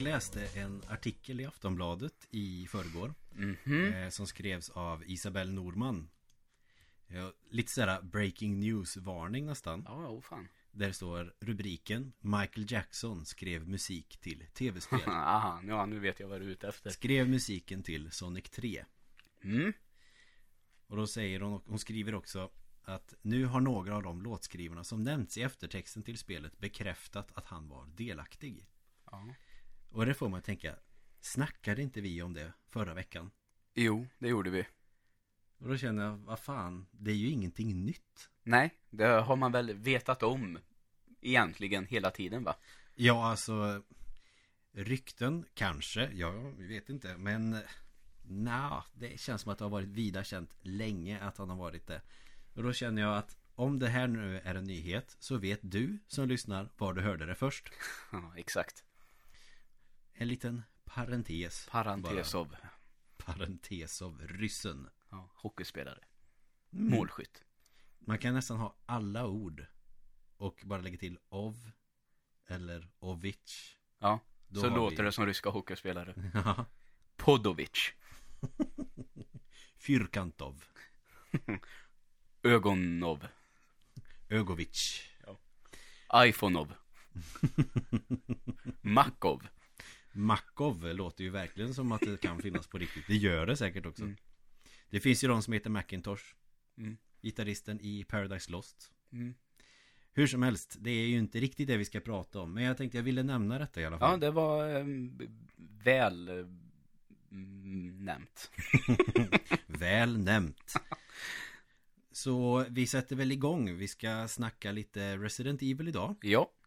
Jag 0.00 0.04
läste 0.04 0.46
en 0.60 0.82
artikel 0.88 1.40
i 1.40 1.46
Aftonbladet 1.46 2.28
i 2.30 2.66
förrgår 2.70 3.14
Mhm. 3.32 3.92
eh, 3.92 4.08
Som 4.08 4.26
skrevs 4.26 4.70
av 4.70 5.04
Isabelle 5.06 5.52
Norman 5.52 6.08
Lite 7.50 7.72
sådär 7.72 8.02
breaking 8.02 8.60
news-varning 8.60 9.46
nästan 9.46 9.84
Ja, 9.88 10.08
oh 10.08 10.20
fan. 10.20 10.48
Där 10.72 10.92
står 10.92 11.34
rubriken 11.40 12.12
Michael 12.20 12.72
Jackson 12.72 13.26
skrev 13.26 13.68
musik 13.68 14.16
till 14.20 14.46
tv-spel 14.54 15.00
Aha, 15.06 15.60
ja, 15.66 15.86
nu 15.86 15.98
vet 15.98 16.20
jag 16.20 16.28
vad 16.28 16.40
du 16.40 16.46
är 16.46 16.50
ute 16.50 16.68
efter. 16.68 16.90
Skrev 16.90 17.28
musiken 17.28 17.82
till 17.82 18.10
Sonic 18.10 18.50
3 18.50 18.84
Mm. 19.42 19.72
Och 20.86 20.96
då 20.96 21.06
säger 21.06 21.40
hon, 21.40 21.60
hon 21.66 21.78
skriver 21.78 22.14
också 22.14 22.50
att 22.84 23.14
nu 23.22 23.44
har 23.44 23.60
några 23.60 23.96
av 23.96 24.02
de 24.02 24.22
låtskrivarna 24.22 24.84
som 24.84 25.02
nämnts 25.02 25.38
i 25.38 25.42
eftertexten 25.42 26.02
till 26.02 26.18
spelet 26.18 26.58
bekräftat 26.58 27.32
att 27.34 27.46
han 27.46 27.68
var 27.68 27.86
delaktig. 27.86 28.66
Ja. 29.10 29.34
Och 29.90 30.06
det 30.06 30.14
får 30.14 30.28
man 30.28 30.42
tänka, 30.42 30.76
snackade 31.20 31.82
inte 31.82 32.00
vi 32.00 32.22
om 32.22 32.32
det 32.32 32.52
förra 32.68 32.94
veckan? 32.94 33.30
Jo, 33.74 34.06
det 34.18 34.28
gjorde 34.28 34.50
vi. 34.50 34.66
Och 35.58 35.68
då 35.68 35.76
känner 35.76 36.04
jag, 36.04 36.16
vad 36.16 36.38
fan, 36.38 36.86
det 36.90 37.10
är 37.10 37.14
ju 37.14 37.30
ingenting 37.30 37.84
nytt. 37.84 38.30
Nej, 38.42 38.74
det 38.90 39.06
har 39.06 39.36
man 39.36 39.52
väl 39.52 39.74
vetat 39.74 40.22
om 40.22 40.58
egentligen 41.20 41.86
hela 41.86 42.10
tiden 42.10 42.44
va? 42.44 42.56
Ja, 42.94 43.30
alltså 43.30 43.82
rykten 44.72 45.44
kanske, 45.54 46.10
ja, 46.14 46.30
vi 46.58 46.66
vet 46.66 46.88
inte, 46.88 47.16
men 47.16 47.58
nja, 48.22 48.84
det 48.94 49.20
känns 49.20 49.42
som 49.42 49.52
att 49.52 49.58
det 49.58 49.64
har 49.64 49.70
varit 49.70 49.88
vida 49.88 50.24
känt 50.24 50.50
länge 50.60 51.20
att 51.20 51.38
han 51.38 51.50
har 51.50 51.56
varit 51.56 51.86
det. 51.86 52.02
Och 52.54 52.62
då 52.62 52.72
känner 52.72 53.02
jag 53.02 53.16
att 53.16 53.36
om 53.54 53.78
det 53.78 53.88
här 53.88 54.06
nu 54.06 54.40
är 54.44 54.54
en 54.54 54.64
nyhet 54.64 55.16
så 55.18 55.36
vet 55.36 55.60
du 55.62 55.98
som 56.06 56.28
lyssnar 56.28 56.68
var 56.78 56.94
du 56.94 57.00
hörde 57.00 57.26
det 57.26 57.34
först. 57.34 57.70
Ja, 58.12 58.32
exakt. 58.36 58.84
En 60.20 60.28
liten 60.28 60.62
parentes. 60.84 61.66
Parentes 61.70 62.32
bara. 62.32 62.40
av 62.40 62.56
Parentes 63.16 64.02
av 64.02 64.20
ryssen. 64.28 64.88
ja, 65.10 65.30
hockeyspelare. 65.34 65.98
Mm. 66.72 66.90
Målskytt. 66.90 67.44
Man 67.98 68.18
kan 68.18 68.34
nästan 68.34 68.56
ha 68.56 68.76
alla 68.86 69.26
ord 69.26 69.66
och 70.36 70.60
bara 70.64 70.80
lägga 70.80 70.98
till 70.98 71.18
ov 71.28 71.70
eller 72.46 72.90
ovic. 72.98 73.76
Ja, 73.98 74.20
Då 74.48 74.60
så 74.60 74.68
låter 74.68 74.96
vi- 74.96 75.02
det 75.02 75.12
som 75.12 75.26
ryska 75.26 75.50
hockeyspelare. 75.50 76.14
Ja, 76.34 76.64
Podovic. 77.16 77.92
Fyrkantov. 79.76 80.64
Ögonov. 82.42 83.26
Ögovic. 84.28 85.02
Ifonov. 86.26 86.74
Makov. 88.80 89.48
Makov 90.12 90.84
låter 90.94 91.24
ju 91.24 91.30
verkligen 91.30 91.74
som 91.74 91.92
att 91.92 92.00
det 92.00 92.20
kan 92.20 92.42
finnas 92.42 92.66
på 92.66 92.78
riktigt. 92.78 93.04
Det 93.06 93.16
gör 93.16 93.46
det 93.46 93.56
säkert 93.56 93.86
också. 93.86 94.02
Mm. 94.02 94.16
Det 94.90 95.00
finns 95.00 95.24
ju 95.24 95.28
de 95.28 95.42
som 95.42 95.52
heter 95.52 95.70
Macintosh. 95.70 96.22
Mm. 96.78 96.96
Gitarristen 97.22 97.80
i 97.80 98.04
Paradise 98.04 98.50
Lost. 98.52 98.92
Mm. 99.12 99.34
Hur 100.12 100.26
som 100.26 100.42
helst, 100.42 100.76
det 100.80 100.90
är 100.90 101.06
ju 101.06 101.18
inte 101.18 101.40
riktigt 101.40 101.66
det 101.68 101.76
vi 101.76 101.84
ska 101.84 102.00
prata 102.00 102.40
om. 102.40 102.54
Men 102.54 102.64
jag 102.64 102.76
tänkte 102.76 102.98
jag 102.98 103.02
ville 103.02 103.22
nämna 103.22 103.58
detta 103.58 103.80
i 103.80 103.84
alla 103.84 103.96
Ja, 103.96 104.00
fall. 104.00 104.20
det 104.20 104.30
var 104.30 104.84
b- 105.18 105.26
väl 105.84 106.28
eh, 106.28 106.46
nämnt. 108.00 108.50
Väl 109.66 110.18
nämnt. 110.18 110.74
Så 112.12 112.64
vi 112.70 112.86
sätter 112.86 113.16
väl 113.16 113.32
igång. 113.32 113.76
Vi 113.76 113.88
ska 113.88 114.28
snacka 114.28 114.72
lite 114.72 115.16
Resident 115.16 115.62
Evil 115.62 115.88
idag. 115.88 116.16
Ja, 116.22 116.40
Eh, 116.40 116.59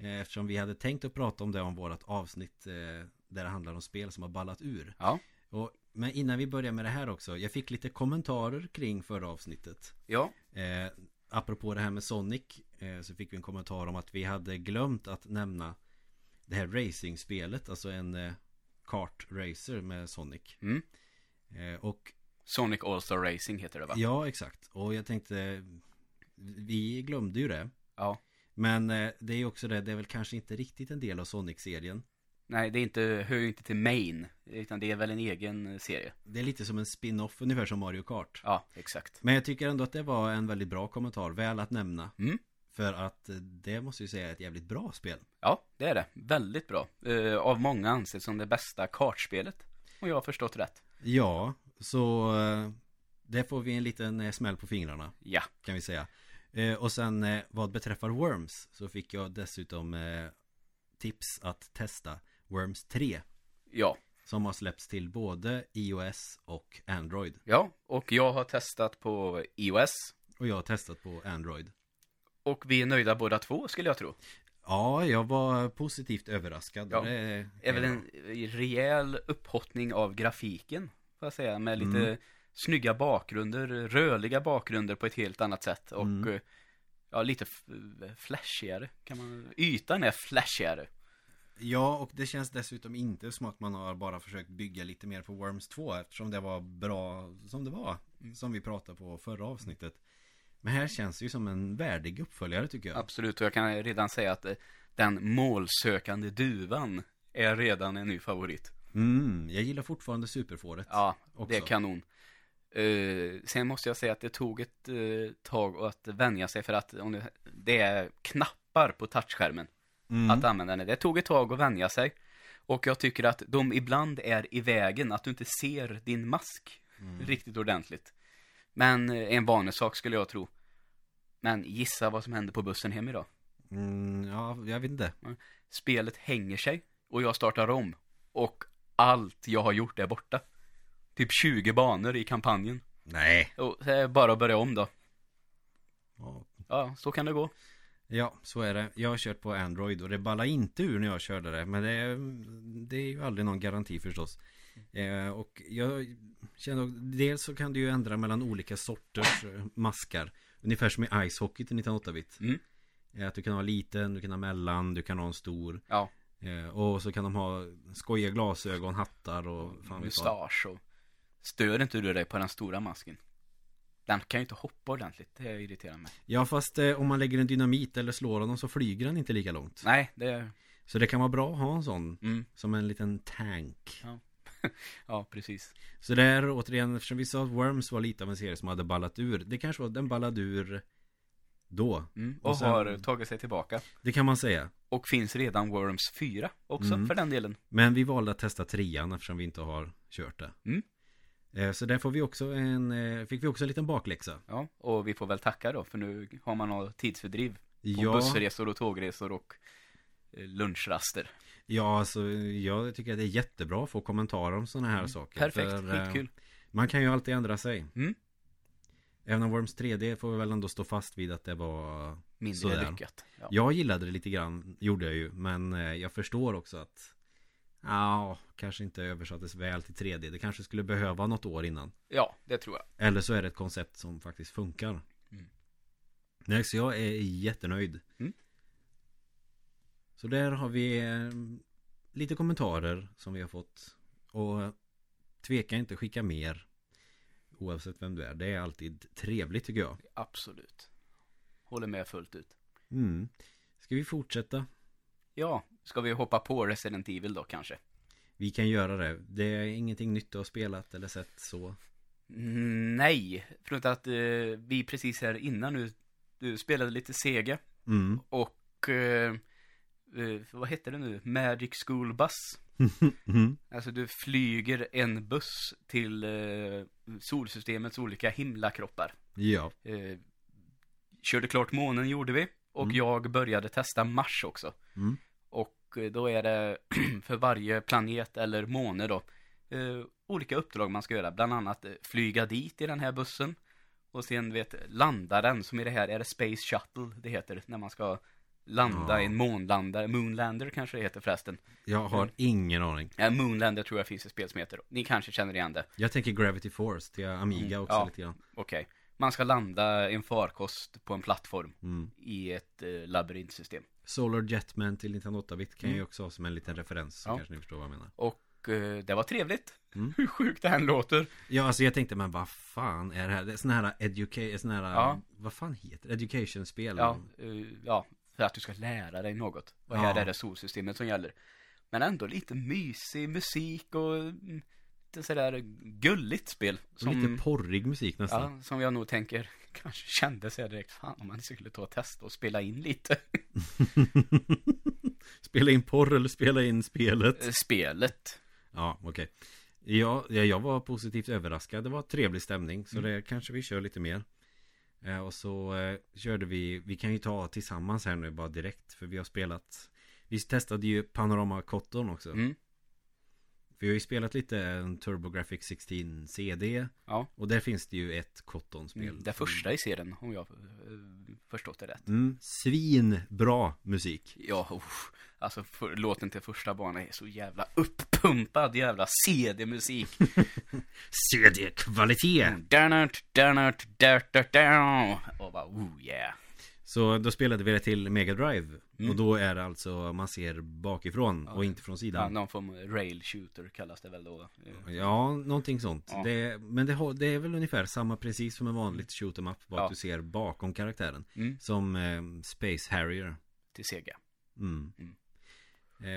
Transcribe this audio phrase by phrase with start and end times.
[0.00, 2.72] Eftersom vi hade tänkt att prata om det om vårt avsnitt eh,
[3.28, 4.94] där det handlar om spel som har ballat ur.
[4.98, 5.18] ja,
[5.50, 7.36] Och, men innan vi börjar med det här också.
[7.36, 9.94] Jag fick lite kommentarer kring förra avsnittet.
[10.06, 10.90] ja, Eh,
[11.28, 12.42] apropå det här med Sonic
[12.78, 15.74] eh, så fick vi en kommentar om att vi hade glömt att nämna
[16.46, 18.32] det här racingspelet, alltså en eh,
[18.84, 20.56] kartracer med Sonic.
[20.60, 20.82] Mm.
[21.50, 22.12] Eh, och
[22.44, 23.94] Sonic All-Star Racing heter det va?
[23.96, 24.70] ja, exakt.
[24.72, 25.64] Och jag tänkte,
[26.34, 27.70] vi glömde ju det.
[27.96, 28.18] Ja.
[28.60, 31.20] Men eh, det är ju också det, det är väl kanske inte riktigt en del
[31.20, 32.02] av Sonic-serien.
[32.46, 35.66] Nej, det är inte, hör ju inte till main, utan det är väl en egen
[35.66, 36.12] eh, serie.
[36.22, 38.40] Det är lite som en spin-off, ungefär som Mario Kart.
[38.44, 39.22] Ja, exakt.
[39.22, 42.10] Men jag tycker ändå att det var en väldigt bra kommentar, väl att nämna.
[42.18, 42.38] Mm.
[42.72, 45.18] För att eh, det måste jag säga är ett jävligt bra spel.
[45.40, 46.06] Ja, det är det.
[46.12, 46.88] Väldigt bra.
[47.06, 49.62] Eh, av många ansett som det bästa kartspelet.
[50.00, 50.82] Och jag har förstått rätt.
[51.02, 52.70] Ja, så eh,
[53.22, 55.42] det får vi en liten smäll på fingrarna Ja.
[55.64, 56.06] kan vi säga.
[56.52, 60.26] Eh, Och sen eh, vad beträffar Worms så fick jag dessutom eh,
[60.98, 63.20] tips att testa Worms 3
[63.70, 63.96] Ja.
[64.24, 67.34] som har släppts till både iOS och Android.
[67.44, 70.14] Ja, och jag har testat på iOS.
[70.38, 71.70] Och jag har testat på Android.
[72.42, 74.14] Och vi är nöjda båda två, skulle jag tro.
[74.66, 76.88] Ja, jag var positivt överraskad.
[76.92, 77.00] Ja.
[77.00, 77.10] Det
[77.62, 78.02] är, väl en
[78.48, 82.16] rejäl upphottning av grafiken, får jag säga, med lite Mm.
[82.52, 86.34] Snygga bakgrunder, rörliga bakgrunder på ett helt annat sätt och Mm.
[86.34, 86.40] eh,
[87.10, 87.44] ja, lite
[88.16, 90.86] flashigare, kan man, ytan är flashigare.
[91.62, 95.22] Ja, och det känns dessutom inte som att man har bara försökt bygga lite mer
[95.22, 97.96] på Worms 2 eftersom det var bra som det var.
[98.34, 99.94] Som vi pratade på förra avsnittet.
[100.60, 102.98] Men här känns det ju som en värdig uppföljare tycker jag.
[102.98, 104.54] Absolut, och jag kan redan säga att eh,
[104.94, 107.02] den målsökande duvan
[107.32, 108.72] är redan en ny favorit.
[108.94, 110.86] Mm, jag gillar fortfarande superfåret.
[110.90, 111.50] Ja, också.
[111.50, 112.02] det är kanon.
[112.72, 116.72] Eh, sen måste jag säga att det tog ett uh, tag att vänja sig för
[116.72, 119.66] att om det, det är knappar på touchskärmen
[120.10, 120.30] Mm.
[120.30, 120.86] att använda den.
[120.86, 122.14] Det tog ett tag att vänja sig.
[122.66, 126.80] Och jag tycker att de ibland är i vägen, att du inte ser din mask
[127.00, 127.20] Mm.
[127.26, 128.14] riktigt ordentligt.
[128.72, 130.48] Men eh, en vanesak skulle jag tro.
[131.40, 133.24] Men gissa vad som hände på bussen hem idag.
[133.70, 135.12] Mm, ja, jag vet inte.
[135.70, 137.94] Spelet hänger sig och jag startar om.
[138.32, 138.64] Och
[138.96, 140.40] allt jag har gjort är borta.
[141.14, 142.80] Typ 20 banor i kampanjen.
[143.02, 143.52] Nej.
[143.56, 144.88] Och det är bara att börja om då.
[146.18, 146.46] Ja.
[146.68, 147.50] Ja, så kan det gå.
[148.06, 148.90] Ja, så är det.
[148.94, 151.66] Jag har kört på Android och det ballar inte ur när jag körde det.
[151.66, 152.16] Men det är,
[152.86, 154.38] det är ju aldrig någon garanti förstås.
[154.92, 156.16] Eh, och jag
[156.56, 156.86] känner,
[157.16, 160.32] dels så kan du ju ändra mellan olika sorters eh, maskar.
[160.60, 162.38] Ungefär som i Ice Hockey till 98-bit.
[162.40, 162.58] Mm.
[163.14, 165.80] Eh, att du kan ha liten, du kan ha mellan, du kan ha en stor.
[165.86, 166.10] Ja,
[166.40, 167.64] Eh, och så kan de ha
[167.94, 170.78] skojiga glasögon, hattar och fan mustasch och...
[171.42, 173.16] Stör inte du dig på den stora masken?
[174.04, 176.12] Den kan ju inte hoppa ordentligt, det irriterar mig.
[176.26, 179.32] Ja, fast eh, om man lägger en dynamit eller slår honom så flyger den inte
[179.32, 179.82] lika långt.
[179.84, 180.50] Nej, det är...
[180.84, 182.44] Så det kan vara bra att ha en sån Mm.
[182.54, 184.04] Som en liten tank
[185.06, 185.74] Ja, precis.
[186.00, 188.84] Så där återigen, eftersom vi sa att Worms var lite av en serie som hade
[188.84, 190.82] ballat ur Det kanske var, den ballade ur
[191.68, 192.38] Då Mm.
[192.42, 193.80] Och Och, sen- har tagit sig tillbaka.
[194.02, 197.06] Det kan man säga Och finns redan Worms 4 också, Mm.
[197.06, 197.56] för den delen.
[197.68, 200.82] Men vi valde att testa trean eftersom vi inte har kört det Mm.
[201.52, 204.68] Eh, Så där får vi också en, eh, fick vi också en liten bakläxa Ja,
[204.78, 207.54] och vi får väl tacka då, för nu har man något tidsfördriv.
[207.54, 209.54] På Ja, bussresor och tågresor och
[210.32, 211.30] eh, lunchraster.
[211.66, 215.38] ja alltså, jag tycker att det är jättebra att få kommentarer om sådana här saker
[215.40, 215.50] Mm.
[215.50, 216.28] Perfekt, för, skitkul.
[216.70, 218.14] Man kan ju alltid ändra sig Mm.
[219.24, 222.58] Även om Worms 3D får vi väl ändå stå fast vid att det var Mindre
[222.60, 222.90] sådär.
[222.90, 223.24] lyckat.
[223.40, 223.48] Ja.
[223.50, 227.14] Jag gillade det lite grann, gjorde jag ju Men jag förstår också att
[227.80, 232.36] Ja, kanske inte översattes väl till 3D Det kanske skulle behöva något år innan ja,
[232.44, 233.06] det tror jag.
[233.06, 235.00] Eller så är det ett koncept som faktiskt funkar
[235.32, 235.46] Mm.
[236.46, 238.32] Nej, så jag är jättenöjd Mm.
[240.16, 241.30] Så där har vi eh,
[242.12, 243.96] lite kommentarer som vi har fått
[244.32, 244.74] Och
[245.40, 246.66] tveka inte skicka mer
[247.58, 250.90] Oavsett vem du är Det är alltid trevligt tycker jag Absolut.
[251.62, 252.56] Håller med fullt ut.
[252.90, 253.28] mm.
[253.78, 254.66] Ska vi fortsätta?
[255.34, 257.78] Ja, ska vi hoppa på Resident Evil då kanske?
[258.36, 261.74] Vi kan göra det Det är ingenting nytt du har spelat eller sett så
[262.34, 264.12] Mm, nej, förutom att eh,
[264.58, 265.90] vi precis här innan nu
[266.38, 268.20] du spelade lite Sega mm.
[268.28, 269.34] och eh,
[270.52, 271.20] vad hette det nu?
[271.24, 272.60] Magic School Bus.
[273.26, 273.56] mm.
[273.70, 276.24] Alltså du flyger en buss till
[277.20, 279.14] solsystemets olika himlakroppar.
[279.34, 279.72] Ja
[281.22, 282.96] körde klart månen gjorde vi och Mm.
[282.96, 284.74] jag började testa Mars också.
[284.96, 285.16] Mm.
[285.90, 286.78] Och eh, då är det
[287.22, 289.22] för varje planet eller måne då
[289.68, 291.30] eh, olika uppdrag man ska göra.
[291.30, 293.54] Bland annat eh, flyga dit i den här bussen.
[294.12, 297.62] Och sen vet landa den, som i det här är det Space Shuttle det heter.
[297.66, 298.18] När man ska
[298.64, 299.20] landa Ja.
[299.20, 300.08] i en månlandare.
[300.08, 301.58] Moonlander kanske det heter förresten.
[301.84, 304.80] Jag har ingen aning Ja, Moonlander tror jag finns ett spel som heter.
[304.88, 305.84] Ni kanske känner igen det.
[305.96, 308.04] Jag tänker Gravity Force till Amiga Mm, också ja.
[308.04, 308.88] lite grann Okej.
[309.16, 312.10] Man ska landa en farkost på en plattform mm.
[312.18, 313.82] i ett eh, labyrintsystem.
[314.10, 315.98] Solar Jetman till Nintendo 8-bit kan Mm.
[315.98, 317.36] jag också ha som en liten referens Så Ja.
[317.36, 319.74] kanske ni förstår vad jag menar Och eh, det var trevligt.
[319.94, 320.14] Mm.
[320.16, 321.26] Hur sjukt det här låter.
[321.48, 323.44] Ja alltså jag tänkte men vad fan är det här?
[323.44, 325.20] Det är sån här education, sån här Ja.
[325.36, 326.14] Vad fan heter det?
[326.14, 327.48] Education-spel Ja, eh,
[327.84, 329.74] ja, för att du ska lära dig något.
[329.86, 330.14] Och Ja.
[330.20, 331.32] är det solsystemet som gäller.
[331.90, 334.62] Men ändå lite mysig musik och mm,
[335.06, 335.58] lite sådär
[336.00, 336.80] gulligt spel.
[336.96, 340.90] Som, Lite porrig musik nästan ja, som jag nog tänker kanske kände sig direkt.
[340.90, 343.16] Fan om man skulle ta och testa och spela in lite.
[345.40, 348.40] Spela in porr eller spela in spelet Eh, Spelet.
[348.72, 349.28] Ja, okej
[349.84, 353.10] ja, ja, jag var positivt överraskad Det var trevlig stämning Så Mm.
[353.10, 354.24] det kanske vi kör lite mer
[355.04, 358.92] eh, Och så eh, körde vi Vi kan ju ta tillsammans här nu bara direkt
[358.92, 359.90] För vi har spelat
[360.28, 362.54] Vi testade ju Panorama Cotton också Mm.
[363.82, 367.26] Vi har ju spelat lite en TurboGrafx 16 CD Ja.
[367.34, 371.34] Och där finns det ju ett Cotton-spel Mm, det första i serien, om jag eh,
[371.50, 372.08] förstått det rätt.
[372.08, 375.12] mm, Svinbra musik Ja, uff.
[375.38, 380.08] alltså för, låten till första banan är så jävla uppumpad jävla CD-musik.
[381.32, 382.50] CD-kvalitet!
[382.68, 385.18] Dannert, dart, dart, dart.
[385.38, 386.34] Och bara, oh yeah.
[386.90, 389.10] Så då spelade vi det till Mega Drive Mm.
[389.10, 391.52] Och då är det alltså man ser bakifrån Ja.
[391.52, 394.48] och inte från Ja, sidan någon form av rail shooter kallas det väl då.
[394.86, 396.22] Eh, Ja, någonting sånt Ja.
[396.24, 399.50] det, Men det, har, det är väl ungefär samma precis som en vanligt shoot 'em
[399.50, 399.84] up Bara Ja.
[399.84, 403.36] att du ser bakom karaktären Mm, Som eh, Space Harrier
[403.72, 404.16] till Sega.
[404.58, 404.92] mm.
[404.98, 405.14] Mm.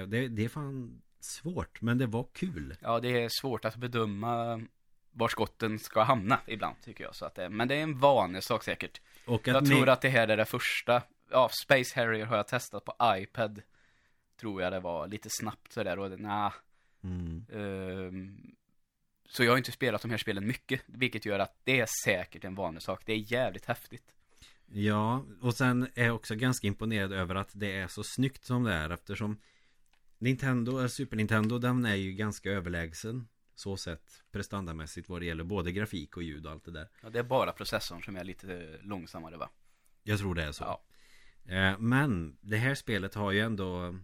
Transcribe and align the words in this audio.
Eh, 0.04 0.08
det, 0.10 0.28
det 0.28 0.46
är 0.46 0.50
fan 0.50 1.02
svårt 1.20 1.82
men 1.82 1.98
det 1.98 2.06
var 2.08 2.28
kul 2.34 2.76
Ja, 2.82 3.00
det 3.00 3.24
är 3.24 3.30
svårt 3.30 3.66
att 3.66 3.76
bedöma 3.76 4.62
var 5.12 5.28
skotten 5.28 5.80
ska 5.80 6.04
hamna 6.04 6.40
ibland 6.48 6.76
tycker 6.84 7.04
jag. 7.04 7.16
Så 7.16 7.26
att 7.26 7.36
det, 7.36 7.50
men 7.50 7.68
det 7.68 7.76
är 7.76 7.84
en 7.84 8.00
vanesak 8.00 8.64
säkert. 8.64 9.02
Och 9.26 9.48
att 9.48 9.54
Jag 9.54 9.66
tror 9.66 9.90
att 9.90 10.02
det 10.02 10.10
här 10.10 10.28
är 10.28 10.38
det 10.38 10.46
första. 10.46 11.02
Ja, 11.32 11.50
Space 11.64 12.00
Harrier 12.00 12.26
har 12.26 12.38
jag 12.38 12.48
testat 12.48 12.86
på 12.86 12.96
iPad. 13.04 13.62
Tror 14.40 14.62
jag 14.62 14.74
det 14.74 14.80
var 14.80 15.08
lite 15.08 15.30
snabbt 15.32 15.72
sådär 15.72 16.00
och 16.00 16.20
nah, 16.20 16.54
mm. 17.04 17.46
Ehm, 17.54 18.56
så 19.30 19.44
jag 19.44 19.52
har 19.52 19.58
inte 19.58 19.72
spelat 19.72 20.02
de 20.02 20.12
här 20.12 20.18
spelen 20.18 20.48
mycket, 20.48 20.82
vilket 20.86 21.26
gör 21.26 21.40
att 21.40 21.60
det 21.64 21.80
är 21.80 21.88
säkert 22.06 22.44
en 22.44 22.56
vanesak. 22.56 23.02
Det 23.06 23.14
är 23.14 23.32
jävligt 23.32 23.66
häftigt. 23.66 24.14
Ja, 24.66 25.26
och 25.42 25.54
sen 25.56 25.88
är 25.96 26.06
jag 26.06 26.16
också 26.16 26.36
ganska 26.36 26.68
imponerad 26.68 27.14
över 27.14 27.36
att 27.36 27.50
det 27.54 27.78
är 27.78 27.88
så 27.88 28.04
snyggt 28.04 28.46
som 28.46 28.64
det 28.64 28.74
är 28.74 28.90
eftersom 28.90 29.40
Nintendo, 30.18 30.78
eller 30.78 30.88
Super 30.88 31.18
Nintendo, 31.18 31.58
den 31.58 31.86
är 31.86 31.96
ju 31.96 32.12
ganska 32.12 32.52
överlägsen 32.52 33.28
Så 33.56 33.78
sett 33.78 34.24
prestandamässigt 34.32 35.10
vad 35.10 35.22
det 35.22 35.26
gäller 35.26 35.44
både 35.44 35.72
grafik 35.72 36.18
och 36.18 36.24
ljud 36.24 36.46
och 36.46 36.52
allt 36.52 36.66
det 36.66 36.72
där 36.72 36.88
Ja, 37.02 37.10
det 37.10 37.20
är 37.20 37.24
bara 37.24 37.52
processorn 37.52 38.04
som 38.04 38.16
är 38.16 38.24
lite 38.24 38.78
långsammare 38.82 39.38
va? 39.38 39.50
Jag 40.04 40.20
tror 40.20 40.36
det 40.36 40.44
är 40.44 40.52
så 40.52 40.64
Ja. 40.64 40.84
Eh, 41.56 41.80
Men 41.80 42.38
det 42.42 42.58
här 42.58 42.76
spelet 42.76 43.14
har 43.16 43.32
ju 43.32 43.40
ändå 43.40 44.00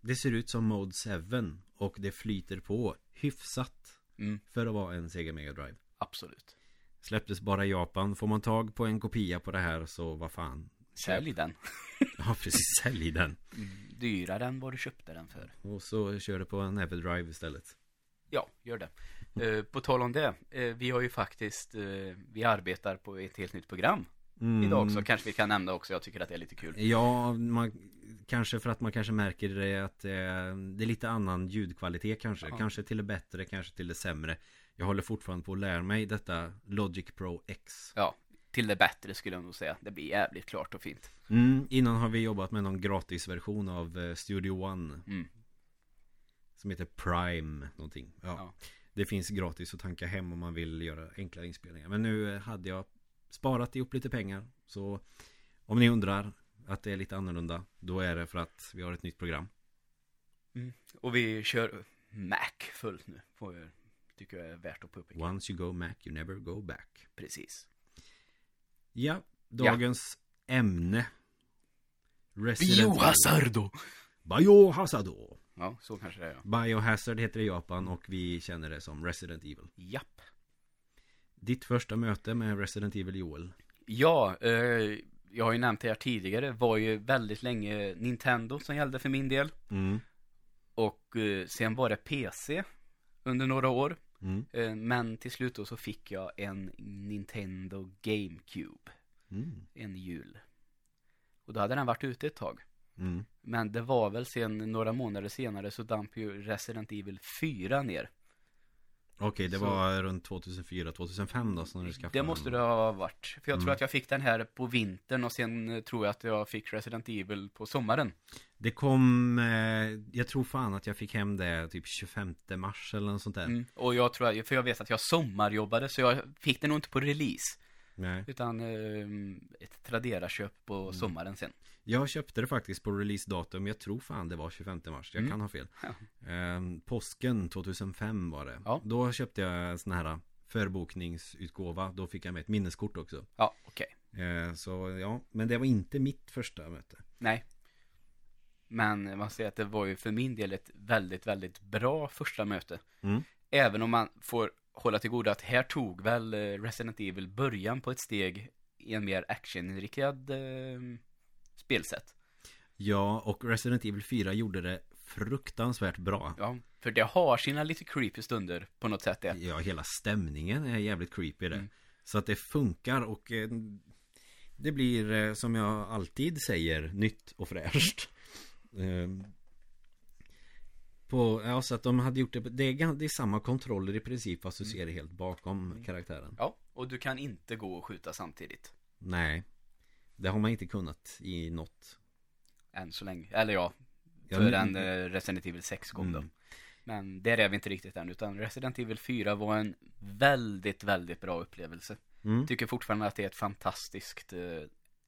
Det 0.00 0.14
ser 0.14 0.32
ut 0.32 0.50
som 0.50 0.64
Mode 0.64 0.92
7 1.30 1.58
Och 1.76 1.94
det 1.98 2.12
flyter 2.12 2.60
på 2.60 2.96
hyfsat 3.12 3.96
Mm, 4.18 4.40
För 4.52 4.66
att 4.66 4.74
vara 4.74 4.94
en 4.94 5.10
Sega 5.10 5.32
Mega 5.32 5.52
Drive 5.52 5.74
absolut. 5.98 6.56
Släpptes 7.00 7.40
bara 7.40 7.66
i 7.66 7.70
Japan 7.70 8.16
Får 8.16 8.26
man 8.26 8.40
tag 8.40 8.74
på 8.74 8.86
en 8.86 9.00
kopia 9.00 9.40
på 9.40 9.50
det 9.50 9.58
här 9.58 9.86
så 9.86 10.14
vad 10.14 10.32
fan 10.32 10.70
Sälj 10.94 11.32
den. 11.32 11.54
Ja 12.18 12.36
precis, 12.42 12.80
sälj 12.82 13.10
den 13.10 13.36
Mm, 13.56 13.68
dyrare 13.98 14.44
än 14.46 14.60
vad 14.60 14.72
du 14.72 14.78
köpte 14.78 15.14
den 15.14 15.28
för. 15.28 15.52
Och 15.62 15.82
så 15.82 16.18
kör 16.18 16.38
det 16.38 16.44
på 16.44 16.60
en 16.60 16.78
Everdrive 16.78 17.30
istället 17.30 17.76
Ja, 18.30 18.48
gör 18.62 18.78
det. 18.78 18.88
Eh, 19.44 19.62
på 19.62 19.80
tal 19.80 20.02
om 20.02 20.12
det, 20.12 20.34
eh, 20.50 20.62
vi 20.62 20.90
har 20.90 21.00
ju 21.00 21.08
faktiskt, 21.08 21.74
eh, 21.74 21.82
vi 22.32 22.44
arbetar 22.44 22.96
på 22.96 23.16
ett 23.16 23.36
helt 23.36 23.52
nytt 23.52 23.68
program. 23.68 24.06
Mm. 24.40 24.62
idag 24.62 24.86
också, 24.86 25.02
kanske 25.02 25.28
vi 25.28 25.32
kan 25.32 25.48
nämna 25.48 25.72
också. 25.72 25.92
Jag 25.92 26.02
tycker 26.02 26.20
att 26.20 26.28
det 26.28 26.34
är 26.34 26.38
lite 26.38 26.54
kul. 26.54 26.74
Ja, 26.76 27.32
man, 27.32 27.72
kanske 28.26 28.60
för 28.60 28.70
att 28.70 28.80
man 28.80 28.92
kanske 28.92 29.12
märker 29.12 29.48
det 29.48 29.84
att 29.84 30.04
eh, 30.04 30.10
det 30.10 30.84
är 30.84 30.86
lite 30.86 31.08
annan 31.08 31.48
ljudkvalitet 31.48 32.20
kanske. 32.20 32.48
Ja. 32.48 32.56
Kanske 32.56 32.82
till 32.82 32.96
det 32.96 33.02
bättre, 33.02 33.44
kanske 33.44 33.76
till 33.76 33.88
det 33.88 33.94
sämre. 33.94 34.36
Jag 34.76 34.86
håller 34.86 35.02
fortfarande 35.02 35.44
på 35.44 35.52
att 35.52 35.58
lära 35.58 35.82
mig 35.82 36.06
detta 36.06 36.52
Logic 36.66 37.06
Pro 37.16 37.42
X. 37.46 37.92
Ja, 37.96 38.14
till 38.50 38.66
det 38.66 38.76
bättre 38.76 39.14
skulle 39.14 39.36
jag 39.36 39.44
nog 39.44 39.54
säga. 39.54 39.76
Det 39.80 39.90
blir 39.90 40.04
jävligt 40.04 40.46
klart 40.46 40.74
och 40.74 40.82
fint. 40.82 41.10
Mm, 41.30 41.66
innan 41.70 41.96
har 41.96 42.08
vi 42.08 42.20
jobbat 42.20 42.50
med 42.50 42.62
någon 42.62 42.80
gratisversion 42.80 43.68
av 43.68 43.98
eh, 43.98 44.14
Studio 44.14 44.64
One. 44.64 45.00
Mm. 45.06 45.28
Som 46.60 46.70
heter 46.70 46.84
Prime 46.84 47.68
någonting. 47.76 48.12
Ja. 48.20 48.28
Ja. 48.28 48.54
Det 48.92 49.06
finns 49.06 49.28
gratis 49.28 49.74
att 49.74 49.80
tanka 49.80 50.06
hem 50.06 50.32
om 50.32 50.38
man 50.38 50.54
vill 50.54 50.82
göra 50.82 51.10
enklare 51.16 51.46
inspelningar. 51.46 51.88
Men 51.88 52.02
nu 52.02 52.34
eh, 52.34 52.40
hade 52.40 52.68
jag 52.68 52.84
sparat 53.30 53.76
ihop 53.76 53.94
lite 53.94 54.10
pengar. 54.10 54.48
Så 54.66 55.00
om 55.66 55.78
ni 55.78 55.88
undrar 55.88 56.32
att 56.66 56.82
det 56.82 56.92
är 56.92 56.96
lite 56.96 57.16
annorlunda. 57.16 57.64
Då 57.78 58.00
är 58.00 58.16
det 58.16 58.26
för 58.26 58.38
att 58.38 58.70
vi 58.74 58.82
har 58.82 58.92
ett 58.92 59.02
nytt 59.02 59.18
program. 59.18 59.48
Och 61.00 61.16
vi 61.16 61.44
kör 61.44 61.84
Mac 62.10 62.52
fullt 62.72 63.06
nu. 63.06 63.20
Får 63.34 63.58
jag, 63.58 63.68
tycker 64.16 64.36
jag 64.36 64.46
är 64.46 64.56
värt 64.56 64.84
att 64.84 64.92
påpeka. 64.92 65.24
Once 65.24 65.52
you 65.52 65.58
go 65.58 65.72
Mac 65.72 65.94
you 66.04 66.14
never 66.14 66.34
go 66.34 66.62
back. 66.62 67.06
Precis. 67.16 67.68
Ja, 68.92 69.22
dagens 69.48 70.18
ämne. 70.46 71.06
Resident 72.34 72.80
Evil. 72.80 73.70
Biohazardo! 74.22 75.39
Ja, 75.60 75.76
så 75.80 75.98
kanske 75.98 76.20
det 76.20 76.26
är. 76.26 76.36
ja. 76.44 76.62
Biohazard 76.62 77.20
heter 77.20 77.40
det 77.40 77.44
i 77.44 77.48
Japan 77.48 77.88
och 77.88 78.04
vi 78.08 78.40
känner 78.40 78.70
det 78.70 78.80
som 78.80 79.04
Resident 79.04 79.42
Evil. 79.42 79.68
Japp. 79.74 80.20
Ditt 81.34 81.64
första 81.64 81.96
möte 81.96 82.34
med 82.34 82.58
Resident 82.58 82.96
Evil 82.96 83.16
Joel. 83.16 83.52
Ja, 83.86 84.36
eh, 84.40 84.50
jag 85.30 85.44
har 85.44 85.52
ju 85.52 85.58
nämnt 85.58 85.80
det 85.80 85.88
här 85.88 85.94
tidigare. 85.94 86.52
Var 86.52 86.76
ju 86.76 86.96
väldigt 86.96 87.42
länge 87.42 87.94
Nintendo 87.94 88.58
som 88.58 88.76
gällde 88.76 88.98
för 88.98 89.08
min 89.08 89.28
del. 89.28 89.52
Mm. 89.70 90.00
Och 90.74 91.16
eh, 91.16 91.46
sen 91.46 91.74
var 91.74 91.88
det 91.88 91.96
PC 91.96 92.64
under 93.22 93.46
några 93.46 93.68
år. 93.68 93.96
Mm. 94.22 94.46
Eh, 94.52 94.74
men 94.74 95.16
till 95.16 95.30
slut 95.30 95.54
då 95.54 95.64
så 95.64 95.76
fick 95.76 96.10
jag 96.10 96.30
en 96.36 96.70
Nintendo 96.78 97.90
GameCube. 98.02 98.90
Mm. 99.30 99.66
En 99.74 99.96
jul. 99.96 100.38
Och 101.44 101.52
då 101.52 101.60
hade 101.60 101.74
den 101.74 101.86
varit 101.86 102.04
ute 102.04 102.26
ett 102.26 102.36
tag. 102.36 102.60
Mm. 103.00 103.24
Men 103.42 103.72
det 103.72 103.80
var 103.80 104.10
väl 104.10 104.26
sen 104.26 104.72
några 104.72 104.92
månader 104.92 105.28
senare 105.28 105.70
så 105.70 105.82
damp 105.82 106.16
ju 106.16 106.42
Resident 106.42 106.92
Evil 106.92 107.18
4 107.40 107.82
ner. 107.82 108.10
Okej, 109.22 109.48
det 109.48 109.58
Så- 109.58 109.64
var 109.64 110.02
runt 110.02 110.24
2004-2005 110.28 111.56
då 111.56 111.64
som 111.64 111.84
du 111.84 111.92
skaffade 111.92 112.18
Det 112.18 112.22
måste 112.22 112.50
det 112.50 112.58
ha 112.58 112.92
varit. 112.92 113.26
För 113.26 113.52
jag 113.52 113.58
tror 113.58 113.62
Mm. 113.68 113.72
att 113.74 113.80
jag 113.80 113.90
fick 113.90 114.08
den 114.08 114.20
här 114.20 114.44
på 114.44 114.66
vintern 114.66 115.24
och 115.24 115.32
sen 115.32 115.68
eh, 115.70 115.80
tror 115.82 116.04
jag 116.06 116.10
att 116.10 116.24
jag 116.24 116.48
fick 116.48 116.72
Resident 116.72 117.08
Evil 117.08 117.48
på 117.54 117.66
sommaren. 117.66 118.12
Det 118.58 118.70
kom, 118.70 119.38
eh, 119.38 120.18
jag 120.18 120.28
tror 120.28 120.44
fan 120.44 120.74
att 120.74 120.86
jag 120.86 120.96
fick 120.96 121.14
hem 121.14 121.36
det 121.36 121.68
typ 121.68 121.86
25 121.86 122.34
mars 122.56 122.94
eller 122.94 123.12
något 123.12 123.22
sånt 123.22 123.34
där. 123.34 123.44
Mm. 123.44 123.64
Och 123.74 123.94
jag 123.94 124.12
tror 124.12 124.42
för 124.42 124.54
jag 124.54 124.62
vet 124.62 124.80
att 124.80 124.90
jag 124.90 125.00
sommarjobbade 125.00 125.88
så 125.88 126.00
jag 126.00 126.18
fick 126.40 126.60
den 126.60 126.68
nog 126.70 126.78
inte 126.78 126.88
på 126.88 127.00
release. 127.00 127.58
Nej. 127.94 128.24
Utan 128.26 128.60
eh, 128.60 129.06
ett 129.60 129.82
Tradera-köp 129.82 130.52
på 130.66 130.74
Mm. 130.82 130.92
sommaren 130.92 131.36
sen. 131.36 131.52
Jag 131.90 132.08
köpte 132.08 132.40
det 132.40 132.46
faktiskt 132.46 132.82
på 132.82 132.90
releasedatum, 132.92 133.66
jag 133.66 133.78
tror 133.78 134.00
fan 134.00 134.28
det 134.28 134.36
var 134.36 134.50
25 134.50 134.80
mars, 134.86 135.10
jag 135.14 135.20
Mm. 135.20 135.30
kan 135.30 135.40
ha 135.40 135.48
fel. 135.48 135.68
Ja. 135.82 135.94
Ehm, 136.30 136.80
påsken 136.80 137.48
2005 137.48 138.30
var 138.30 138.44
det. 138.44 138.60
Ja. 138.64 138.80
Då 138.84 139.12
köpte 139.12 139.40
jag 139.40 139.80
sån 139.80 139.92
här 139.92 140.18
förbokningsutgåva, 140.46 141.92
då 141.92 142.06
fick 142.06 142.24
jag 142.24 142.34
med 142.34 142.40
ett 142.40 142.48
minneskort 142.48 142.96
också. 142.96 143.26
Ja, 143.36 143.54
okej. 143.64 143.86
Ehm, 144.12 144.56
så 144.56 144.98
ja, 145.00 145.20
men 145.30 145.48
det 145.48 145.58
var 145.58 145.66
inte 145.66 145.98
mitt 145.98 146.30
första 146.30 146.68
möte. 146.68 146.96
Nej. 147.18 147.44
Men 148.68 149.18
man 149.18 149.30
säger 149.30 149.48
att 149.48 149.56
det 149.56 149.64
var 149.64 149.86
ju 149.86 149.96
för 149.96 150.10
min 150.10 150.34
del 150.36 150.52
ett 150.52 150.70
väldigt, 150.74 151.26
väldigt 151.26 151.60
bra 151.60 152.08
första 152.08 152.44
möte. 152.44 152.78
Mm. 153.00 153.22
Även 153.50 153.82
om 153.82 153.90
man 153.90 154.08
får 154.20 154.50
hålla 154.72 154.98
till 154.98 155.10
godo 155.10 155.30
att 155.30 155.40
här 155.42 155.62
tog 155.62 156.02
väl 156.02 156.34
eh, 156.34 156.38
Resident 156.38 157.00
Evil 157.00 157.28
början 157.28 157.80
på 157.80 157.90
ett 157.90 157.98
steg 157.98 158.48
i 158.78 158.94
en 158.94 159.04
mer 159.04 159.24
actioninriktad 159.28 160.08
eh, 160.08 160.80
spelsätt. 161.70 162.14
Ja, 162.76 163.20
och 163.20 163.44
Resident 163.44 163.84
Evil 163.84 164.02
4 164.02 164.32
gjorde 164.32 164.60
det 164.60 164.80
fruktansvärt 165.04 165.98
bra. 165.98 166.34
Ja, 166.38 166.56
för 166.80 166.90
det 166.90 167.02
har 167.02 167.36
sina 167.36 167.62
lite 167.64 167.84
creepy 167.84 168.22
stunder 168.22 168.68
på 168.78 168.88
något 168.88 169.02
sätt 169.02 169.20
det. 169.20 169.36
Ja, 169.38 169.58
hela 169.58 169.82
stämningen 169.84 170.64
är 170.64 170.78
jävligt 170.78 171.14
creepy 171.14 171.48
det. 171.48 171.56
Mm. 171.56 171.68
Så 172.04 172.18
att 172.18 172.26
det 172.26 172.36
funkar 172.36 173.00
och 173.02 173.32
eh, 173.32 173.48
det 174.56 174.72
blir 174.72 175.12
eh, 175.12 175.34
som 175.34 175.54
jag 175.54 175.88
alltid 175.88 176.42
säger 176.46 176.88
nytt 176.94 177.32
och 177.36 177.48
fräscht. 177.48 178.08
Ehm, 178.76 179.24
på, 181.08 181.42
ja, 181.44 181.62
så 181.62 181.74
att 181.74 181.82
de 181.82 181.98
hade 181.98 182.20
gjort 182.20 182.32
det, 182.32 182.40
det 182.40 182.64
är, 182.64 182.94
det 182.94 183.04
är 183.04 183.16
samma 183.16 183.40
kontroller 183.40 183.96
i 183.96 184.00
princip 184.00 184.42
fast 184.42 184.58
du 184.58 184.64
Mm. 184.64 184.72
ser 184.72 184.86
det 184.86 184.92
helt 184.92 185.10
bakom 185.10 185.82
karaktären. 185.86 186.34
Ja, 186.38 186.56
och 186.72 186.88
du 186.88 186.98
kan 186.98 187.18
inte 187.18 187.56
gå 187.56 187.74
och 187.74 187.84
skjuta 187.84 188.12
samtidigt. 188.12 188.72
Nej, 188.98 189.44
det 190.20 190.28
har 190.28 190.38
man 190.38 190.50
inte 190.50 190.66
kunnat 190.66 191.18
i 191.20 191.50
något. 191.50 191.98
Än 192.72 192.92
så 192.92 193.04
länge. 193.04 193.28
Eller 193.32 193.52
ja, 193.54 193.72
Ja, 194.28 194.36
för 194.36 194.44
nu- 194.44 194.54
en 194.54 194.76
eh, 194.76 195.08
Resident 195.10 195.46
Evil 195.46 195.62
6 195.62 195.92
kom 195.92 196.12
då. 196.12 196.18
Mm. 196.18 196.30
Men 196.84 197.22
där 197.22 197.38
är 197.38 197.48
vi 197.48 197.54
inte 197.54 197.68
riktigt 197.68 197.96
än, 197.96 198.08
utan 198.08 198.38
Resident 198.38 198.78
Evil 198.78 198.98
4 198.98 199.34
var 199.34 199.56
en 199.58 199.74
väldigt, 199.98 200.84
väldigt 200.84 201.20
bra 201.20 201.40
upplevelse. 201.40 201.96
Mm. 202.24 202.46
Tycker 202.46 202.66
fortfarande 202.66 203.06
att 203.06 203.14
det 203.16 203.22
är 203.22 203.26
ett 203.26 203.34
fantastiskt 203.36 204.32
eh, 204.32 204.40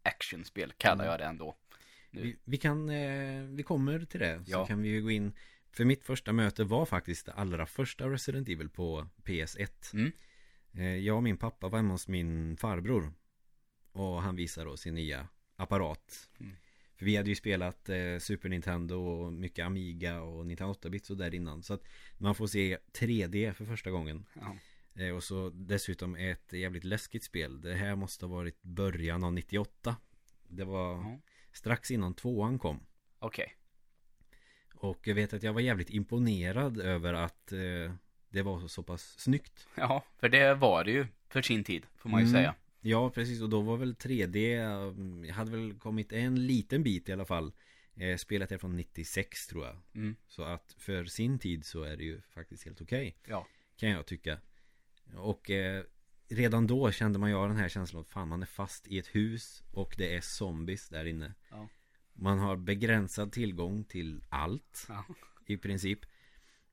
actionspel, 0.02 0.72
kallar 0.76 1.04
jag 1.04 1.18
det 1.20 1.24
ändå. 1.24 1.56
Vi, 2.10 2.36
vi 2.44 2.56
kan, 2.56 2.88
eh, 2.90 3.42
vi 3.42 3.62
kommer 3.62 4.04
till 4.04 4.20
det. 4.20 4.44
Så 4.44 4.50
Ja. 4.50 4.66
kan 4.66 4.82
vi 4.82 4.88
ju 4.88 5.02
gå 5.02 5.10
in. 5.10 5.32
För 5.70 5.84
mitt 5.84 6.04
första 6.04 6.32
möte 6.32 6.64
var 6.64 6.86
faktiskt 6.86 7.26
det 7.26 7.32
allra 7.32 7.66
första 7.66 8.08
Resident 8.10 8.48
Evil 8.48 8.68
på 8.68 9.06
PS1. 9.24 9.92
Mm. 9.94 10.12
Eh, 10.74 10.96
jag 10.96 11.16
och 11.16 11.22
min 11.22 11.36
pappa 11.36 11.68
var 11.68 11.78
hemma 11.78 11.94
hos 11.94 12.08
min 12.08 12.56
farbror. 12.56 13.12
Och 13.92 14.22
han 14.22 14.36
visade 14.36 14.70
då 14.70 14.76
sin 14.76 14.94
nya 14.94 15.28
apparat. 15.56 16.28
Mm. 16.40 16.52
För 16.96 17.04
vi 17.04 17.16
hade 17.16 17.28
ju 17.28 17.34
spelat 17.36 17.88
eh, 17.88 18.18
Super 18.18 18.48
Nintendo 18.48 18.96
och 18.96 19.32
mycket 19.32 19.66
Amiga 19.66 20.20
och 20.22 20.46
Nintendo 20.46 20.72
8-bit 20.74 21.04
så 21.04 21.14
där 21.14 21.34
innan. 21.34 21.62
Så 21.62 21.74
att 21.74 21.82
man 22.18 22.34
får 22.34 22.46
se 22.46 22.78
3D 22.92 23.52
för 23.52 23.64
första 23.64 23.90
gången. 23.90 24.24
Ja. 24.34 24.56
Eh, 25.02 25.14
och 25.16 25.24
så 25.24 25.50
dessutom 25.54 26.14
ett 26.16 26.52
jävligt 26.52 26.84
läskigt 26.84 27.24
spel. 27.24 27.60
Det 27.60 27.74
här 27.74 27.96
måste 27.96 28.26
ha 28.26 28.36
varit 28.36 28.62
början 28.62 29.24
av 29.24 29.32
98. 29.32 29.96
Det 30.48 30.64
var 30.64 30.92
Ja. 30.94 31.18
strax 31.52 31.90
innan 31.90 32.14
tvåan 32.14 32.58
kom. 32.58 32.80
Okej. 33.18 33.54
Och 34.74 35.06
jag 35.08 35.14
vet 35.14 35.32
att 35.32 35.42
jag 35.42 35.52
var 35.52 35.60
jävligt 35.60 35.90
imponerad 35.90 36.80
över 36.80 37.14
att 37.14 37.52
eh, 37.52 37.92
det 38.28 38.42
var 38.42 38.68
så 38.68 38.82
pass 38.82 39.18
snyggt. 39.18 39.66
Ja, 39.74 40.04
för 40.18 40.28
det 40.28 40.54
var 40.54 40.84
det 40.84 40.90
ju 40.90 41.06
för 41.28 41.42
sin 41.42 41.64
tid, 41.64 41.86
får 41.96 42.08
man 42.10 42.20
ju 42.20 42.26
Mm. 42.28 42.32
säga. 42.40 42.54
Ja, 42.84 43.10
precis. 43.10 43.42
Och 43.42 43.48
då 43.48 43.60
var 43.60 43.76
väl 43.76 43.94
3D, 43.94 44.66
um, 44.88 45.24
jag 45.24 45.34
hade 45.34 45.50
väl 45.50 45.74
kommit 45.74 46.12
en 46.12 46.46
liten 46.46 46.82
bit 46.82 47.08
i 47.08 47.12
alla 47.12 47.24
fall. 47.24 47.52
Eh, 47.94 48.16
spelet 48.16 48.52
är 48.52 48.58
från 48.58 48.76
96 48.76 49.46
tror 49.46 49.66
jag. 49.66 49.76
Mm. 49.94 50.16
Så 50.26 50.42
att 50.42 50.74
för 50.78 51.04
sin 51.04 51.38
tid 51.38 51.64
så 51.64 51.82
är 51.82 51.96
det 51.96 52.04
ju 52.04 52.20
faktiskt 52.20 52.64
helt 52.64 52.80
okej. 52.80 53.16
Ja. 53.26 53.46
Kan 53.76 53.88
jag 53.88 54.06
tycka. 54.06 54.38
Och 55.16 55.50
eh, 55.50 55.84
redan 56.28 56.66
då 56.66 56.90
kände 56.90 57.18
man 57.18 57.30
ju 57.30 57.36
av 57.36 57.48
den 57.48 57.56
här 57.56 57.68
känslan 57.68 58.02
att 58.02 58.08
fan 58.08 58.28
man 58.28 58.42
är 58.42 58.46
fast 58.46 58.88
i 58.88 58.98
ett 58.98 59.14
hus 59.14 59.62
och 59.72 59.94
det 59.98 60.16
är 60.16 60.20
zombies 60.20 60.88
där 60.88 61.04
inne. 61.04 61.34
Ja. 61.50 61.68
Man 62.12 62.38
har 62.38 62.56
begränsad 62.56 63.32
tillgång 63.32 63.84
till 63.84 64.24
allt. 64.28 64.86
Ja. 64.88 65.04
i 65.46 65.56
princip. 65.56 66.00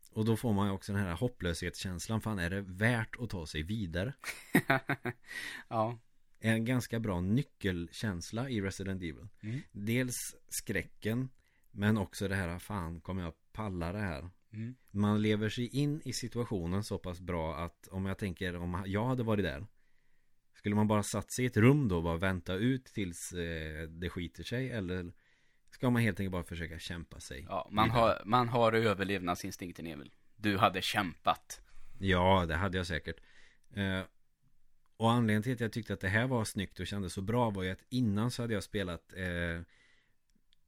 Och 0.10 0.26
då 0.26 0.38
får 0.38 0.54
man 0.54 0.68
ju 0.68 0.74
också 0.74 0.94
den 0.94 1.02
här 1.02 1.16
hopplöshetskänslan. 1.16 2.22
Fan 2.22 2.40
är 2.40 2.50
det 2.50 2.62
värt 2.62 3.16
att 3.20 3.30
ta 3.30 3.46
sig 3.46 3.64
vidare? 3.64 4.14
ja. 5.68 6.00
En 6.40 6.66
ganska 6.66 7.00
bra 7.00 7.22
nyckelkänsla 7.22 8.50
i 8.50 8.62
Resident 8.62 9.02
Evil. 9.02 9.28
Mm. 9.42 9.62
Dels 9.72 10.36
skräcken. 10.50 11.30
Men 11.72 11.98
också 11.98 12.28
det 12.28 12.36
här, 12.36 12.60
fan 12.60 13.02
kommer 13.02 13.24
jag 13.24 13.34
palla 13.52 13.92
det 13.92 14.00
här? 14.00 14.30
Mm. 14.54 14.76
Man 14.92 15.22
lever 15.22 15.50
sig 15.50 15.68
in 15.68 16.02
i 16.06 16.14
situationen 16.14 16.84
så 16.84 16.98
pass 16.98 17.22
bra 17.22 17.56
att 17.56 17.88
om 17.88 18.06
jag 18.06 18.18
tänker 18.18 18.56
om 18.56 18.84
jag 18.86 19.06
hade 19.06 19.24
varit 19.24 19.46
där. 19.46 19.68
Skulle 20.54 20.76
man 20.76 20.88
bara 20.88 21.04
satt 21.04 21.32
sig 21.32 21.46
i 21.46 21.48
ett 21.48 21.58
rum 21.58 21.88
då 21.88 21.98
och 21.98 22.04
bara 22.04 22.18
vänta 22.18 22.54
ut 22.54 22.86
tills 22.86 23.32
eh, 23.32 23.88
det 23.90 24.10
skiter 24.10 24.44
sig? 24.44 24.70
Eller 24.70 25.14
ska 25.70 25.90
man 25.90 26.02
helt 26.02 26.20
enkelt 26.20 26.32
bara 26.32 26.44
försöka 26.44 26.80
kämpa 26.80 27.20
sig? 27.20 27.46
Ja, 27.50 27.68
man 27.72 27.90
har, 27.90 28.22
man 28.26 28.50
har 28.50 28.74
överlevnadsinstinkten 28.74 29.88
Emil. 29.88 30.12
Du 30.36 30.58
hade 30.58 30.82
kämpat. 30.82 31.62
Ja, 32.00 32.46
det 32.48 32.56
hade 32.56 32.78
jag 32.78 32.88
säkert. 32.88 33.18
Eh, 33.74 34.02
och 34.98 35.12
anledningen 35.12 35.44
till 35.44 35.54
att 35.54 35.60
jag 35.60 35.72
tyckte 35.72 35.94
att 35.94 36.00
det 36.00 36.08
här 36.10 36.28
var 36.28 36.46
snyggt 36.46 36.80
och 36.80 36.88
kändes 36.88 37.14
så 37.14 37.22
bra 37.22 37.50
var 37.50 37.64
ju 37.64 37.70
att 37.70 37.84
innan 37.90 38.32
så 38.32 38.44
hade 38.44 38.54
jag 38.54 38.64
spelat 38.64 39.14
eh, 39.14 39.62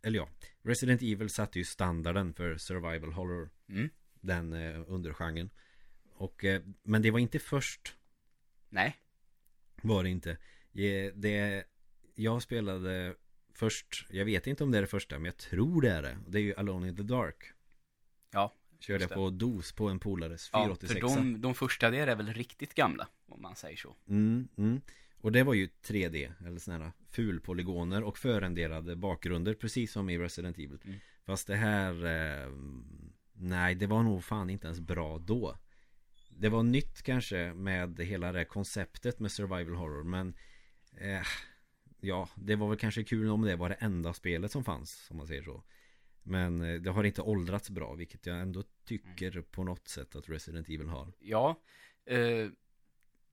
Eller 0.03 0.19
ja, 0.19 0.29
Resident 0.61 1.01
Evil 1.01 1.29
satte 1.29 1.59
ju 1.59 1.65
standarden 1.65 2.33
för 2.33 2.57
survival 2.57 3.11
horror. 3.13 3.49
Mm. 3.69 3.89
Den 4.21 4.53
eh, 4.53 4.83
undergenren. 4.87 5.49
Och, 6.13 6.45
eh, 6.45 6.61
men 6.83 7.01
det 7.01 7.11
var 7.11 7.19
inte 7.19 7.39
först 7.39 7.95
Nej. 8.69 8.97
Var 9.81 10.03
det 10.03 10.09
inte. 10.09 10.31
Eh, 10.73 11.13
Det 11.15 11.63
jag 12.15 12.41
spelade 12.41 13.15
först, 13.61 14.05
jag 14.09 14.25
vet 14.25 14.47
inte 14.47 14.63
om 14.63 14.71
det 14.71 14.77
är 14.77 14.81
det 14.81 14.87
första, 14.87 15.15
men 15.15 15.25
jag 15.25 15.37
tror 15.37 15.81
det 15.81 15.91
är 15.91 16.01
det. 16.01 16.17
Det 16.27 16.37
är 16.37 16.41
ju 16.41 16.55
Alone 16.55 16.87
in 16.87 16.95
the 16.95 17.03
Dark. 17.03 17.43
Ja, 18.31 18.55
Körde 18.79 19.03
jag 19.03 19.13
på 19.13 19.29
DOS 19.29 19.71
på 19.71 19.89
en 19.89 19.99
polares 19.99 20.49
ja 20.53 20.59
486. 20.59 20.99
för 20.99 21.15
de, 21.15 21.41
de 21.41 21.55
första 21.55 21.89
där 21.89 22.07
är 22.07 22.15
väl 22.15 22.33
riktigt 22.33 22.73
gamla, 22.73 23.07
om 23.27 23.41
man 23.41 23.55
säger 23.55 23.77
så. 23.77 23.95
Mm, 24.07 24.47
mm. 24.57 24.81
Och 25.17 25.31
det 25.31 25.43
var 25.43 25.53
ju 25.53 25.69
3D, 25.83 26.31
eller 26.45 26.59
sådana 26.59 26.83
här 26.83 26.93
fulpolygoner 27.09 28.03
och 28.03 28.17
förenderade 28.17 28.95
bakgrunder, 28.95 29.53
precis 29.53 29.91
som 29.91 30.09
i 30.09 30.17
Resident 30.17 30.57
Evil. 30.57 30.79
Mm. 30.85 30.99
Fast 31.25 31.47
det 31.47 31.55
här, 31.55 32.05
eh, 32.05 32.51
nej 33.33 33.75
det 33.75 33.87
var 33.87 34.03
nog 34.03 34.23
fan 34.23 34.49
inte 34.49 34.67
ens 34.67 34.79
bra 34.79 35.17
då. 35.17 35.57
Det 36.29 36.49
var 36.49 36.63
nytt 36.63 37.01
kanske 37.01 37.53
med 37.53 37.99
hela 37.99 38.31
det 38.31 38.37
här 38.37 38.45
konceptet 38.45 39.19
med 39.19 39.31
survival 39.31 39.75
horror, 39.75 40.03
men 40.03 40.33
eh, 40.97 41.27
ja, 42.01 42.29
det 42.35 42.55
var 42.55 42.67
väl 42.69 42.77
kanske 42.77 43.03
kul 43.03 43.29
om 43.29 43.41
det 43.41 43.55
var 43.55 43.69
det 43.69 43.75
enda 43.75 44.13
spelet 44.13 44.51
som 44.51 44.63
fanns, 44.63 45.07
om 45.11 45.17
man 45.17 45.27
säger 45.27 45.43
så. 45.43 45.63
Men 46.23 46.61
eh, 46.61 46.81
det 46.81 46.91
har 46.91 47.03
inte 47.03 47.21
åldrats 47.21 47.69
bra, 47.69 47.93
vilket 47.93 48.25
jag 48.25 48.39
ändå 48.39 48.63
tycker 48.85 49.41
på 49.41 49.63
något 49.63 49.87
sätt 49.87 50.15
att 50.15 50.29
Resident 50.29 50.69
Evil 50.69 50.87
har. 50.87 51.13
Ja, 51.19 51.59
eh, 52.05 52.47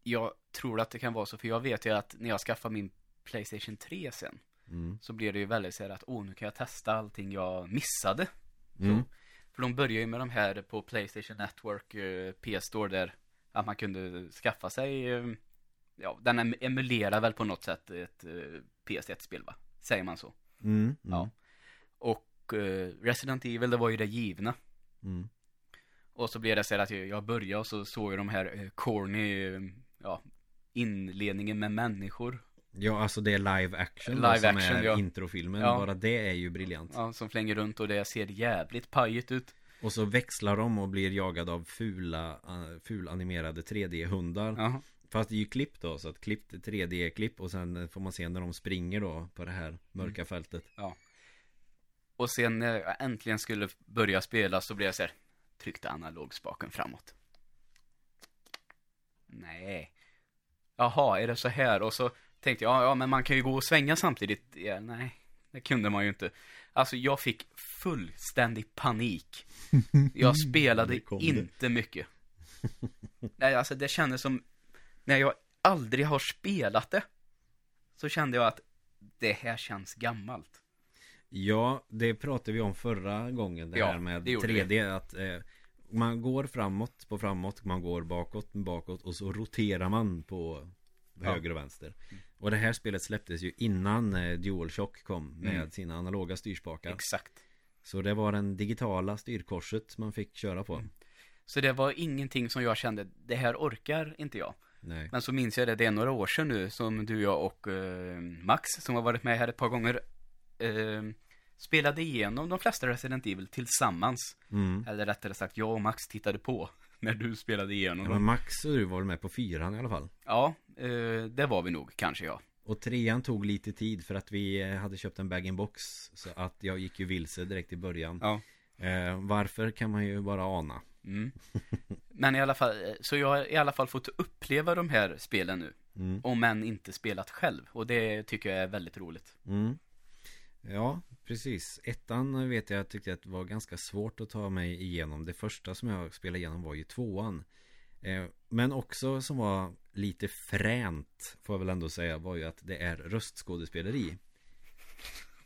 jag 0.03 0.33
tror 0.53 0.81
att 0.81 0.91
det 0.91 0.99
kan 0.99 1.13
vara 1.13 1.27
så, 1.27 1.39
för 1.39 1.49
jag 1.49 1.61
vet 1.61 1.87
ju 1.87 1.91
att 1.91 2.15
när 2.19 2.29
jag 2.29 2.41
skaffar 2.41 2.71
min 2.71 2.91
Playstation 3.25 3.77
3 3.77 4.11
sen, 4.13 4.39
Mm. 4.71 4.99
så 5.03 5.13
blir 5.13 5.33
det 5.33 5.39
ju 5.39 5.45
väldigt 5.45 5.75
så 5.75 5.83
här 5.83 5.91
att, 5.91 6.05
åh, 6.07 6.25
nu 6.25 6.35
kan 6.35 6.47
jag 6.47 6.55
testa 6.55 6.93
allting 6.93 7.33
jag 7.33 7.73
missade. 7.73 8.27
Mm. 8.81 9.03
För 9.53 9.63
de 9.63 9.75
börjar 9.75 10.01
ju 10.01 10.07
med 10.07 10.21
de 10.21 10.31
här 10.31 10.63
på 10.63 10.83
Playstation 10.83 11.37
Network, 11.37 11.95
eh, 11.95 12.33
PS-store 12.33 12.89
där, 12.89 13.15
att 13.53 13.67
man 13.67 13.77
kunde 13.77 14.31
skaffa 14.31 14.71
sig, 14.71 15.11
eh, 15.13 15.27
ja, 15.99 16.19
den 16.23 16.41
em- 16.41 16.55
emulerar 16.61 17.21
väl 17.21 17.33
på 17.33 17.45
något 17.45 17.65
sätt 17.65 17.91
ett 17.91 18.25
eh, 18.25 18.61
PS1-spel 18.89 19.43
va? 19.43 19.55
Säger 19.81 20.03
man 20.03 20.17
så? 20.17 20.35
Mm. 20.65 20.83
Mm. 20.83 20.97
Ja. 21.03 21.31
Och 21.99 22.55
eh, 22.55 22.89
Resident 23.03 23.45
Evil, 23.45 23.71
det 23.71 23.77
var 23.77 23.89
ju 23.89 23.97
det 23.97 24.05
givna. 24.05 24.55
Mm. 25.03 25.29
Och 26.13 26.31
så 26.31 26.39
blev 26.39 26.57
det 26.57 26.65
så 26.65 26.75
här 26.75 26.83
att 26.83 26.91
jag 26.91 27.25
började 27.25 27.61
och 27.61 27.67
så 27.67 27.85
såg 27.85 28.13
jag 28.13 28.19
de 28.19 28.29
här 28.29 28.59
eh, 28.59 28.69
corny, 28.75 29.55
eh, 29.55 29.61
ja, 29.99 30.23
inledningen 30.73 31.59
med 31.59 31.73
människor. 31.73 32.45
Ja, 32.71 33.03
alltså 33.03 33.21
det 33.21 33.35
är 33.35 33.39
live 33.39 33.79
action 33.79 34.15
Live 34.15 34.29
då, 34.29 34.39
som 34.39 34.57
action, 34.57 34.77
är 34.77 34.83
ja. 34.83 34.99
introfilmen. 34.99 35.61
Ja. 35.61 35.79
Bara 35.79 35.95
det 35.95 36.29
är 36.29 36.33
ju 36.33 36.51
briljant. 36.51 36.93
Ja, 36.95 37.13
som 37.13 37.29
flänger 37.29 37.55
runt 37.55 37.81
och 37.81 37.89
det 37.89 38.05
ser 38.05 38.27
jävligt 38.27 38.91
pajigt 38.91 39.33
ut. 39.33 39.55
Och 39.83 39.93
så 39.93 40.05
växlar 40.05 40.57
de 40.57 40.79
och 40.79 40.89
blir 40.89 41.11
jagade 41.11 41.53
av 41.53 41.65
fula, 41.65 42.41
fulanimerade 42.85 43.61
3D-hundar. 43.61 44.55
Ja, 44.59 44.83
Fast 45.11 45.31
det 45.31 45.37
är 45.37 45.39
ju 45.39 45.45
klipp 45.45 45.81
då, 45.81 45.99
så 45.99 46.09
att 46.09 46.21
klippt 46.21 46.53
3D-klipp 46.53 47.41
och 47.41 47.51
sen 47.51 47.89
får 47.89 48.01
man 48.01 48.13
se 48.13 48.29
när 48.29 48.41
de 48.41 48.55
springer 48.55 49.01
då 49.01 49.29
på 49.35 49.45
det 49.45 49.51
här 49.51 49.79
mörka 49.93 50.25
fältet. 50.25 50.65
Och 52.17 52.31
sen 52.31 52.59
när 52.59 52.81
jag 52.81 52.97
äntligen 53.01 53.39
skulle 53.39 53.69
börja 53.79 54.21
spela 54.21 54.61
så 54.61 54.75
blev 54.75 54.87
jag 54.87 54.95
så 54.95 55.03
här, 55.03 55.13
tryckte 55.59 55.91
analogspaken 55.91 56.71
framåt. 56.71 57.15
Nej. 59.27 59.93
Jaha, 60.77 61.21
är 61.21 61.27
det 61.27 61.37
så 61.37 61.49
här? 61.49 61.83
Och 61.83 61.95
så 61.95 62.11
tänkte 62.41 62.65
jag, 62.65 62.75
ja, 62.75 62.85
ja 62.85 62.95
men 62.95 63.11
man 63.11 63.25
kan 63.25 63.37
ju 63.37 63.43
gå 63.43 63.55
och 63.55 63.65
svänga 63.65 63.97
samtidigt. 63.97 64.43
Ja, 64.55 64.81
nej, 64.81 65.21
det 65.51 65.61
kunde 65.61 65.91
man 65.91 66.03
ju 66.03 66.09
inte. 66.09 66.31
Alltså 66.73 66.97
jag 66.97 67.21
fick 67.21 67.47
fullständig 67.57 68.75
panik. 68.75 69.47
Jag 70.15 70.39
spelade 70.39 71.01
inte 71.21 71.69
mycket. 71.69 72.07
Nej, 73.37 73.55
alltså 73.55 73.75
det 73.75 73.89
kändes 73.89 74.21
som, 74.21 74.43
när 75.09 75.17
jag 75.17 75.33
aldrig 75.63 76.07
har 76.07 76.19
spelat 76.19 76.91
det, 76.91 77.03
så 77.97 78.09
kände 78.09 78.37
jag 78.37 78.47
att 78.47 78.61
det 79.19 79.33
här 79.33 79.57
känns 79.57 79.95
gammalt. 79.95 80.63
Ja, 81.29 81.87
det 81.89 82.15
pratade 82.15 82.53
vi 82.53 82.61
om 82.61 82.75
förra 82.75 83.31
gången 83.31 83.71
det 83.71 83.79
Ja, 83.79 83.87
här 83.87 83.99
med 83.99 84.23
det 84.23 84.31
gjorde 84.31 84.47
3D 84.49 84.97
att 84.97 85.15
eh, 85.15 85.37
man 85.91 86.23
går 86.23 86.45
framåt 86.45 87.09
på 87.09 87.19
framåt, 87.19 87.65
man 87.65 87.83
går 87.83 88.03
bakåt 88.03 88.53
bakåt 88.53 89.03
och 89.03 89.15
så 89.15 89.33
roterar 89.33 89.89
man 89.89 90.23
på 90.23 90.71
Ja. 91.21 91.33
höger 91.33 91.51
och 91.51 91.57
vänster. 91.57 91.95
Och 92.39 92.51
det 92.51 92.57
här 92.57 92.73
spelet 92.73 93.03
släpptes 93.03 93.43
ju 93.43 93.53
innan 93.57 94.15
eh, 94.15 94.39
DualShock 94.39 95.03
kom 95.05 95.41
med 95.41 95.55
Mm. 95.55 95.71
sina 95.71 95.95
analoga 95.99 96.37
styrspakar. 96.37 96.93
Exakt. 96.93 97.33
Så 97.83 98.03
det 98.03 98.15
var 98.15 98.33
den 98.33 98.57
digitala 98.57 99.17
styrkorset 99.17 99.99
man 99.99 100.13
fick 100.13 100.37
köra 100.37 100.65
på. 100.65 100.75
Mm. 100.75 100.91
Så 101.45 101.61
det 101.61 101.73
var 101.73 101.93
ingenting 101.97 102.51
som 102.51 102.63
jag 102.63 102.77
kände, 102.77 103.05
det 103.27 103.35
här 103.37 103.55
orkar 103.57 104.15
inte 104.19 104.39
jag. 104.39 104.55
Nej. 104.81 105.09
Men 105.13 105.23
så 105.23 105.33
minns 105.33 105.59
jag 105.59 105.69
det, 105.69 105.75
det 105.75 105.85
är 105.85 105.91
några 105.91 106.11
år 106.11 106.27
sedan 106.27 106.49
nu 106.49 106.71
som 106.71 107.07
du, 107.07 107.23
jag 107.23 107.45
och 107.47 107.69
eh, 107.69 108.21
Max, 108.21 108.69
som 108.71 108.95
har 108.95 109.03
varit 109.03 109.23
med 109.25 109.39
här 109.39 109.49
ett 109.49 109.57
par 109.57 109.69
gånger, 109.69 110.01
eh, 110.59 111.03
spelade 111.57 112.03
igenom 112.03 112.49
de 112.49 112.59
flesta 112.59 112.87
Resident 112.87 113.27
Evil 113.27 113.47
tillsammans. 113.47 114.37
Mm. 114.53 114.85
Eller 114.89 115.07
rättare 115.07 115.35
sagt, 115.35 115.57
jag 115.57 115.71
och 115.71 115.81
Max 115.81 116.09
tittade 116.09 116.39
på 116.39 116.71
när 117.01 117.15
du 117.15 117.37
spelade 117.37 117.75
igenom 117.75 118.05
Ja, 118.07 118.13
men. 118.13 118.23
Max 118.23 118.65
och 118.65 118.73
du 118.73 118.85
var 118.85 119.05
med 119.05 119.21
på 119.21 119.29
fyran 119.29 119.75
i 119.75 119.79
alla 119.79 119.89
fall. 119.89 120.09
Ja, 120.25 120.55
eh, 120.77 121.25
det 121.25 121.47
var 121.47 121.63
vi 121.63 121.71
nog 121.71 121.93
kanske 121.97 122.25
ja. 122.25 122.41
Och 122.65 122.81
trean 122.81 123.23
tog 123.23 123.45
lite 123.47 123.73
tid 123.73 124.05
för 124.05 124.15
att 124.15 124.33
vi 124.33 124.63
eh, 124.63 124.77
hade 124.77 124.97
köpt 124.97 125.19
en 125.19 125.29
bag-in-box 125.29 125.81
Så 126.15 126.31
att 126.37 126.57
jag 126.61 126.79
gick 126.79 127.01
ju 127.01 127.07
vilse 127.07 127.45
direkt 127.45 127.73
i 127.73 127.77
början 127.77 128.19
Ja. 128.23 128.41
eh, 128.87 129.21
Varför 129.21 129.71
kan 129.71 129.91
man 129.91 130.07
ju 130.07 130.21
bara 130.21 130.45
ana 130.45 130.81
Mm. 131.05 131.31
Men 132.09 132.35
i 132.35 132.41
alla 132.41 132.55
fall, 132.55 132.85
eh, 132.85 132.93
så 133.01 133.17
jag 133.17 133.29
har 133.29 133.53
i 133.53 133.57
alla 133.57 133.73
fall 133.73 133.87
fått 133.87 134.09
uppleva 134.09 134.75
de 134.75 134.89
här 134.89 135.15
spelen 135.19 135.59
nu. 135.59 135.73
mm. 135.97 136.21
Om 136.25 136.45
än 136.45 136.65
inte 136.65 136.93
spelat 136.93 137.31
själv. 137.31 137.63
Och 137.73 137.87
det 137.87 138.23
tycker 138.23 138.51
jag 138.51 138.59
är 138.59 138.67
väldigt 138.67 138.99
roligt. 138.99 139.37
Mm. 139.47 139.79
Ja, 140.61 141.03
precis 141.25 141.81
Ettan 141.85 142.49
vet 142.49 142.71
jag 142.71 142.89
tyckte 142.89 143.13
att 143.13 143.23
det 143.23 143.29
var 143.29 143.45
ganska 143.45 143.77
svårt 143.77 144.21
att 144.21 144.31
ta 144.31 144.49
mig 144.49 144.83
igenom 144.83 145.25
Det 145.25 145.33
första 145.33 145.75
som 145.75 145.89
jag 145.89 146.15
spelade 146.15 146.39
igenom 146.39 146.63
var 146.63 146.75
ju 146.75 146.85
tvåan 146.85 147.45
eh, 148.01 148.25
Men 148.49 148.73
också 148.73 149.23
som 149.23 149.37
var 149.37 149.73
lite 149.93 150.29
fränt 150.29 151.37
Får 151.43 151.55
jag 151.55 151.59
väl 151.59 151.69
ändå 151.69 151.89
säga 151.89 152.19
Var 152.19 152.37
ju 152.37 152.45
att 152.45 152.61
det 152.63 152.77
är 152.77 152.97
röstskådespeleri 152.97 154.19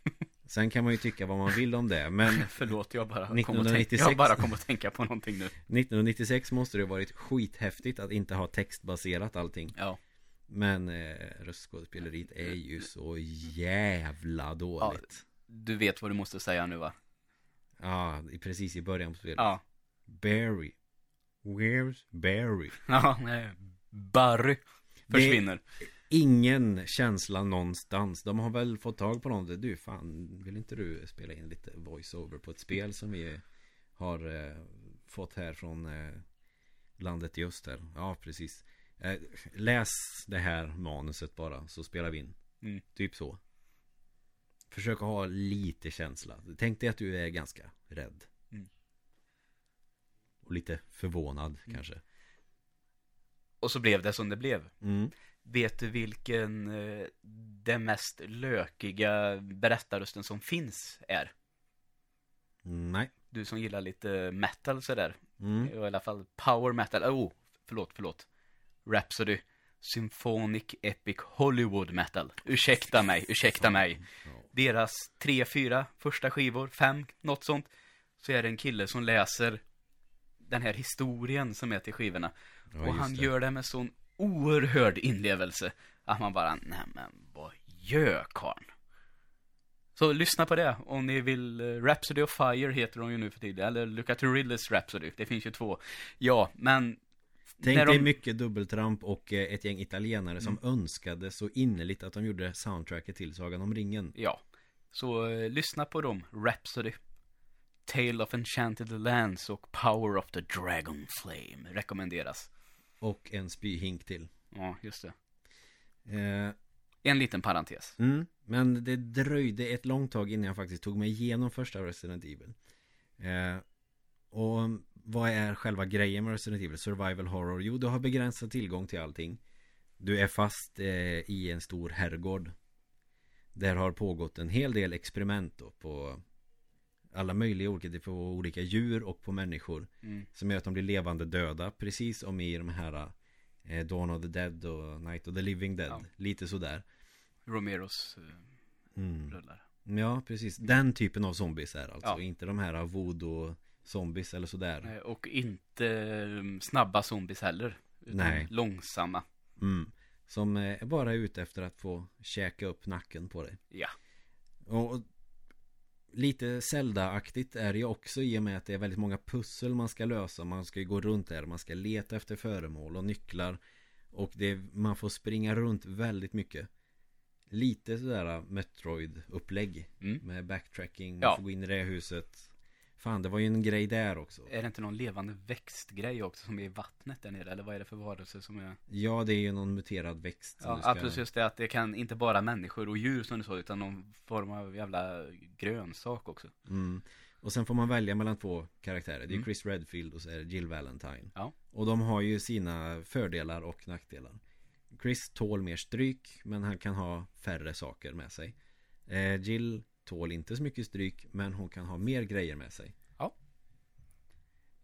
Sen 0.53 0.71
kan 0.71 0.85
man 0.85 0.93
ju 0.93 0.97
tycka 0.97 1.27
vad 1.27 1.38
man 1.38 1.51
vill 1.51 1.75
om 1.75 1.88
det 1.88 2.11
Men 2.11 2.33
Förlåt, 2.49 2.95
jag 2.95 3.09
bara 3.09 3.27
kom 3.27 3.33
och 3.33 3.38
1996. 3.38 3.91
tänka, 3.91 4.11
jag 4.11 4.17
bara 4.17 4.37
kom 4.37 4.53
att 4.53 4.67
tänka 4.67 4.91
på 4.91 5.03
någonting 5.03 5.38
nu. 5.38 5.45
1996 5.45 6.53
måste 6.53 6.79
det 6.79 6.85
ha 6.85 6.88
varit 6.88 7.12
skithäftigt 7.12 7.99
att 7.99 8.12
inte 8.12 8.35
ha 8.35 8.47
textbaserat 8.47 9.37
allting 9.37 9.75
Ja. 9.77 9.99
Men 10.47 10.88
eh, 10.88 11.17
röstskådespeleriet 11.41 12.33
är 12.33 12.55
ju 12.55 12.81
så 12.81 13.17
jävla 13.55 14.55
dåligt 14.55 15.27
Du 15.47 15.77
vet 15.77 16.03
vad 16.03 16.11
du 16.11 16.15
måste 16.15 16.41
säga 16.41 16.67
nu 16.67 16.77
va? 16.77 16.93
Ja, 17.81 18.23
precis 18.41 18.77
i 18.77 18.83
början 18.83 19.12
på 19.12 19.19
spelet 19.19 19.37
Ja. 19.38 19.61
Barry 20.05 20.73
Where's 21.43 21.97
Barry? 22.11 22.71
Ja, 22.88 23.19
nej. 23.23 23.51
Barry 23.91 24.57
försvinner. 25.12 25.61
Ingen 26.14 26.87
känsla 26.87 27.44
någonstans. 27.44 28.22
De 28.22 28.38
har 28.38 28.51
väl 28.51 28.79
fått 28.79 28.98
tag 28.98 29.22
på 29.22 29.29
någon. 29.29 29.61
Du 29.61 29.77
fan, 29.77 30.42
vill 30.44 30.57
inte 30.57 30.77
du 30.77 31.07
spela 31.07 31.33
in 31.33 31.48
lite 31.48 31.72
voiceover 31.77 32.38
på 32.38 32.51
ett 32.51 32.61
spel 32.61 32.94
som 32.94 33.12
vi 33.12 33.40
har 33.94 34.46
eh, 34.46 34.57
fått 35.07 35.35
här 35.35 35.53
från 35.53 35.87
eh, 35.87 36.14
landet 36.96 37.38
i 37.38 37.44
öster? 37.44 37.85
Ja, 37.94 38.16
precis. 38.20 38.64
Eh, 38.98 39.20
Läs 39.55 39.88
det 40.27 40.38
här 40.38 40.66
manuset 40.66 41.35
bara 41.35 41.68
så 41.68 41.85
spelar 41.85 42.11
vi 42.11 42.18
in. 42.18 42.35
Mm. 42.62 42.81
Typ 42.94 43.14
så. 43.14 43.38
Försök 44.70 44.96
att 44.96 45.09
ha 45.09 45.27
lite 45.27 45.90
känsla. 45.90 46.44
Tänk 46.59 46.81
dig 46.81 46.88
att 46.88 46.98
du 46.98 47.16
är 47.16 47.29
ganska 47.29 47.70
rädd. 47.88 48.25
Mm. 48.51 48.68
Och 50.40 50.53
lite 50.53 50.81
förvånad 50.90 51.59
kanske. 51.64 52.01
Och 53.59 53.70
så 53.70 53.81
blev 53.81 54.03
det 54.03 54.12
som 54.12 54.29
det 54.29 54.37
blev. 54.37 54.70
Vet 55.42 55.78
du 55.78 55.90
vilken 55.90 56.70
eh, 56.70 57.07
den 57.64 57.85
mest 57.85 58.20
lökiga 58.24 59.37
berättarrösten 59.40 60.24
som 60.24 60.40
finns 60.40 61.00
är? 61.09 61.33
Nej 62.62 63.11
Du 63.31 63.44
som 63.44 63.59
gillar 63.61 63.81
lite 63.81 64.31
metal 64.33 64.83
sådär. 64.83 65.16
mm. 65.40 65.68
I 65.74 65.87
alla 65.87 66.00
fall 66.00 66.24
power 66.37 66.72
metal. 66.72 67.02
Oh, 67.05 67.33
förlåt, 67.66 67.90
förlåt. 67.94 68.26
Rhapsody. 68.90 69.38
Symphonic 69.94 70.74
Epic 70.83 71.16
Hollywood 71.20 71.90
Metal. 71.92 72.33
Ursäkta 72.44 73.02
mig, 73.02 73.24
ursäkta 73.28 73.70
mig. 73.70 74.00
Deras 74.50 74.92
tre, 75.18 75.44
fyra 75.44 75.87
första 75.98 76.31
skivor, 76.31 76.68
fem, 76.68 77.07
något 77.20 77.44
sånt. 77.44 77.68
Så 78.18 78.33
är 78.33 78.42
det 78.42 78.48
en 78.48 78.57
kille 78.57 78.87
som 78.87 79.02
läser 79.02 79.62
den 80.38 80.62
här 80.62 80.72
historien 80.74 81.55
som 81.55 81.72
är 81.72 81.78
till 81.78 81.92
skivorna. 81.92 82.33
Ja, 82.72 82.81
och 82.81 82.94
han 82.94 83.14
det. 83.14 83.22
gör 83.22 83.40
det 83.40 83.50
med 83.50 83.64
sån 83.64 83.90
oerhörd 84.16 84.98
inlevelse. 84.98 85.72
Att 86.05 86.20
man 86.20 86.33
bara, 86.33 86.55
nej 86.55 86.79
men 86.94 87.11
vad 87.33 87.53
gör 87.81 88.27
karln? 88.35 88.64
Så 89.94 90.12
lyssna 90.12 90.46
på 90.46 90.55
det 90.57 90.77
om 90.87 91.07
ni 91.07 91.20
vill. 91.20 91.61
eh, 91.61 91.64
Rhapsody 91.64 92.22
of 92.22 92.31
Fire 92.31 92.72
heter 92.72 93.01
de 93.01 93.11
ju 93.11 93.18
nu 93.18 93.31
för 93.31 93.40
tiden. 93.40 93.66
Eller 93.77 94.14
the 94.14 94.27
Riddles 94.27 94.70
Rhapsody. 94.70 95.11
Det 95.16 95.27
finns 95.27 95.46
ju 95.46 95.51
två. 95.51 95.79
Ja, 96.18 96.51
men 96.55 96.96
Tänk 97.62 97.77
dig 97.79 97.87
de- 97.98 98.03
mycket 98.05 98.38
dubbeltramp 98.38 99.05
och 99.05 99.33
eh, 99.33 99.55
ett 99.55 99.64
gäng 99.64 99.79
italienare 99.81 100.40
som 100.40 100.59
önskade 100.62 101.31
så 101.31 101.48
innerligt 101.55 102.03
att 102.03 102.12
de 102.12 102.25
gjorde 102.27 102.51
soundtracket 102.55 103.16
till 103.16 103.35
Sagan 103.35 103.62
om 103.62 103.75
ringen. 103.75 104.12
Ja. 104.16 104.40
Så 104.92 105.29
eh, 105.29 105.51
lyssna 105.51 105.85
på 105.85 106.01
dem. 106.01 106.25
Rhapsody. 106.46 106.92
Tale 107.85 108.25
of 108.25 108.35
Enchanted 108.35 109.01
Lands 109.01 109.51
och 109.51 109.72
Power 109.72 110.16
of 110.16 110.27
the 110.31 110.40
Dragon 110.40 111.07
Flame 111.22 111.68
rekommenderas. 111.72 112.51
Och 113.03 113.35
en 113.35 113.51
spyhink 113.51 114.05
till. 114.05 114.29
Ja, 114.51 114.77
just 114.83 115.03
det. 115.03 115.12
Eh, 116.19 116.55
En 117.03 117.19
liten 117.19 117.43
parentes. 117.43 117.95
mm, 117.99 118.27
men 118.45 118.85
det 118.85 118.97
dröjde 118.97 119.67
ett 119.67 119.87
långt 119.87 120.12
tag 120.12 120.33
innan 120.33 120.47
jag 120.47 120.57
faktiskt 120.57 120.83
tog 120.83 120.97
mig 120.97 121.09
igenom 121.11 121.51
första 121.51 121.83
Resident 121.87 122.25
Evil. 122.25 122.55
Eh, 123.19 123.57
och 124.31 124.61
vad 124.93 125.31
är 125.31 125.55
själva 125.55 125.85
grejen 125.85 126.25
med 126.25 126.31
Resident 126.31 126.62
Evil? 126.62 126.79
Survival 126.79 127.27
Horror? 127.27 127.62
Jo, 127.62 127.79
du 127.79 127.87
har 127.87 127.99
begränsad 127.99 128.51
tillgång 128.51 128.87
till 128.87 129.01
allting. 129.01 129.43
Du 129.97 130.19
är 130.19 130.27
fast 130.27 130.79
eh, 130.79 130.87
i 131.31 131.51
en 131.53 131.61
stor 131.61 131.91
herrgård. 131.91 132.51
Där 133.53 133.77
har 133.77 133.93
pågått 133.93 134.38
en 134.38 134.49
hel 134.49 134.73
del 134.73 134.93
experiment 134.93 135.59
då 135.59 135.71
på 135.71 136.23
alla 137.12 137.35
möjliga 137.35 137.70
olika, 137.70 138.01
på 138.01 138.12
olika 138.12 138.61
djur 138.61 139.03
och 139.03 139.22
på 139.22 139.33
människor. 139.33 139.87
Mm. 140.03 140.27
Som 140.33 140.51
gör 140.51 140.59
att 140.59 140.64
de 140.64 140.72
blir 140.72 140.83
levande 140.83 141.25
döda 141.25 141.70
Precis 141.70 142.18
som 142.18 142.40
i 142.40 142.59
de 142.59 142.68
här 142.68 143.12
eh, 143.64 143.87
Dawn 143.87 144.11
of 144.11 144.22
the 144.22 144.29
Dead 144.29 144.64
och 144.64 145.01
Night 145.01 145.29
of 145.29 145.35
the 145.35 145.42
Living 145.42 145.77
Dead 145.77 145.90
Ja. 145.90 146.03
Lite 146.16 146.48
sådär 146.48 146.83
Romeros 147.44 148.18
eh, 148.96 149.03
mm. 149.03 149.31
rullar. 149.31 149.62
Ja 149.85 150.22
precis 150.27 150.57
Den 150.57 150.92
typen 150.92 151.25
av 151.25 151.33
zombies 151.33 151.75
är 151.75 151.88
alltså 151.88 152.09
Ja. 152.09 152.20
Inte 152.20 152.46
de 152.46 152.59
här 152.59 152.85
voodoo 152.85 153.57
zombies 153.85 154.35
eller 154.35 154.46
sådär 154.46 154.96
Eh, 154.96 155.03
Och 155.03 155.29
inte 155.29 155.87
eh, 155.88 156.61
snabba 156.61 157.03
zombies 157.03 157.40
heller. 157.42 157.79
Nej. 158.01 158.46
långsamma. 158.51 159.22
mm. 159.61 159.90
Som 160.27 160.57
eh, 160.57 160.83
är 160.83 160.87
bara 160.87 161.12
ute 161.12 161.42
efter 161.42 161.62
att 161.62 161.77
få 161.77 162.07
käka 162.20 162.66
upp 162.66 162.87
nacken 162.87 163.29
på 163.29 163.42
dig 163.42 163.59
Ja. 163.68 163.88
Och 164.66 165.03
Lite 166.14 166.61
Zelda-aktigt 166.61 167.57
är 167.57 167.72
det 167.72 167.79
ju 167.79 167.85
också 167.85 168.22
i 168.22 168.38
och 168.38 168.42
med 168.42 168.57
att 168.57 168.64
det 168.66 168.75
är 168.75 168.79
väldigt 168.79 168.98
många 168.98 169.18
pussel 169.18 169.75
man 169.75 169.88
ska 169.88 170.05
lösa 170.05 170.44
Man 170.44 170.64
ska 170.64 170.81
ju 170.81 170.87
gå 170.87 171.01
runt 171.01 171.29
där 171.29 171.46
Man 171.46 171.59
ska 171.59 171.75
leta 171.75 172.16
efter 172.16 172.37
föremål 172.37 172.96
och 172.96 173.05
nycklar 173.05 173.59
Och 174.11 174.33
det, 174.35 174.61
man 174.72 174.96
får 174.96 175.09
springa 175.09 175.55
runt 175.55 175.85
väldigt 175.85 176.33
mycket 176.33 176.68
Lite 177.48 177.98
sådär 177.98 178.42
Metroid-upplägg 178.48 179.88
Mm. 180.01 180.18
Med 180.27 180.46
backtracking, 180.46 181.14
man 181.18 181.22
Ja. 181.22 181.37
får 181.37 181.42
gå 181.42 181.51
in 181.51 181.62
i 181.62 181.66
det 181.66 181.83
huset 181.83 182.52
Fan, 183.03 183.23
det 183.23 183.29
var 183.29 183.38
ju 183.38 183.47
en 183.47 183.62
grej 183.62 183.87
där 183.87 184.19
också 184.19 184.43
Är 184.51 184.62
det 184.62 184.67
inte 184.67 184.81
någon 184.81 184.97
levande 184.97 185.35
växtgrej 185.47 186.23
också 186.23 186.47
som 186.47 186.59
är 186.59 186.62
i 186.62 186.69
vattnet 186.69 187.23
där 187.23 187.31
nere? 187.31 187.53
Eller 187.53 187.62
vad 187.62 187.75
är 187.75 187.79
det 187.79 187.85
för 187.85 187.97
varelse 187.97 188.43
som 188.43 188.59
är? 188.59 188.77
Ja, 188.91 189.25
det 189.25 189.33
är 189.33 189.38
ju 189.38 189.53
någon 189.53 189.75
muterad 189.75 190.23
växt 190.23 190.61
Ja, 190.65 190.79
ska... 190.79 190.91
absolut 190.91 191.17
just 191.17 191.35
det 191.35 191.47
att 191.47 191.57
det 191.57 191.69
kan 191.69 191.95
inte 191.95 192.15
bara 192.15 192.43
människor 192.43 192.88
och 192.88 192.99
djur 192.99 193.23
som 193.23 193.38
du 193.38 193.45
sa 193.45 193.57
utan 193.59 193.79
någon 193.79 194.15
form 194.25 194.51
av 194.51 194.77
jävla 194.77 195.27
grönsak 195.57 196.29
också. 196.29 196.49
Mm. 196.69 197.03
Och 197.41 197.53
sen 197.53 197.67
får 197.67 197.75
man 197.75 197.88
välja 197.88 198.15
mellan 198.15 198.37
två 198.37 198.67
karaktärer 198.81 199.19
Det 199.19 199.25
är 199.25 199.37
Mm. 199.37 199.45
Chris 199.45 199.67
Redfield 199.67 200.15
och 200.15 200.23
så 200.23 200.31
är 200.31 200.37
det 200.37 200.43
Jill 200.43 200.67
Valentine 200.67 201.31
Ja. 201.35 201.53
Och 201.73 201.87
de 201.87 202.01
har 202.01 202.21
ju 202.21 202.41
sina 202.41 203.03
fördelar 203.05 203.62
och 203.62 203.88
nackdelar 203.88 204.38
Chris 205.03 205.31
tål 205.31 205.62
mer 205.62 205.77
stryk 205.77 206.41
Men 206.45 206.62
han 206.62 206.79
kan 206.79 206.95
ha 206.95 207.27
färre 207.35 207.75
saker 207.75 208.12
med 208.12 208.33
sig 208.33 208.55
eh, 209.07 209.41
Jill 209.41 209.83
tål 210.05 210.33
inte 210.33 210.57
så 210.57 210.62
mycket 210.62 210.87
stryk 210.87 211.27
Men 211.33 211.53
hon 211.53 211.69
kan 211.69 211.87
ha 211.87 211.97
mer 211.97 212.23
grejer 212.23 212.57
med 212.57 212.73
sig 212.73 212.95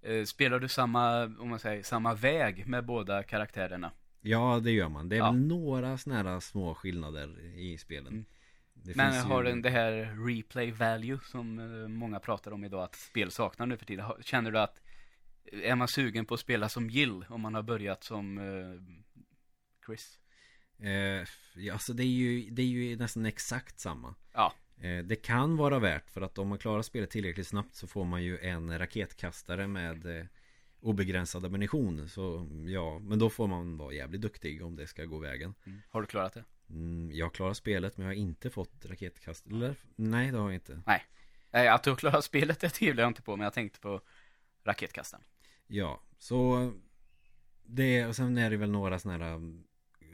Eh, 0.03 0.25
Spelar 0.25 0.59
du 0.59 0.69
samma, 0.69 1.25
om 1.25 1.49
man 1.49 1.59
säger, 1.59 1.83
samma 1.83 2.15
väg 2.15 2.67
med 2.67 2.85
båda 2.85 3.23
karaktärerna? 3.23 3.93
Ja 4.21 4.61
det 4.65 4.71
gör 4.71 4.89
man 4.89 5.09
Det 5.09 5.17
är 5.17 5.19
Ja. 5.19 5.33
några 5.33 5.99
såna 5.99 6.17
här 6.23 6.41
små 6.41 6.75
skillnader 6.75 7.41
i 7.59 7.79
spelen 7.79 8.07
Mm. 8.13 8.25
Men 8.97 9.15
har 9.15 9.43
ju... 9.45 9.49
den 9.51 9.63
det 9.63 9.71
här 9.71 9.93
replay 10.27 10.71
value 10.71 11.19
som 11.25 11.59
eh, 11.59 11.89
många 11.89 12.21
pratar 12.21 12.51
om 12.53 12.65
idag 12.65 12.83
att 12.83 12.95
spel 12.95 13.31
saknar 13.31 13.67
nu 13.67 13.77
för 13.77 13.87
tiden? 13.87 14.11
Känner 14.21 14.51
du 14.51 14.59
att 14.59 14.81
är 15.53 15.75
man 15.75 15.89
sugen 15.89 16.27
på 16.27 16.35
att 16.35 16.41
spela 16.41 16.69
som 16.69 16.91
Jill 16.91 17.25
om 17.29 17.41
man 17.41 17.55
har 17.55 17.63
börjat 17.63 18.05
som 18.05 18.39
eh, 18.39 18.81
Chris? 19.87 20.19
eh, 20.79 21.27
ja, 21.55 21.73
alltså 21.73 21.93
det 21.93 22.03
är, 22.03 22.07
ju, 22.07 22.51
det 22.51 22.63
är 22.63 22.67
ju 22.67 22.97
nästan 22.97 23.27
exakt 23.27 23.81
samma 23.81 24.15
Ja, 24.33 24.53
Eh, 24.53 24.68
Det 24.81 25.23
kan 25.23 25.57
vara 25.57 25.79
värt 25.79 26.11
för 26.11 26.21
att 26.21 26.39
om 26.39 26.49
man 26.49 26.59
klarar 26.59 26.83
spelet 26.83 27.11
tillräckligt 27.11 27.47
snabbt 27.47 27.75
så 27.75 27.87
får 27.87 28.05
man 28.05 28.23
ju 28.23 28.39
en 28.39 28.79
raketkastare 28.79 29.67
med 29.67 30.19
eh, 30.21 30.27
obegränsad 30.81 31.45
ammunition 31.45 32.09
Så 32.09 32.49
ja, 32.67 32.99
men 32.99 33.19
då 33.19 33.31
får 33.31 33.47
man 33.47 33.77
vara 33.77 33.93
jävligt 33.93 34.21
duktig 34.21 34.63
om 34.65 34.77
det 34.77 34.87
ska 34.87 35.05
gå 35.05 35.19
vägen 35.19 35.55
mm. 35.67 35.83
har 35.91 36.01
du 36.01 36.07
klarat 36.07 36.33
det? 36.33 36.45
mm, 36.71 37.11
Jag 37.13 37.35
klarar 37.35 37.55
spelet 37.55 37.97
men 37.97 38.07
jag 38.07 38.15
har 38.15 38.19
inte 38.19 38.51
fått 38.51 38.87
raketkastare 38.87 39.55
Eller? 39.55 39.75
Nej 39.97 40.31
det 40.31 40.39
har 40.39 40.45
jag 40.45 40.55
inte 40.55 40.83
Nej, 40.87 41.69
att 41.69 41.83
du 41.83 41.91
har 41.91 41.97
klarat 41.97 42.25
spelet 42.25 42.61
det 42.61 42.69
tvivlar 42.69 43.03
jag 43.03 43.11
inte 43.11 43.23
på 43.23 43.37
men 43.37 43.45
jag 43.45 43.53
tänkte 43.53 43.81
på 43.81 44.01
raketkastaren. 44.65 45.25
Ja, 45.67 46.03
så 46.19 46.73
Det 47.65 48.07
och 48.07 48.17
sen 48.17 48.39
är 48.39 48.51
det 48.51 48.57
väl 48.57 48.71
några 48.71 48.99
sådana 48.99 49.25
här 49.25 49.35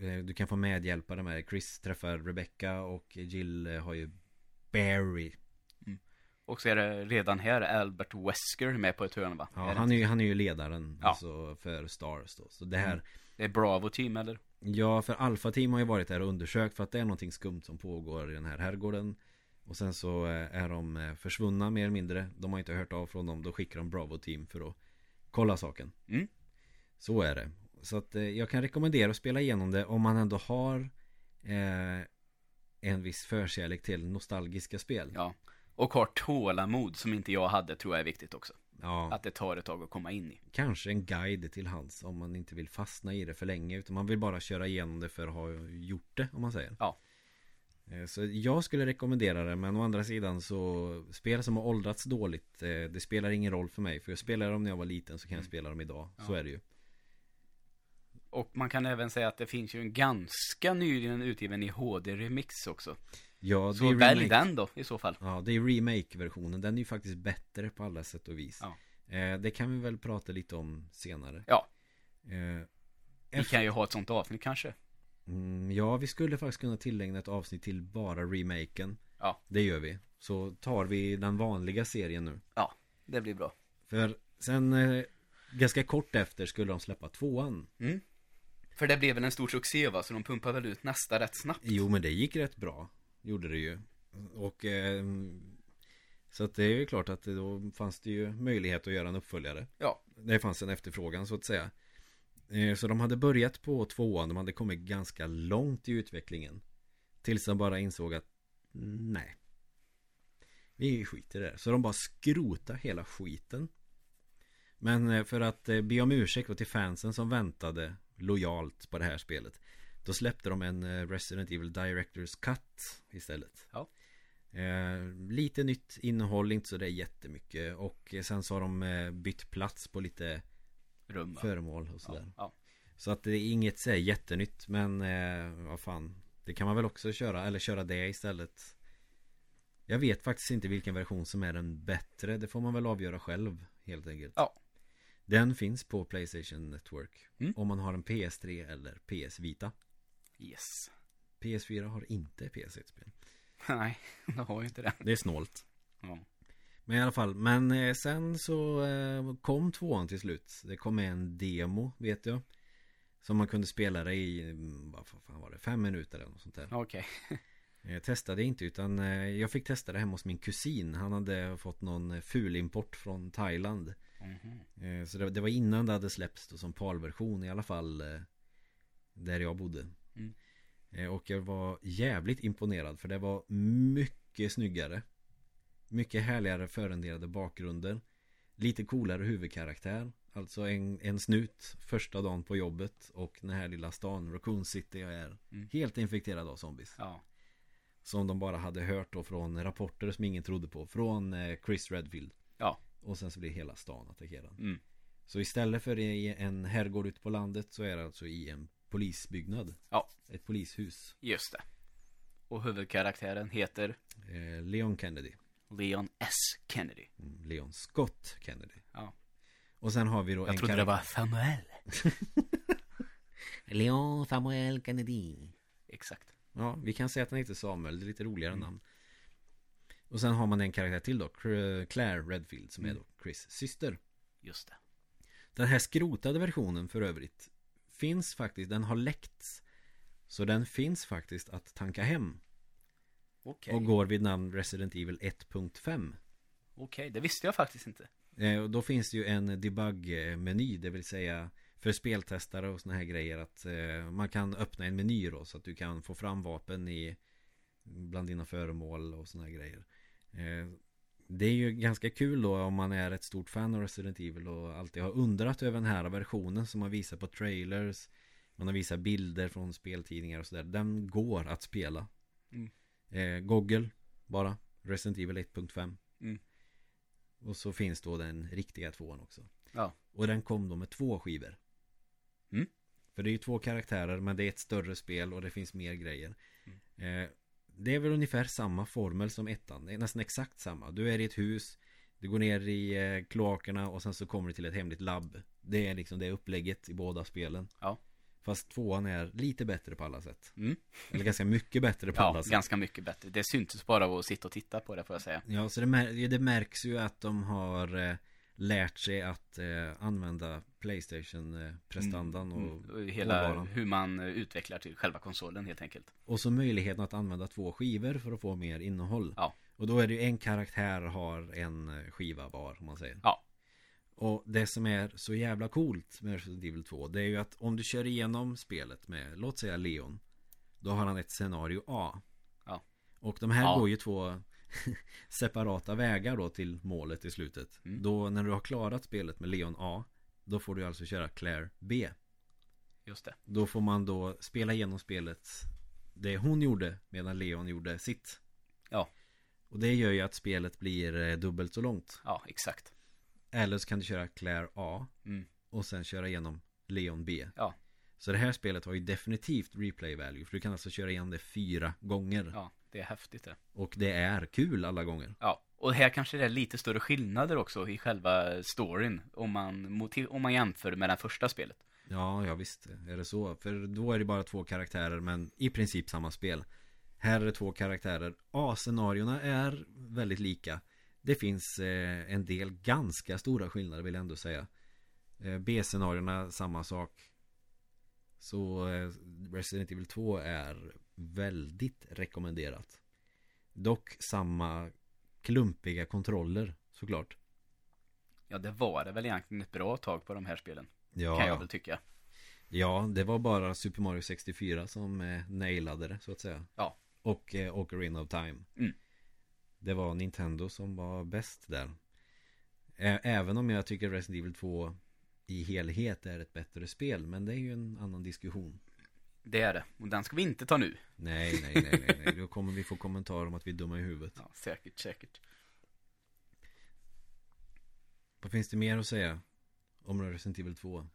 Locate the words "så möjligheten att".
316.41-317.15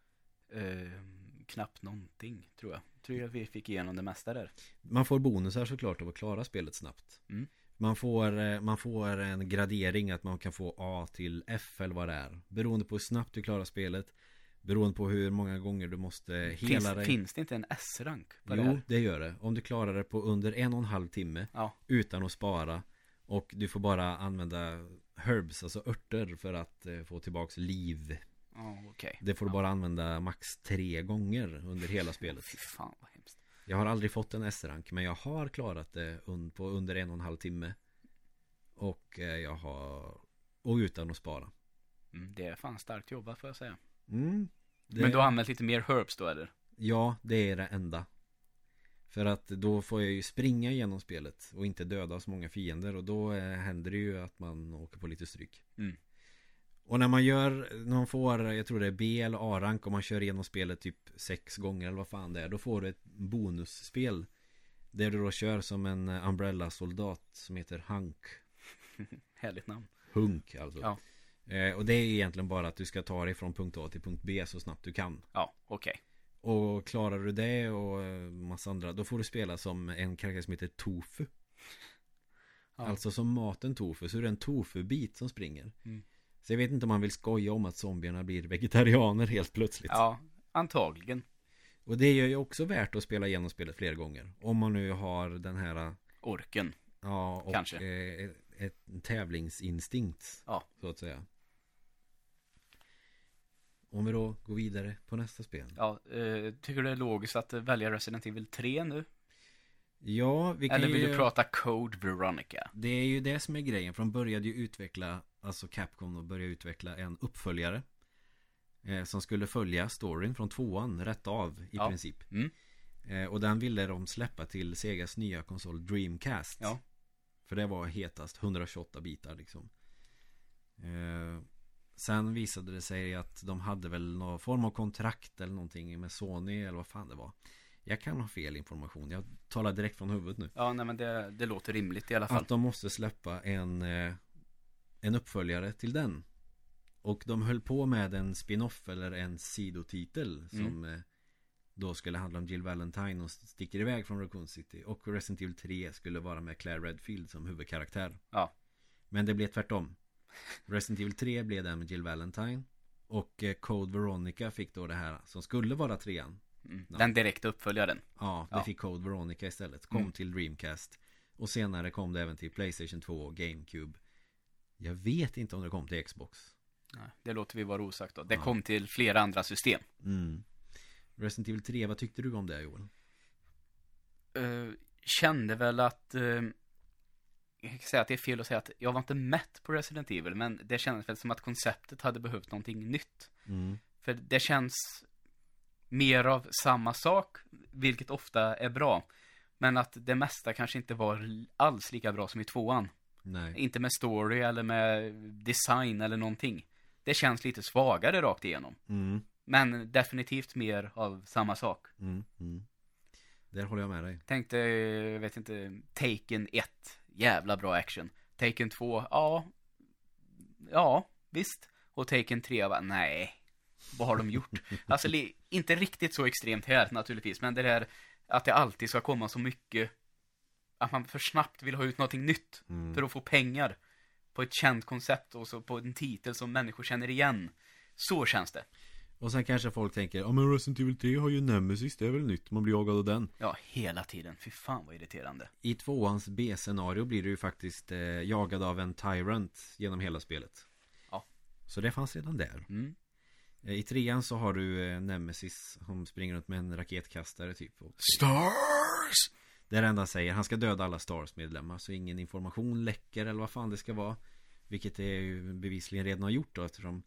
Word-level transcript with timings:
Eh, 0.52 1.02
knappt 1.46 1.82
någonting, 1.82 2.50
tror 2.60 2.72
jag. 2.72 2.82
Tror 3.02 3.20
jag 3.20 3.28
vi 3.28 3.46
fick 3.46 3.70
igenom 3.70 3.96
det 3.96 4.02
mesta 4.02 4.34
där. 4.34 4.52
Man 4.82 5.06
får 5.06 5.20
bonusar 5.20 5.66
såklart 5.66 6.02
av 6.02 6.08
att 6.08 6.16
klara 6.16 6.44
spelet 6.44 6.76
snabbt 6.76 7.22
Mm. 7.30 7.48
Man 7.78 7.96
får, 7.96 8.40
eh, 8.40 8.62
man 8.62 8.78
får 8.78 9.08
en 9.08 9.50
gradering 9.50 10.12
att 10.12 10.24
man 10.24 10.38
kan 10.38 10.52
få 10.52 10.76
A 10.78 11.08
till 11.14 11.44
F 11.48 11.82
eller 11.82 11.96
vad 11.96 12.08
det 12.08 12.14
är 12.14 12.40
Beroende 12.48 12.86
på 12.86 12.96
hur 12.96 13.00
snabbt 13.00 13.34
du 13.34 13.42
klarar 13.42 13.66
spelet 13.66 14.14
Beroende 14.62 14.96
på 14.96 15.10
hur 15.10 15.32
många 15.32 15.60
gånger 15.60 15.88
du 15.88 15.98
måste 15.98 16.34
hela 16.34 16.58
Finns, 16.58 16.96
dig 16.96 17.06
finns 17.06 17.34
det 17.34 17.42
inte 17.42 17.56
en 17.56 17.66
S-rank 17.70 18.28
på 18.44 18.56
det 18.56 18.62
Jo, 18.62 18.64
här? 18.64 18.82
det 18.88 19.00
gör 19.00 19.20
det 19.20 19.36
Om 19.42 19.54
du 19.54 19.62
klarar 19.62 19.94
det 19.98 20.04
på 20.04 20.22
under 20.22 20.54
en 20.54 20.74
och 20.74 20.80
en 20.80 20.86
halv 20.86 21.08
timme 21.08 21.48
Ja. 21.54 21.78
Utan 21.88 22.24
att 22.26 22.32
spara 22.32 22.84
Och 23.26 23.52
du 23.56 23.68
får 23.68 23.80
bara 23.80 24.18
använda 24.18 24.80
herbs, 25.16 25.64
alltså 25.64 25.84
örter 25.90 26.36
för 26.36 26.54
att 26.54 26.86
eh, 26.86 27.04
få 27.04 27.20
tillbaks 27.20 27.58
liv 27.58 28.18
Ja, 28.56 28.84
okej. 28.90 29.20
Det 29.22 29.36
får 29.36 29.46
du 29.46 29.50
Ja. 29.50 29.54
bara 29.54 29.68
använda 29.70 30.20
max 30.20 30.58
tre 30.58 31.02
gånger 31.02 31.56
under 31.66 31.88
hela 31.88 32.14
spelet 32.14 32.44
Fy 32.46 32.58
fan 32.58 32.96
vad 33.00 33.10
hemskt. 33.12 33.38
Jag 33.66 33.78
har 33.78 33.86
aldrig 33.86 34.12
fått 34.12 34.34
en 34.34 34.44
S-rank 34.44 34.92
men 34.92 35.04
jag 35.04 35.16
har 35.16 35.48
klarat 35.50 35.94
det 35.94 36.20
på 36.54 36.68
under 36.70 36.96
en 36.96 37.10
och 37.10 37.14
en 37.14 37.22
halv 37.22 37.38
timme 37.38 37.74
Och 38.76 39.20
eh, 39.20 39.26
jag 39.38 39.56
har 39.56 40.18
Och 40.62 40.76
utan 40.76 41.12
att 41.12 41.18
spara 41.18 41.52
Mm, 42.14 42.34
det 42.34 42.46
är 42.48 42.56
fan 42.56 42.80
starkt 42.80 43.12
jobbat 43.12 43.40
får 43.40 43.48
jag 43.50 43.56
säga. 43.58 43.78
Mm, 44.10 44.50
det, 44.88 45.02
Men 45.02 45.12
du 45.12 45.18
har 45.18 45.26
använt 45.26 45.48
lite 45.48 45.64
mer 45.64 45.82
herbs 45.88 46.16
då 46.16 46.28
eller? 46.28 46.52
Ja, 46.76 47.16
det 47.22 47.50
är 47.52 47.56
det 47.56 47.66
enda 47.66 48.06
För 49.08 49.26
att 49.26 49.48
då 49.48 49.82
får 49.82 50.02
jag 50.02 50.12
ju 50.12 50.22
springa 50.22 50.72
igenom 50.72 51.00
spelet 51.00 51.52
Och 51.56 51.66
inte 51.66 51.84
döda 51.84 52.20
så 52.20 52.30
många 52.30 52.50
fiender 52.50 52.96
Och 52.96 53.04
då 53.04 53.34
eh, 53.34 53.58
händer 53.58 53.92
det 53.92 53.98
ju 53.98 54.20
att 54.20 54.40
man 54.40 54.74
åker 54.74 55.00
på 55.00 55.08
lite 55.08 55.26
stryk 55.26 55.64
Mm. 55.78 55.96
Och 56.84 57.00
när 57.00 57.08
man 57.08 57.26
gör 57.26 57.70
När 57.86 57.96
man 57.96 58.08
får, 58.08 58.54
jag 58.54 58.66
tror 58.66 58.80
det 58.80 58.88
är 58.88 58.92
B 58.92 59.22
eller 59.22 59.56
A-rank 59.58 59.88
Om 59.88 59.92
man 59.92 60.02
kör 60.02 60.22
igenom 60.22 60.44
spelet 60.44 60.82
typ 60.82 61.10
sex 61.16 61.58
gånger 61.58 61.88
eller 61.88 61.98
vad 61.98 62.08
fan 62.08 62.34
det 62.34 62.42
är 62.42 62.50
Då 62.50 62.58
får 62.58 62.82
du 62.82 62.90
ett 62.90 63.04
bonusspel 63.04 64.26
Där 64.92 65.12
du 65.12 65.18
då 65.18 65.32
kör 65.32 65.62
som 65.62 65.86
en 65.86 66.10
eh, 66.10 66.30
Umbrella-soldat 66.30 67.22
Som 67.32 67.56
heter 67.56 67.84
Hunk 67.88 68.26
Härligt 69.34 69.68
namn. 69.68 69.88
Hunk 70.14 70.56
alltså 70.56 70.80
Ja. 70.80 70.98
Eh, 71.50 71.74
Och 71.74 71.86
det 71.86 71.94
är 71.94 72.04
egentligen 72.06 72.48
bara 72.48 72.68
att 72.68 72.76
du 72.76 72.86
ska 72.86 73.02
ta 73.02 73.26
dig 73.26 73.34
från 73.34 73.54
punkt 73.54 73.78
A 73.78 73.90
till 73.90 74.02
punkt 74.02 74.22
B 74.24 74.46
så 74.46 74.60
snabbt 74.60 74.84
du 74.84 74.94
kan 74.94 75.22
Ja, 75.34 75.54
okej. 75.68 76.02
Och 76.42 76.88
klarar 76.88 77.20
du 77.20 77.32
det 77.32 77.70
och 77.70 78.04
eh, 78.04 78.32
massa 78.32 78.70
andra 78.70 78.94
Då 78.94 79.04
får 79.04 79.18
du 79.18 79.24
spela 79.24 79.58
som 79.58 79.90
en 79.90 80.18
karaktär 80.18 80.42
som 80.42 80.52
heter 80.52 80.68
Tofu 80.68 81.26
Ja. 82.76 82.88
Alltså 82.88 83.12
som 83.12 83.34
maten 83.34 83.76
Tofu 83.76 84.10
Så 84.10 84.18
är 84.18 84.22
det 84.22 84.28
en 84.28 84.38
tofu-bit 84.38 85.18
som 85.18 85.30
springer 85.30 85.72
Mm. 85.86 86.04
Så 86.42 86.54
jag 86.54 86.58
vet 86.58 86.72
inte 86.72 86.86
om 86.86 86.88
man 86.88 87.02
vill 87.02 87.12
skoja 87.12 87.54
om 87.54 87.66
att 87.66 87.76
zombierna 87.76 88.24
blir 88.24 88.44
vegetarianer 88.48 89.28
helt 89.28 89.54
plötsligt 89.54 89.92
Ja, 89.94 90.20
antagligen. 90.52 91.24
Och 91.84 91.98
det 91.98 92.06
är 92.06 92.28
ju 92.28 92.36
också 92.36 92.66
värt 92.66 92.96
att 92.96 93.04
spela 93.04 93.28
igenom 93.28 93.50
spelet 93.50 93.76
flera 93.76 93.94
gånger 93.96 94.32
Om 94.42 94.58
man 94.58 94.74
nu 94.74 94.92
har 94.92 95.30
den 95.30 95.56
här 95.56 95.96
Orken. 96.22 96.74
Ja, 97.02 97.42
och 97.42 97.54
Kanske. 97.54 97.78
Eh, 97.78 98.30
ett 98.58 98.76
en 98.88 99.02
tävlingsinstinkt 99.02 100.44
Ja. 100.46 100.64
Så 100.82 100.90
att 100.90 101.00
säga 101.00 101.26
Om 103.92 104.06
vi 104.06 104.12
då 104.12 104.36
går 104.44 104.56
vidare 104.56 104.96
på 105.08 105.16
nästa 105.16 105.44
spel 105.44 105.74
Ja, 105.78 106.00
eh, 106.12 106.54
tycker 106.62 106.76
du 106.76 106.82
det 106.84 106.90
är 106.92 106.96
logiskt 106.96 107.36
att 107.36 107.54
eh, 107.54 107.62
välja 107.62 107.92
Resident 107.92 108.26
Evil 108.26 108.46
3 108.46 108.84
nu? 108.84 109.06
Ja, 110.00 110.54
vi 110.54 110.70
kan 110.70 110.76
Eller 110.76 110.88
vill 110.88 111.02
ju 111.02 111.08
du 111.08 111.16
prata 111.16 111.44
Code 111.44 111.98
Veronica? 111.98 112.70
Det 112.74 112.88
är 112.88 113.06
ju 113.06 113.20
det 113.20 113.40
som 113.40 113.56
är 113.56 113.62
grejen, 113.62 113.94
för 113.94 114.02
de 114.02 114.12
började 114.12 114.48
ju 114.48 114.54
utveckla 114.54 115.22
Alltså 115.42 115.68
Capcom 115.68 116.18
och 116.18 116.24
började 116.24 116.52
utveckla 116.52 116.98
en 116.98 117.18
uppföljare 117.22 117.84
eh, 118.84 119.04
Som 119.04 119.22
skulle 119.22 119.48
följa 119.48 119.90
storyn 119.90 120.36
från 120.36 120.50
tvåan 120.50 121.06
rätt 121.06 121.28
av 121.28 121.62
i 121.62 121.68
Ja. 121.78 121.88
princip 121.88 122.32
Mm. 122.32 122.52
eh, 123.04 123.26
Och 123.26 123.40
den 123.40 123.60
ville 123.60 123.88
de 123.88 124.08
släppa 124.08 124.46
till 124.46 124.76
Segas 124.76 125.18
nya 125.18 125.44
konsol 125.44 125.86
Dreamcast 125.86 126.60
Ja. 126.62 126.80
För 127.46 127.56
det 127.56 127.68
var 127.68 127.86
hetast, 127.88 128.44
128 128.44 129.02
bitar 129.02 129.36
liksom 129.36 129.70
eh, 130.78 131.44
Sen 132.00 132.34
visade 132.34 132.72
det 132.72 132.82
sig 132.82 133.16
att 133.16 133.42
de 133.46 133.60
hade 133.60 133.90
väl 133.90 134.18
någon 134.18 134.40
form 134.40 134.66
av 134.66 134.72
kontrakt 134.72 135.42
eller 135.42 135.54
någonting 135.54 136.00
med 136.00 136.12
Sony 136.12 136.64
eller 136.64 136.78
vad 136.78 136.88
fan 136.88 137.10
det 137.10 137.16
var. 137.16 137.32
Jag 137.84 138.02
kan 138.02 138.22
ha 138.22 138.28
fel 138.28 138.58
information, 138.58 139.12
jag 139.12 139.24
talar 139.48 139.74
direkt 139.74 139.98
från 139.98 140.10
huvudet 140.10 140.38
nu. 140.38 140.50
Ja, 140.54 140.74
nej 140.74 140.86
men 140.86 140.98
det, 140.98 141.32
det 141.32 141.46
låter 141.46 141.74
rimligt 141.74 142.12
i 142.12 142.16
alla 142.16 142.28
fall. 142.28 142.42
att 142.42 142.48
de 142.48 142.60
måste 142.60 142.90
släppa 142.90 143.42
en 143.42 143.82
eh, 143.82 144.14
En 145.02 145.16
uppföljare 145.16 145.74
till 145.74 145.94
den. 145.94 146.24
Och 147.02 147.24
de 147.26 147.42
höll 147.42 147.62
på 147.62 147.86
med 147.86 148.14
en 148.14 148.36
spin-off 148.36 148.90
eller 148.90 149.12
en 149.12 149.40
sidotitel 149.40 150.50
Som 150.50 150.86
eh, 150.86 151.00
Då 151.74 151.94
skulle 151.94 152.18
handla 152.18 152.40
om 152.40 152.48
Jill 152.48 152.62
Valentine 152.62 153.24
och 153.24 153.32
sticker 153.32 153.80
iväg 153.80 154.08
från 154.08 154.20
Raccoon 154.20 154.48
City. 154.48 154.84
Och 154.86 155.08
Resident 155.08 155.42
Evil 155.42 155.56
3 155.56 155.94
skulle 155.94 156.20
vara 156.20 156.42
med 156.42 156.58
Claire 156.58 156.80
Redfield 156.80 157.30
som 157.30 157.46
huvudkaraktär. 157.46 158.20
Ja. 158.30 158.54
Men 159.10 159.26
det 159.26 159.34
blev 159.34 159.48
tvärtom 159.48 159.96
Resident 160.66 161.00
Evil 161.00 161.14
3 161.16 161.44
blev 161.44 161.64
den 161.64 161.80
med 161.80 161.92
Jill 161.92 162.04
Valentine 162.04 162.64
Och 163.08 163.44
eh, 163.44 163.54
Code 163.54 164.00
Veronica 164.00 164.52
fick 164.52 164.74
då 164.74 164.88
det 164.88 164.94
här 164.94 165.22
som 165.26 165.42
skulle 165.42 165.76
vara 165.76 165.98
trean 165.98 166.40
Mm. 166.66 166.86
Ja. 166.90 166.98
Den 166.98 167.14
direkta 167.14 167.48
uppföljaren. 167.48 168.02
Ja, 168.20 168.48
det 168.52 168.58
Ja. 168.58 168.64
fick 168.64 168.78
Code 168.80 169.04
Veronica 169.10 169.48
istället. 169.48 169.86
Kom 169.86 170.02
Mm. 170.02 170.12
till 170.12 170.32
Dreamcast. 170.32 171.00
Och 171.36 171.50
senare 171.50 171.92
kom 171.92 172.14
det 172.14 172.22
även 172.22 172.38
till 172.38 172.52
Playstation 172.52 173.02
2 173.02 173.22
och 173.26 173.36
GameCube. 173.38 174.00
Jag 174.78 174.94
vet 174.96 175.38
inte 175.38 175.56
om 175.56 175.62
det 175.62 175.70
kom 175.70 175.88
till 175.88 176.04
Xbox. 176.04 176.40
Nej, 176.94 177.10
det 177.24 177.34
låter 177.34 177.58
vi 177.58 177.64
vara 177.64 177.82
osagt 177.84 178.16
då. 178.16 178.24
Det 178.24 178.36
Ja. 178.36 178.42
kom 178.42 178.62
till 178.62 178.88
flera 178.88 179.22
andra 179.22 179.44
system. 179.44 179.82
Mm. 180.06 180.44
Resident 181.16 181.48
Evil 181.48 181.62
3, 181.64 181.86
vad 181.86 181.98
tyckte 181.98 182.22
du 182.22 182.34
om 182.34 182.48
det 182.48 182.62
Joel? 182.62 182.88
Eh, 184.34 184.70
kände 185.06 185.56
väl 185.56 185.80
att 185.80 186.16
eh, 186.16 186.42
jag 187.62 187.72
kan 187.72 187.80
säga 187.80 188.02
att 188.02 188.08
det 188.08 188.14
är 188.14 188.18
fel 188.18 188.40
att 188.40 188.48
säga 188.48 188.58
att 188.58 188.72
jag 188.78 188.92
var 188.92 189.00
inte 189.00 189.14
mätt 189.16 189.62
på 189.64 189.74
Resident 189.74 190.12
Evil, 190.12 190.36
men 190.36 190.62
det 190.64 190.78
kändes 190.78 191.10
väl 191.10 191.18
som 191.18 191.32
att 191.32 191.42
konceptet 191.42 192.02
hade 192.02 192.20
behövt 192.20 192.52
någonting 192.52 192.92
nytt. 192.92 193.30
Mm. 193.46 193.80
För 194.02 194.14
det 194.14 194.40
känns 194.40 194.74
mer 195.90 196.24
av 196.24 196.48
samma 196.64 196.94
sak, 196.94 197.38
vilket 197.72 198.10
ofta 198.10 198.56
är 198.56 198.70
bra. 198.70 199.08
Men 199.58 199.78
att 199.78 199.94
det 199.96 200.16
mesta 200.16 200.54
kanske 200.54 200.78
inte 200.78 200.94
var 200.94 201.30
alls 201.58 201.92
lika 201.92 202.14
bra 202.14 202.28
som 202.28 202.42
i 202.42 202.44
tvåan. 202.44 202.90
Nej. 203.22 203.54
Inte 203.58 203.80
med 203.80 203.92
story 203.92 204.40
eller 204.40 204.64
med 204.64 205.14
design 205.34 206.02
eller 206.02 206.18
någonting. 206.18 206.66
Det 207.04 207.14
känns 207.14 207.44
lite 207.46 207.64
svagare 207.64 208.22
rakt 208.22 208.46
igenom. 208.46 208.76
Mm. 208.90 209.22
Men 209.46 209.92
definitivt 209.92 210.56
mer 210.56 210.92
av 210.94 211.22
samma 211.26 211.56
sak. 211.56 211.88
Mm. 212.00 212.24
Mm. 212.40 212.64
Där 213.50 213.64
håller 213.64 213.82
jag 213.82 213.90
med 213.90 214.04
dig. 214.04 214.20
Tänkte, 214.26 214.58
jag 214.58 215.20
vet 215.20 215.38
inte, 215.38 215.82
Taken 215.94 216.48
1. 216.52 216.99
Jävla 217.20 217.58
bra 217.58 217.76
action. 217.76 218.10
Taken 218.38 218.70
2, 218.70 219.06
ja. 219.12 219.46
Ja, 220.72 221.10
visst. 221.30 221.70
Och 221.94 222.08
Taken 222.08 222.42
3, 222.42 222.58
jag 222.58 222.72
bara, 222.72 222.82
nej. 222.82 223.34
Vad 223.98 224.08
har 224.08 224.18
de 224.18 224.30
gjort? 224.30 224.62
Alltså, 224.86 225.08
inte 225.50 225.76
riktigt 225.76 226.14
så 226.16 226.26
extremt 226.26 226.66
här 226.66 226.88
naturligtvis, 226.92 227.42
men 227.42 227.54
det 227.54 227.62
där 227.62 227.88
att 228.28 228.46
det 228.46 228.54
alltid 228.54 228.90
ska 228.90 229.02
komma 229.02 229.30
så 229.30 229.40
mycket 229.40 229.92
att 230.78 230.92
man 230.92 231.06
för 231.06 231.20
snabbt 231.20 231.64
vill 231.64 231.76
ha 231.76 231.84
ut 231.84 231.98
någonting 231.98 232.26
nytt 232.26 232.64
Mm. 232.70 232.94
för 232.96 233.04
att 233.04 233.12
få 233.12 233.22
pengar 233.22 233.78
på 234.34 234.42
ett 234.42 234.54
känt 234.54 234.86
koncept 234.86 235.36
och 235.36 235.48
så 235.48 235.62
på 235.62 235.78
en 235.78 235.94
titel 235.94 236.36
som 236.36 236.52
människor 236.52 236.84
känner 236.84 237.10
igen. 237.10 237.50
Så 237.96 238.26
känns 238.26 238.52
det. 238.52 238.66
Och 239.20 239.32
sen 239.32 239.44
kanske 239.44 239.72
folk 239.72 239.94
tänker, 239.94 240.20
ja 240.20 240.32
men 240.32 240.52
Resident 240.52 240.80
Evil 240.80 240.98
3 240.98 241.16
har 241.16 241.30
ju 241.30 241.42
Nemesis, 241.42 241.98
det 241.98 242.06
är 242.06 242.10
väl 242.10 242.26
nytt, 242.26 242.52
man 242.52 242.64
blir 242.64 242.74
jagad 242.74 242.96
av 242.96 243.06
den. 243.06 243.30
Ja, 243.38 243.56
hela 243.64 244.04
tiden. 244.04 244.36
Fy 244.36 244.52
fan 244.52 244.86
vad 244.86 244.96
irriterande. 244.96 245.50
I 245.62 245.76
tvåans 245.76 246.30
B-scenario 246.30 247.06
blir 247.06 247.24
du 247.24 247.30
ju 247.30 247.38
faktiskt 247.38 247.92
eh, 247.92 248.00
jagad 248.00 248.64
av 248.64 248.80
en 248.80 248.94
Tyrant 248.94 249.76
genom 249.78 250.00
hela 250.00 250.20
spelet. 250.20 250.68
Ja. 251.12 251.26
Så 251.66 251.82
det 251.82 251.92
fanns 251.92 252.16
redan 252.16 252.38
där. 252.38 252.66
Mm. 252.70 252.96
Eh, 253.64 253.74
I 253.74 253.84
trean 253.84 254.24
så 254.24 254.36
har 254.36 254.54
du 254.54 254.90
eh, 254.90 255.02
Nemesis 255.02 255.78
som 255.86 256.06
springer 256.06 256.34
runt 256.34 256.48
med 256.48 256.60
en 256.60 256.78
raketkastare 256.78 257.54
typ. 257.54 257.82
Och 257.82 257.96
Stars! 258.18 259.32
det 259.70 259.78
är 259.78 259.82
det 259.82 259.88
enda 259.88 260.00
han 260.00 260.08
säger, 260.08 260.34
han 260.34 260.44
ska 260.44 260.58
döda 260.58 260.84
alla 260.84 261.00
Stars-medlemmar 261.00 261.78
så 261.78 261.92
ingen 261.92 262.20
information 262.20 262.86
läcker 262.86 263.26
eller 263.26 263.40
vad 263.40 263.50
fan 263.50 263.70
det 263.70 263.78
ska 263.78 263.94
vara. 263.94 264.18
Vilket 264.68 264.96
det 264.96 265.04
ju 265.04 265.54
bevisligen 265.54 266.06
redan 266.06 266.24
har 266.24 266.30
gjort 266.30 266.56
då 266.56 266.64
eftersom 266.64 267.04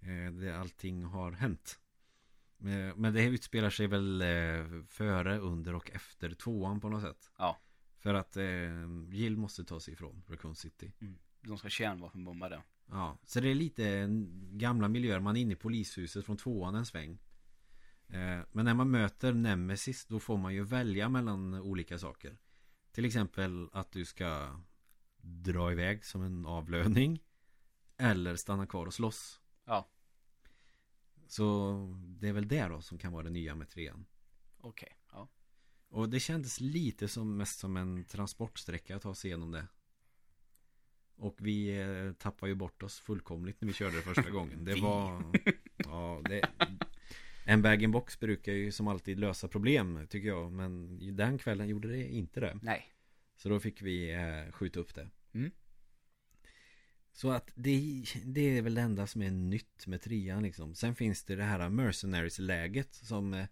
eh, 0.00 0.32
det, 0.32 0.58
allting 0.58 1.04
har 1.04 1.32
hänt. 1.32 1.80
Eh, 2.60 2.96
Men 2.96 3.14
det 3.14 3.24
utspelar 3.24 3.70
sig 3.70 3.86
väl 3.86 4.20
eh, 4.22 4.82
före, 4.86 5.38
under 5.38 5.74
och 5.74 5.90
efter 5.90 6.30
tvåan 6.34 6.80
på 6.80 6.88
något 6.88 7.02
sätt. 7.02 7.30
Ja. 7.38 7.58
För 7.98 8.14
att 8.14 8.36
eh, 8.36 8.44
Jill 9.10 9.36
måste 9.36 9.64
ta 9.64 9.80
sig 9.80 9.94
ifrån 9.94 10.22
Raccoon 10.28 10.54
City. 10.54 10.92
Mm. 11.00 11.18
De 11.40 11.58
ska 11.58 11.68
kärnvapenbomba 11.68 12.48
det. 12.48 12.62
Ja, 12.90 13.18
så 13.24 13.40
det 13.40 13.48
är 13.48 13.54
lite 13.54 13.88
eh, 13.88 14.08
gamla 14.52 14.88
miljöer. 14.88 15.20
Man 15.20 15.36
är 15.36 15.40
inne 15.40 15.52
i 15.52 15.56
polishuset 15.56 16.24
från 16.24 16.36
tvåan 16.36 16.74
en 16.74 16.86
sväng. 16.86 17.18
Eh, 18.08 18.40
Men 18.52 18.64
när 18.64 18.74
man 18.74 18.90
möter 18.90 19.32
Nemesis 19.32 20.06
då 20.06 20.20
får 20.20 20.36
man 20.36 20.54
ju 20.54 20.64
välja 20.64 21.08
mellan 21.08 21.54
olika 21.54 21.98
saker. 21.98 22.38
Till 22.92 23.04
exempel 23.04 23.68
att 23.72 23.92
du 23.92 24.04
ska 24.04 24.60
dra 25.20 25.72
iväg 25.72 26.04
som 26.04 26.22
en 26.22 26.46
avlöning. 26.46 27.22
Eller 27.96 28.36
stanna 28.36 28.66
kvar 28.66 28.86
och 28.86 28.94
slåss. 28.94 29.40
Ja. 29.68 29.88
Så 31.26 31.76
det 32.20 32.28
är 32.28 32.32
väl 32.32 32.48
det 32.48 32.68
då 32.68 32.80
som 32.80 32.98
kan 32.98 33.12
vara 33.12 33.22
det 33.22 33.30
nya 33.30 33.54
med 33.54 33.68
trean. 33.68 34.06
Okej, 34.60 34.96
ja. 35.12 35.28
Och 35.88 36.08
det 36.08 36.20
kändes 36.20 36.60
lite 36.60 37.08
som 37.08 37.36
mest 37.36 37.58
som 37.58 37.76
en 37.76 38.04
transportsträcka 38.04 38.96
att 38.96 39.02
ta 39.02 39.14
sig 39.14 39.28
igenom 39.28 39.50
det. 39.50 39.66
Och 41.16 41.36
vi 41.38 41.80
eh, 41.80 42.12
tappade 42.12 42.50
ju 42.50 42.56
bort 42.56 42.82
oss 42.82 43.00
fullkomligt 43.00 43.60
när 43.60 43.68
vi 43.68 43.74
körde 43.74 43.96
det 43.96 44.02
första 44.02 44.30
gången. 44.30 44.64
Det 44.64 44.74
var... 44.80 45.22
Ja, 45.76 46.22
det... 46.24 46.42
En 47.44 47.62
bag-in-box 47.62 48.20
brukar 48.20 48.52
ju 48.52 48.72
som 48.72 48.88
alltid 48.88 49.18
lösa 49.18 49.48
problem 49.48 50.06
tycker 50.10 50.28
jag. 50.28 50.52
Men 50.52 50.98
den 51.16 51.38
kvällen 51.38 51.68
gjorde 51.68 51.88
det 51.88 52.08
inte 52.08 52.40
det. 52.40 52.58
Nej. 52.62 52.92
Så 53.36 53.48
då 53.48 53.60
fick 53.60 53.82
vi 53.82 54.12
eh, 54.12 54.52
skjuta 54.52 54.80
upp 54.80 54.94
det. 54.94 55.10
Mm. 55.32 55.50
Så 57.18 57.30
att 57.30 57.50
det, 57.54 58.04
det 58.24 58.58
är 58.58 58.62
väl 58.62 58.74
det 58.74 58.80
enda 58.80 59.06
som 59.06 59.22
är 59.22 59.30
nytt 59.30 59.86
med 59.86 60.02
trean 60.02 60.42
liksom. 60.42 60.74
Sen 60.74 60.94
finns 60.94 61.24
det 61.24 61.36
det 61.36 61.44
här 61.44 61.68
Mercenaries-läget 61.68 62.94
som 62.94 63.34
eh, 63.34 63.46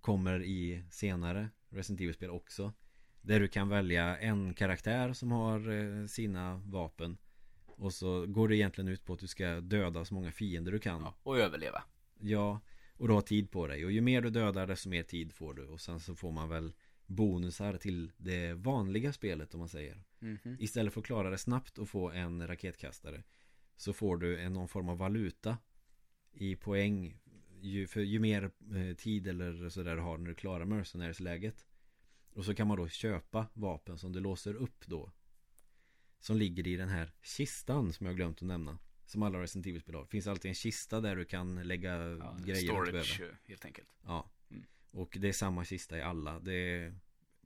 kommer 0.00 0.42
i 0.42 0.84
senare 0.90 1.48
Resident 1.70 2.00
Evil-spel 2.00 2.30
också. 2.30 2.72
Där 3.20 3.40
du 3.40 3.48
kan 3.48 3.68
välja 3.68 4.18
en 4.18 4.54
karaktär 4.54 5.12
som 5.12 5.32
har 5.32 5.70
eh, 5.70 6.06
sina 6.06 6.56
vapen. 6.56 7.18
Och 7.66 7.94
så 7.94 8.26
går 8.26 8.48
det 8.48 8.56
egentligen 8.56 8.88
ut 8.88 9.04
på 9.04 9.12
att 9.12 9.20
du 9.20 9.26
ska 9.26 9.60
döda 9.60 10.04
så 10.04 10.14
många 10.14 10.32
fiender 10.32 10.72
du 10.72 10.78
kan. 10.78 11.00
Ja, 11.00 11.14
och 11.22 11.38
överleva. 11.38 11.82
Ja, 12.20 12.60
och 12.96 13.08
du 13.08 13.14
har 13.14 13.22
tid 13.22 13.50
på 13.50 13.66
dig. 13.66 13.84
Och 13.84 13.92
ju 13.92 14.00
mer 14.00 14.22
du 14.22 14.30
dödar 14.30 14.66
desto 14.66 14.88
mer 14.88 15.02
tid 15.02 15.32
får 15.32 15.54
du. 15.54 15.64
Och 15.64 15.80
sen 15.80 16.00
så 16.00 16.14
får 16.14 16.32
man 16.32 16.48
väl 16.48 16.72
bonusar 17.14 17.76
till 17.76 18.12
det 18.16 18.54
vanliga 18.54 19.12
spelet 19.12 19.54
om 19.54 19.60
man 19.60 19.68
säger. 19.68 20.04
Mhm. 20.18 20.56
Istället 20.58 20.92
för 20.92 21.00
att 21.00 21.06
klara 21.06 21.30
det 21.30 21.38
snabbt 21.38 21.78
och 21.78 21.88
få 21.88 22.10
en 22.10 22.46
raketkastare 22.46 23.22
Så 23.76 23.92
får 23.92 24.16
du 24.16 24.40
en 24.40 24.52
någon 24.52 24.68
form 24.68 24.88
av 24.88 24.98
valuta 24.98 25.58
I 26.32 26.56
poäng 26.56 27.18
ju, 27.60 27.86
För 27.86 28.00
ju 28.00 28.18
mer 28.18 28.50
eh, 28.74 28.96
tid 28.96 29.26
eller 29.26 29.68
sådär 29.68 29.96
du 29.96 30.02
har 30.02 30.18
när 30.18 30.28
du 30.28 30.34
klarar 30.34 30.64
mercenaries-läget 30.64 31.66
Och 32.32 32.44
så 32.44 32.54
kan 32.54 32.66
man 32.66 32.76
då 32.76 32.88
köpa 32.88 33.46
vapen 33.54 33.98
som 33.98 34.12
du 34.12 34.20
låser 34.20 34.54
upp 34.54 34.86
då 34.86 35.12
Som 36.20 36.36
ligger 36.36 36.66
i 36.66 36.76
den 36.76 36.88
här 36.88 37.12
kistan 37.22 37.92
som 37.92 38.06
jag 38.06 38.16
glömt 38.16 38.36
att 38.36 38.48
nämna 38.48 38.78
Som 39.04 39.22
alla 39.22 39.42
Resident 39.42 39.66
Evil-spel 39.66 39.94
har 39.94 40.04
finns 40.04 40.26
alltid 40.26 40.48
en 40.48 40.54
kista 40.54 41.00
där 41.00 41.16
du 41.16 41.24
kan 41.24 41.62
lägga 41.62 41.96
Ja, 41.96 42.36
grejer 42.44 42.62
du 42.62 42.68
behöver 42.68 43.02
storage, 43.02 43.20
eh, 43.20 43.48
helt 43.48 43.64
enkelt. 43.64 43.88
Ja 44.04 44.30
Mm. 44.50 44.64
Och 44.92 45.16
det 45.20 45.28
är 45.28 45.32
samma 45.32 45.64
kista 45.64 45.98
i 45.98 46.02
alla 46.02 46.38
det 46.38 46.52
är, 46.54 46.94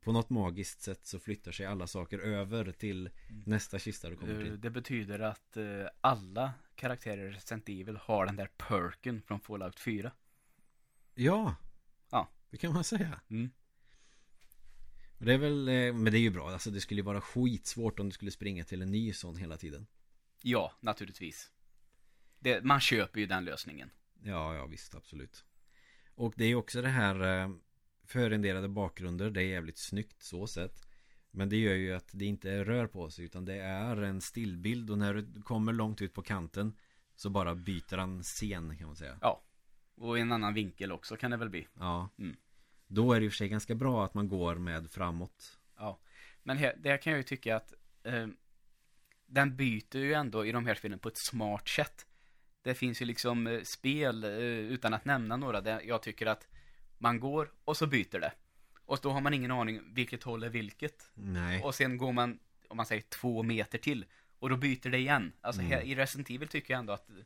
På 0.00 0.12
något 0.12 0.30
magiskt 0.30 0.80
sätt 0.82 1.06
så 1.06 1.18
flyttar 1.20 1.52
sig 1.52 1.66
alla 1.66 1.86
saker 1.86 2.18
över 2.18 2.72
till 2.72 3.10
Mm. 3.28 3.42
nästa 3.46 3.78
kista 3.78 4.10
du 4.10 4.16
kommer 4.16 4.34
Eh, 4.34 4.40
till 4.42 4.60
Det 4.60 4.70
betyder 4.70 5.18
att 5.20 5.56
eh, 5.56 5.64
alla 6.00 6.52
karaktärer 6.74 7.26
i 7.26 7.30
Resident 7.30 7.68
Evil 7.68 7.96
har 7.96 8.26
den 8.26 8.36
där 8.36 8.50
perken 8.56 9.22
från 9.22 9.40
Fallout 9.40 9.80
4. 9.80 10.12
Ja 11.14 11.54
Ja. 12.10 12.28
Det 12.50 12.56
kan 12.56 12.72
man 12.72 12.84
säga 12.84 13.20
Mm. 13.30 13.50
Och 15.18 15.24
Det 15.24 15.32
är 15.34 15.38
väl, 15.38 15.68
eh, 15.68 15.74
men 15.92 16.04
det 16.04 16.18
är 16.18 16.20
ju 16.20 16.30
bra 16.30 16.50
Alltså 16.50 16.70
det 16.70 16.80
skulle 16.80 17.00
ju 17.00 17.04
vara 17.04 17.20
skitsvårt 17.20 18.00
om 18.00 18.06
du 18.08 18.12
skulle 18.12 18.30
springa 18.30 18.64
till 18.64 18.82
en 18.82 18.90
ny 18.90 19.12
sån 19.12 19.36
hela 19.36 19.56
tiden 19.56 19.86
Ja, 20.42 20.72
naturligtvis. 20.80 21.50
Det, 22.38 22.64
man 22.64 22.80
köper 22.80 23.20
ju 23.20 23.26
den 23.26 23.44
lösningen. 23.44 23.90
Ja, 24.22 24.54
ja 24.54 24.66
visst, 24.66 24.94
absolut 24.94 25.44
Och 26.16 26.34
det 26.36 26.44
är 26.44 26.54
också 26.54 26.82
det 26.82 26.88
här 26.88 27.42
eh, 27.42 27.50
Förrenderade 28.04 28.68
bakgrunder 28.68 29.30
Det 29.30 29.42
är 29.42 29.46
jävligt 29.46 29.78
snyggt 29.78 30.22
så 30.22 30.46
sett 30.46 30.86
Men 31.30 31.48
det 31.48 31.56
gör 31.56 31.74
ju 31.74 31.94
att 31.94 32.08
det 32.12 32.24
inte 32.24 32.64
rör 32.64 32.86
på 32.86 33.10
sig 33.10 33.24
Utan 33.24 33.44
det 33.44 33.54
är 33.60 33.96
en 33.96 34.20
stillbild 34.20 34.90
Och 34.90 34.98
när 34.98 35.14
du 35.14 35.42
kommer 35.42 35.72
långt 35.72 36.02
ut 36.02 36.14
på 36.14 36.22
kanten 36.22 36.76
Så 37.14 37.30
bara 37.30 37.54
byter 37.54 37.96
han 37.96 38.22
scen 38.22 38.78
kan 38.78 38.86
man 38.86 38.96
säga 38.96 39.18
Och 39.94 40.18
i 40.18 40.20
en 40.20 40.32
annan 40.32 40.54
vinkel 40.54 40.92
också 40.92 41.16
kan 41.16 41.30
det 41.30 41.36
väl 41.36 41.50
bli. 41.50 41.66
Ja 41.74 42.08
Mm. 42.18 42.36
Då 42.88 43.12
är 43.12 43.20
det 43.20 43.26
i 43.26 43.28
och 43.28 43.32
för 43.32 43.36
sig 43.36 43.48
ganska 43.48 43.74
bra 43.74 44.04
att 44.04 44.14
man 44.14 44.28
går 44.28 44.54
med 44.54 44.90
framåt 44.90 45.58
Ja. 45.76 46.00
Men 46.42 46.56
här, 46.56 46.74
det 46.78 46.98
kan 46.98 47.10
jag 47.12 47.18
ju 47.18 47.22
tycka 47.22 47.56
att 47.56 47.74
eh, 48.02 48.26
den 49.26 49.56
byter 49.56 49.96
ju 49.96 50.12
ändå 50.12 50.46
i 50.46 50.52
de 50.52 50.66
här 50.66 50.74
spelen 50.74 50.98
på 50.98 51.08
ett 51.08 51.18
smart 51.18 51.68
sätt. 51.68 52.06
Det 52.66 52.74
finns 52.74 53.02
ju 53.02 53.06
liksom 53.06 53.46
eh, 53.46 53.62
spel, 53.62 54.24
eh, 54.24 54.30
utan 54.74 54.94
att 54.94 55.04
nämna 55.04 55.36
några, 55.36 55.60
där 55.60 55.80
jag 55.84 56.02
tycker 56.02 56.26
att 56.26 56.48
man 56.98 57.20
går 57.20 57.52
och 57.64 57.76
så 57.76 57.86
byter 57.86 58.20
det. 58.20 58.32
Och 58.84 58.98
då 59.02 59.10
har 59.10 59.20
man 59.20 59.34
ingen 59.34 59.50
aning 59.50 59.80
vilket 59.94 60.22
håll 60.22 60.42
är 60.42 60.48
vilket. 60.48 61.10
Nej 61.14 61.62
Och 61.62 61.74
sen 61.74 61.96
går 61.96 62.12
man, 62.12 62.38
om 62.68 62.76
man 62.76 62.86
säger 62.86 63.02
två 63.02 63.42
meter 63.42 63.78
till. 63.78 64.04
Och 64.38 64.50
då 64.50 64.56
byter 64.56 64.90
det 64.90 64.98
igen. 64.98 65.32
Alltså 65.40 65.60
Mm. 65.62 65.72
här, 65.72 65.80
i 65.82 65.94
Resident 65.94 66.30
Evil 66.30 66.48
tycker 66.48 66.74
jag 66.74 66.78
ändå 66.78 66.92
att 66.92 67.10
eh, 67.10 67.16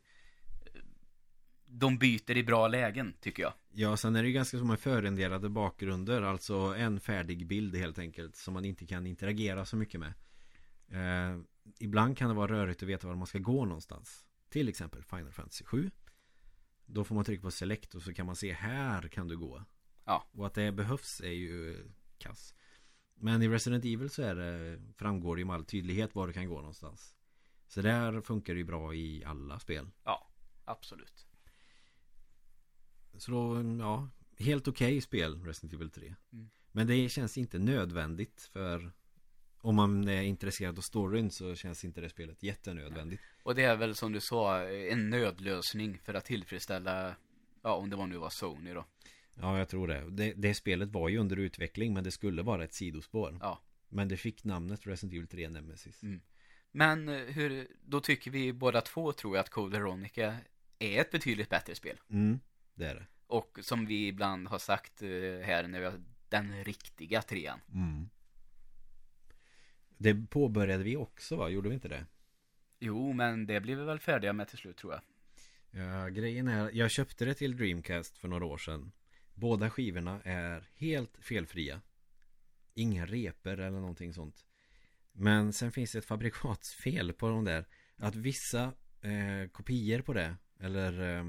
de 1.65 1.97
byter 1.97 2.37
i 2.37 2.43
bra 2.43 2.67
lägen, 2.67 3.13
tycker 3.19 3.43
jag. 3.43 3.53
Ja, 3.71 3.97
sen 3.97 4.15
är 4.15 4.21
det 4.21 4.27
ju 4.27 4.33
ganska 4.33 4.57
som 4.57 4.69
en 4.69 4.77
förrenderade 4.77 5.49
bakgrunder 5.49 6.21
Alltså 6.21 6.55
en 6.77 6.99
färdig 6.99 7.47
bild 7.47 7.75
helt 7.75 7.99
enkelt 7.99 8.35
Som 8.35 8.53
man 8.53 8.65
inte 8.65 8.85
kan 8.85 9.07
interagera 9.07 9.65
så 9.65 9.75
mycket 9.75 9.99
med 9.99 10.13
eh, 10.91 11.39
Ibland 11.79 12.17
kan 12.17 12.29
det 12.29 12.35
vara 12.35 12.51
rörigt 12.51 12.83
att 12.83 12.89
veta 12.89 13.07
var 13.07 13.15
man 13.15 13.27
ska 13.27 13.39
gå 13.39 13.65
någonstans 13.65 14.25
Till 14.51 14.69
exempel 14.69 15.03
Final 15.03 15.31
Fantasy 15.31 15.65
7 15.65 15.91
Då 16.85 17.03
får 17.03 17.15
man 17.15 17.25
trycka 17.25 17.41
på 17.41 17.51
select 17.51 17.95
och 17.95 18.01
så 18.01 18.13
kan 18.13 18.25
man 18.25 18.35
se 18.35 18.53
här 18.53 19.07
kan 19.07 19.27
du 19.27 19.37
gå 19.37 19.63
Ja. 20.05 20.27
Och 20.31 20.47
att 20.47 20.53
det 20.53 20.71
behövs 20.71 21.21
är 21.21 21.31
ju 21.31 21.85
kass 22.17 22.53
Men 23.15 23.41
i 23.41 23.49
Resident 23.49 23.85
Evil 23.85 24.09
så 24.09 24.21
är 24.21 24.35
det 24.35 24.81
Framgår 24.95 25.35
det 25.35 25.39
ju 25.39 25.45
med 25.45 25.55
all 25.55 25.65
tydlighet 25.65 26.15
var 26.15 26.27
du 26.27 26.33
kan 26.33 26.47
gå 26.49 26.55
någonstans 26.55 27.15
Så 27.67 27.81
där 27.81 28.21
funkar 28.21 28.53
det 28.53 28.59
ju 28.59 28.65
bra 28.65 28.93
i 28.93 29.23
alla 29.25 29.59
spel 29.59 29.89
Absolut. 30.65 31.27
Så 33.17 33.31
då, 33.31 33.63
ja 33.79 34.09
Helt 34.37 34.67
okej 34.67 35.01
spel 35.01 35.45
Resident 35.45 35.73
Evil 35.73 35.89
3 35.89 36.15
Mm. 36.31 36.49
Men 36.71 36.87
det 36.87 37.09
känns 37.09 37.37
inte 37.37 37.59
nödvändigt 37.59 38.49
för 38.53 38.91
Om 39.61 39.75
man 39.75 40.07
är 40.07 40.21
intresserad 40.21 40.77
av 40.77 40.81
storyn 40.81 41.31
så 41.31 41.55
känns 41.55 41.85
inte 41.85 42.01
det 42.01 42.09
spelet 42.09 42.43
jättenödvändigt 42.43 43.21
Och 43.43 43.55
det 43.55 43.63
är 43.63 43.75
väl 43.75 43.95
som 43.95 44.11
du 44.11 44.19
sa, 44.19 44.63
en 44.69 45.09
nödlösning 45.09 45.97
för 46.03 46.13
att 46.13 46.25
tillfredsställa, 46.25 47.15
ja 47.61 47.73
om 47.73 47.89
det 47.89 47.95
var 47.95 48.07
nu 48.07 48.17
var 48.17 48.29
Sony 48.29 48.73
då. 48.73 48.85
Ja 49.33 49.57
jag 49.57 49.69
tror 49.69 49.87
det. 49.87 50.09
det 50.09 50.33
Det 50.33 50.53
spelet 50.53 50.89
var 50.89 51.09
ju 51.09 51.17
under 51.17 51.37
utveckling 51.37 51.93
men 51.93 52.03
det 52.03 52.11
skulle 52.11 52.41
vara 52.41 52.63
ett 52.63 52.73
sidospår 52.73 53.37
Ja. 53.41 53.61
Men 53.89 54.07
det 54.07 54.17
fick 54.17 54.43
namnet 54.43 54.87
Resident 54.87 55.13
Evil 55.13 55.27
3 55.27 55.49
Nemesis 55.49 56.03
Mm. 56.03 56.21
Men 56.71 57.09
eh, 57.09 57.15
hur, 57.15 57.67
då 57.85 57.99
tycker 57.99 58.31
vi 58.31 58.53
båda 58.53 58.81
två 58.81 59.13
tror 59.13 59.35
jag 59.35 59.43
att 59.43 59.49
Code 59.49 59.77
Veronica 59.77 60.37
är 60.79 61.01
ett 61.01 61.11
betydligt 61.11 61.49
bättre 61.49 61.75
spel. 61.75 61.97
Mm, 62.09 62.39
det 62.73 62.85
är 62.85 62.95
det 62.95 63.05
Och 63.27 63.59
som 63.61 63.85
vi 63.85 64.07
ibland 64.07 64.47
har 64.47 64.59
sagt 64.59 65.01
eh, 65.01 65.09
här 65.45 65.67
när 65.67 65.79
vi 65.79 65.85
har 65.85 66.01
den 66.29 66.63
riktiga 66.63 67.21
trean. 67.21 67.59
mm. 67.73 68.09
Det 70.01 70.15
påbörjade 70.29 70.83
vi 70.83 70.95
också 70.95 71.35
va? 71.35 71.49
Gjorde 71.49 71.69
vi 71.69 71.75
inte 71.75 71.87
det? 71.87 72.05
Jo, 72.79 73.13
men 73.13 73.45
det 73.45 73.61
blir 73.61 73.75
vi 73.75 73.83
väl 73.83 73.99
färdiga 73.99 74.33
med 74.33 74.47
till 74.47 74.57
slut 74.57 74.77
tror 74.77 74.93
jag. 74.93 75.01
Ja, 75.83 76.07
grejen 76.07 76.47
är, 76.47 76.71
jag 76.73 76.91
köpte 76.91 77.25
det 77.25 77.33
till 77.33 77.57
Dreamcast 77.57 78.17
för 78.17 78.27
några 78.27 78.45
år 78.45 78.57
sedan 78.57 78.91
Båda 79.33 79.69
skivorna 79.69 80.21
är 80.23 80.69
helt 80.75 81.17
felfria 81.17 81.81
Inga 82.73 83.05
reper 83.05 83.57
eller 83.57 83.79
någonting 83.79 84.13
sånt 84.13 84.45
Men 85.11 85.53
sen 85.53 85.71
finns 85.71 85.91
det 85.91 85.97
ett 85.99 86.05
fabrikatsfel 86.05 87.13
på 87.13 87.29
de 87.29 87.45
där 87.45 87.67
Att 87.97 88.15
vissa 88.15 88.73
eh, 89.01 89.49
kopior 89.51 90.01
på 90.01 90.13
det 90.13 90.35
Eller 90.59 91.17
eh, 91.17 91.25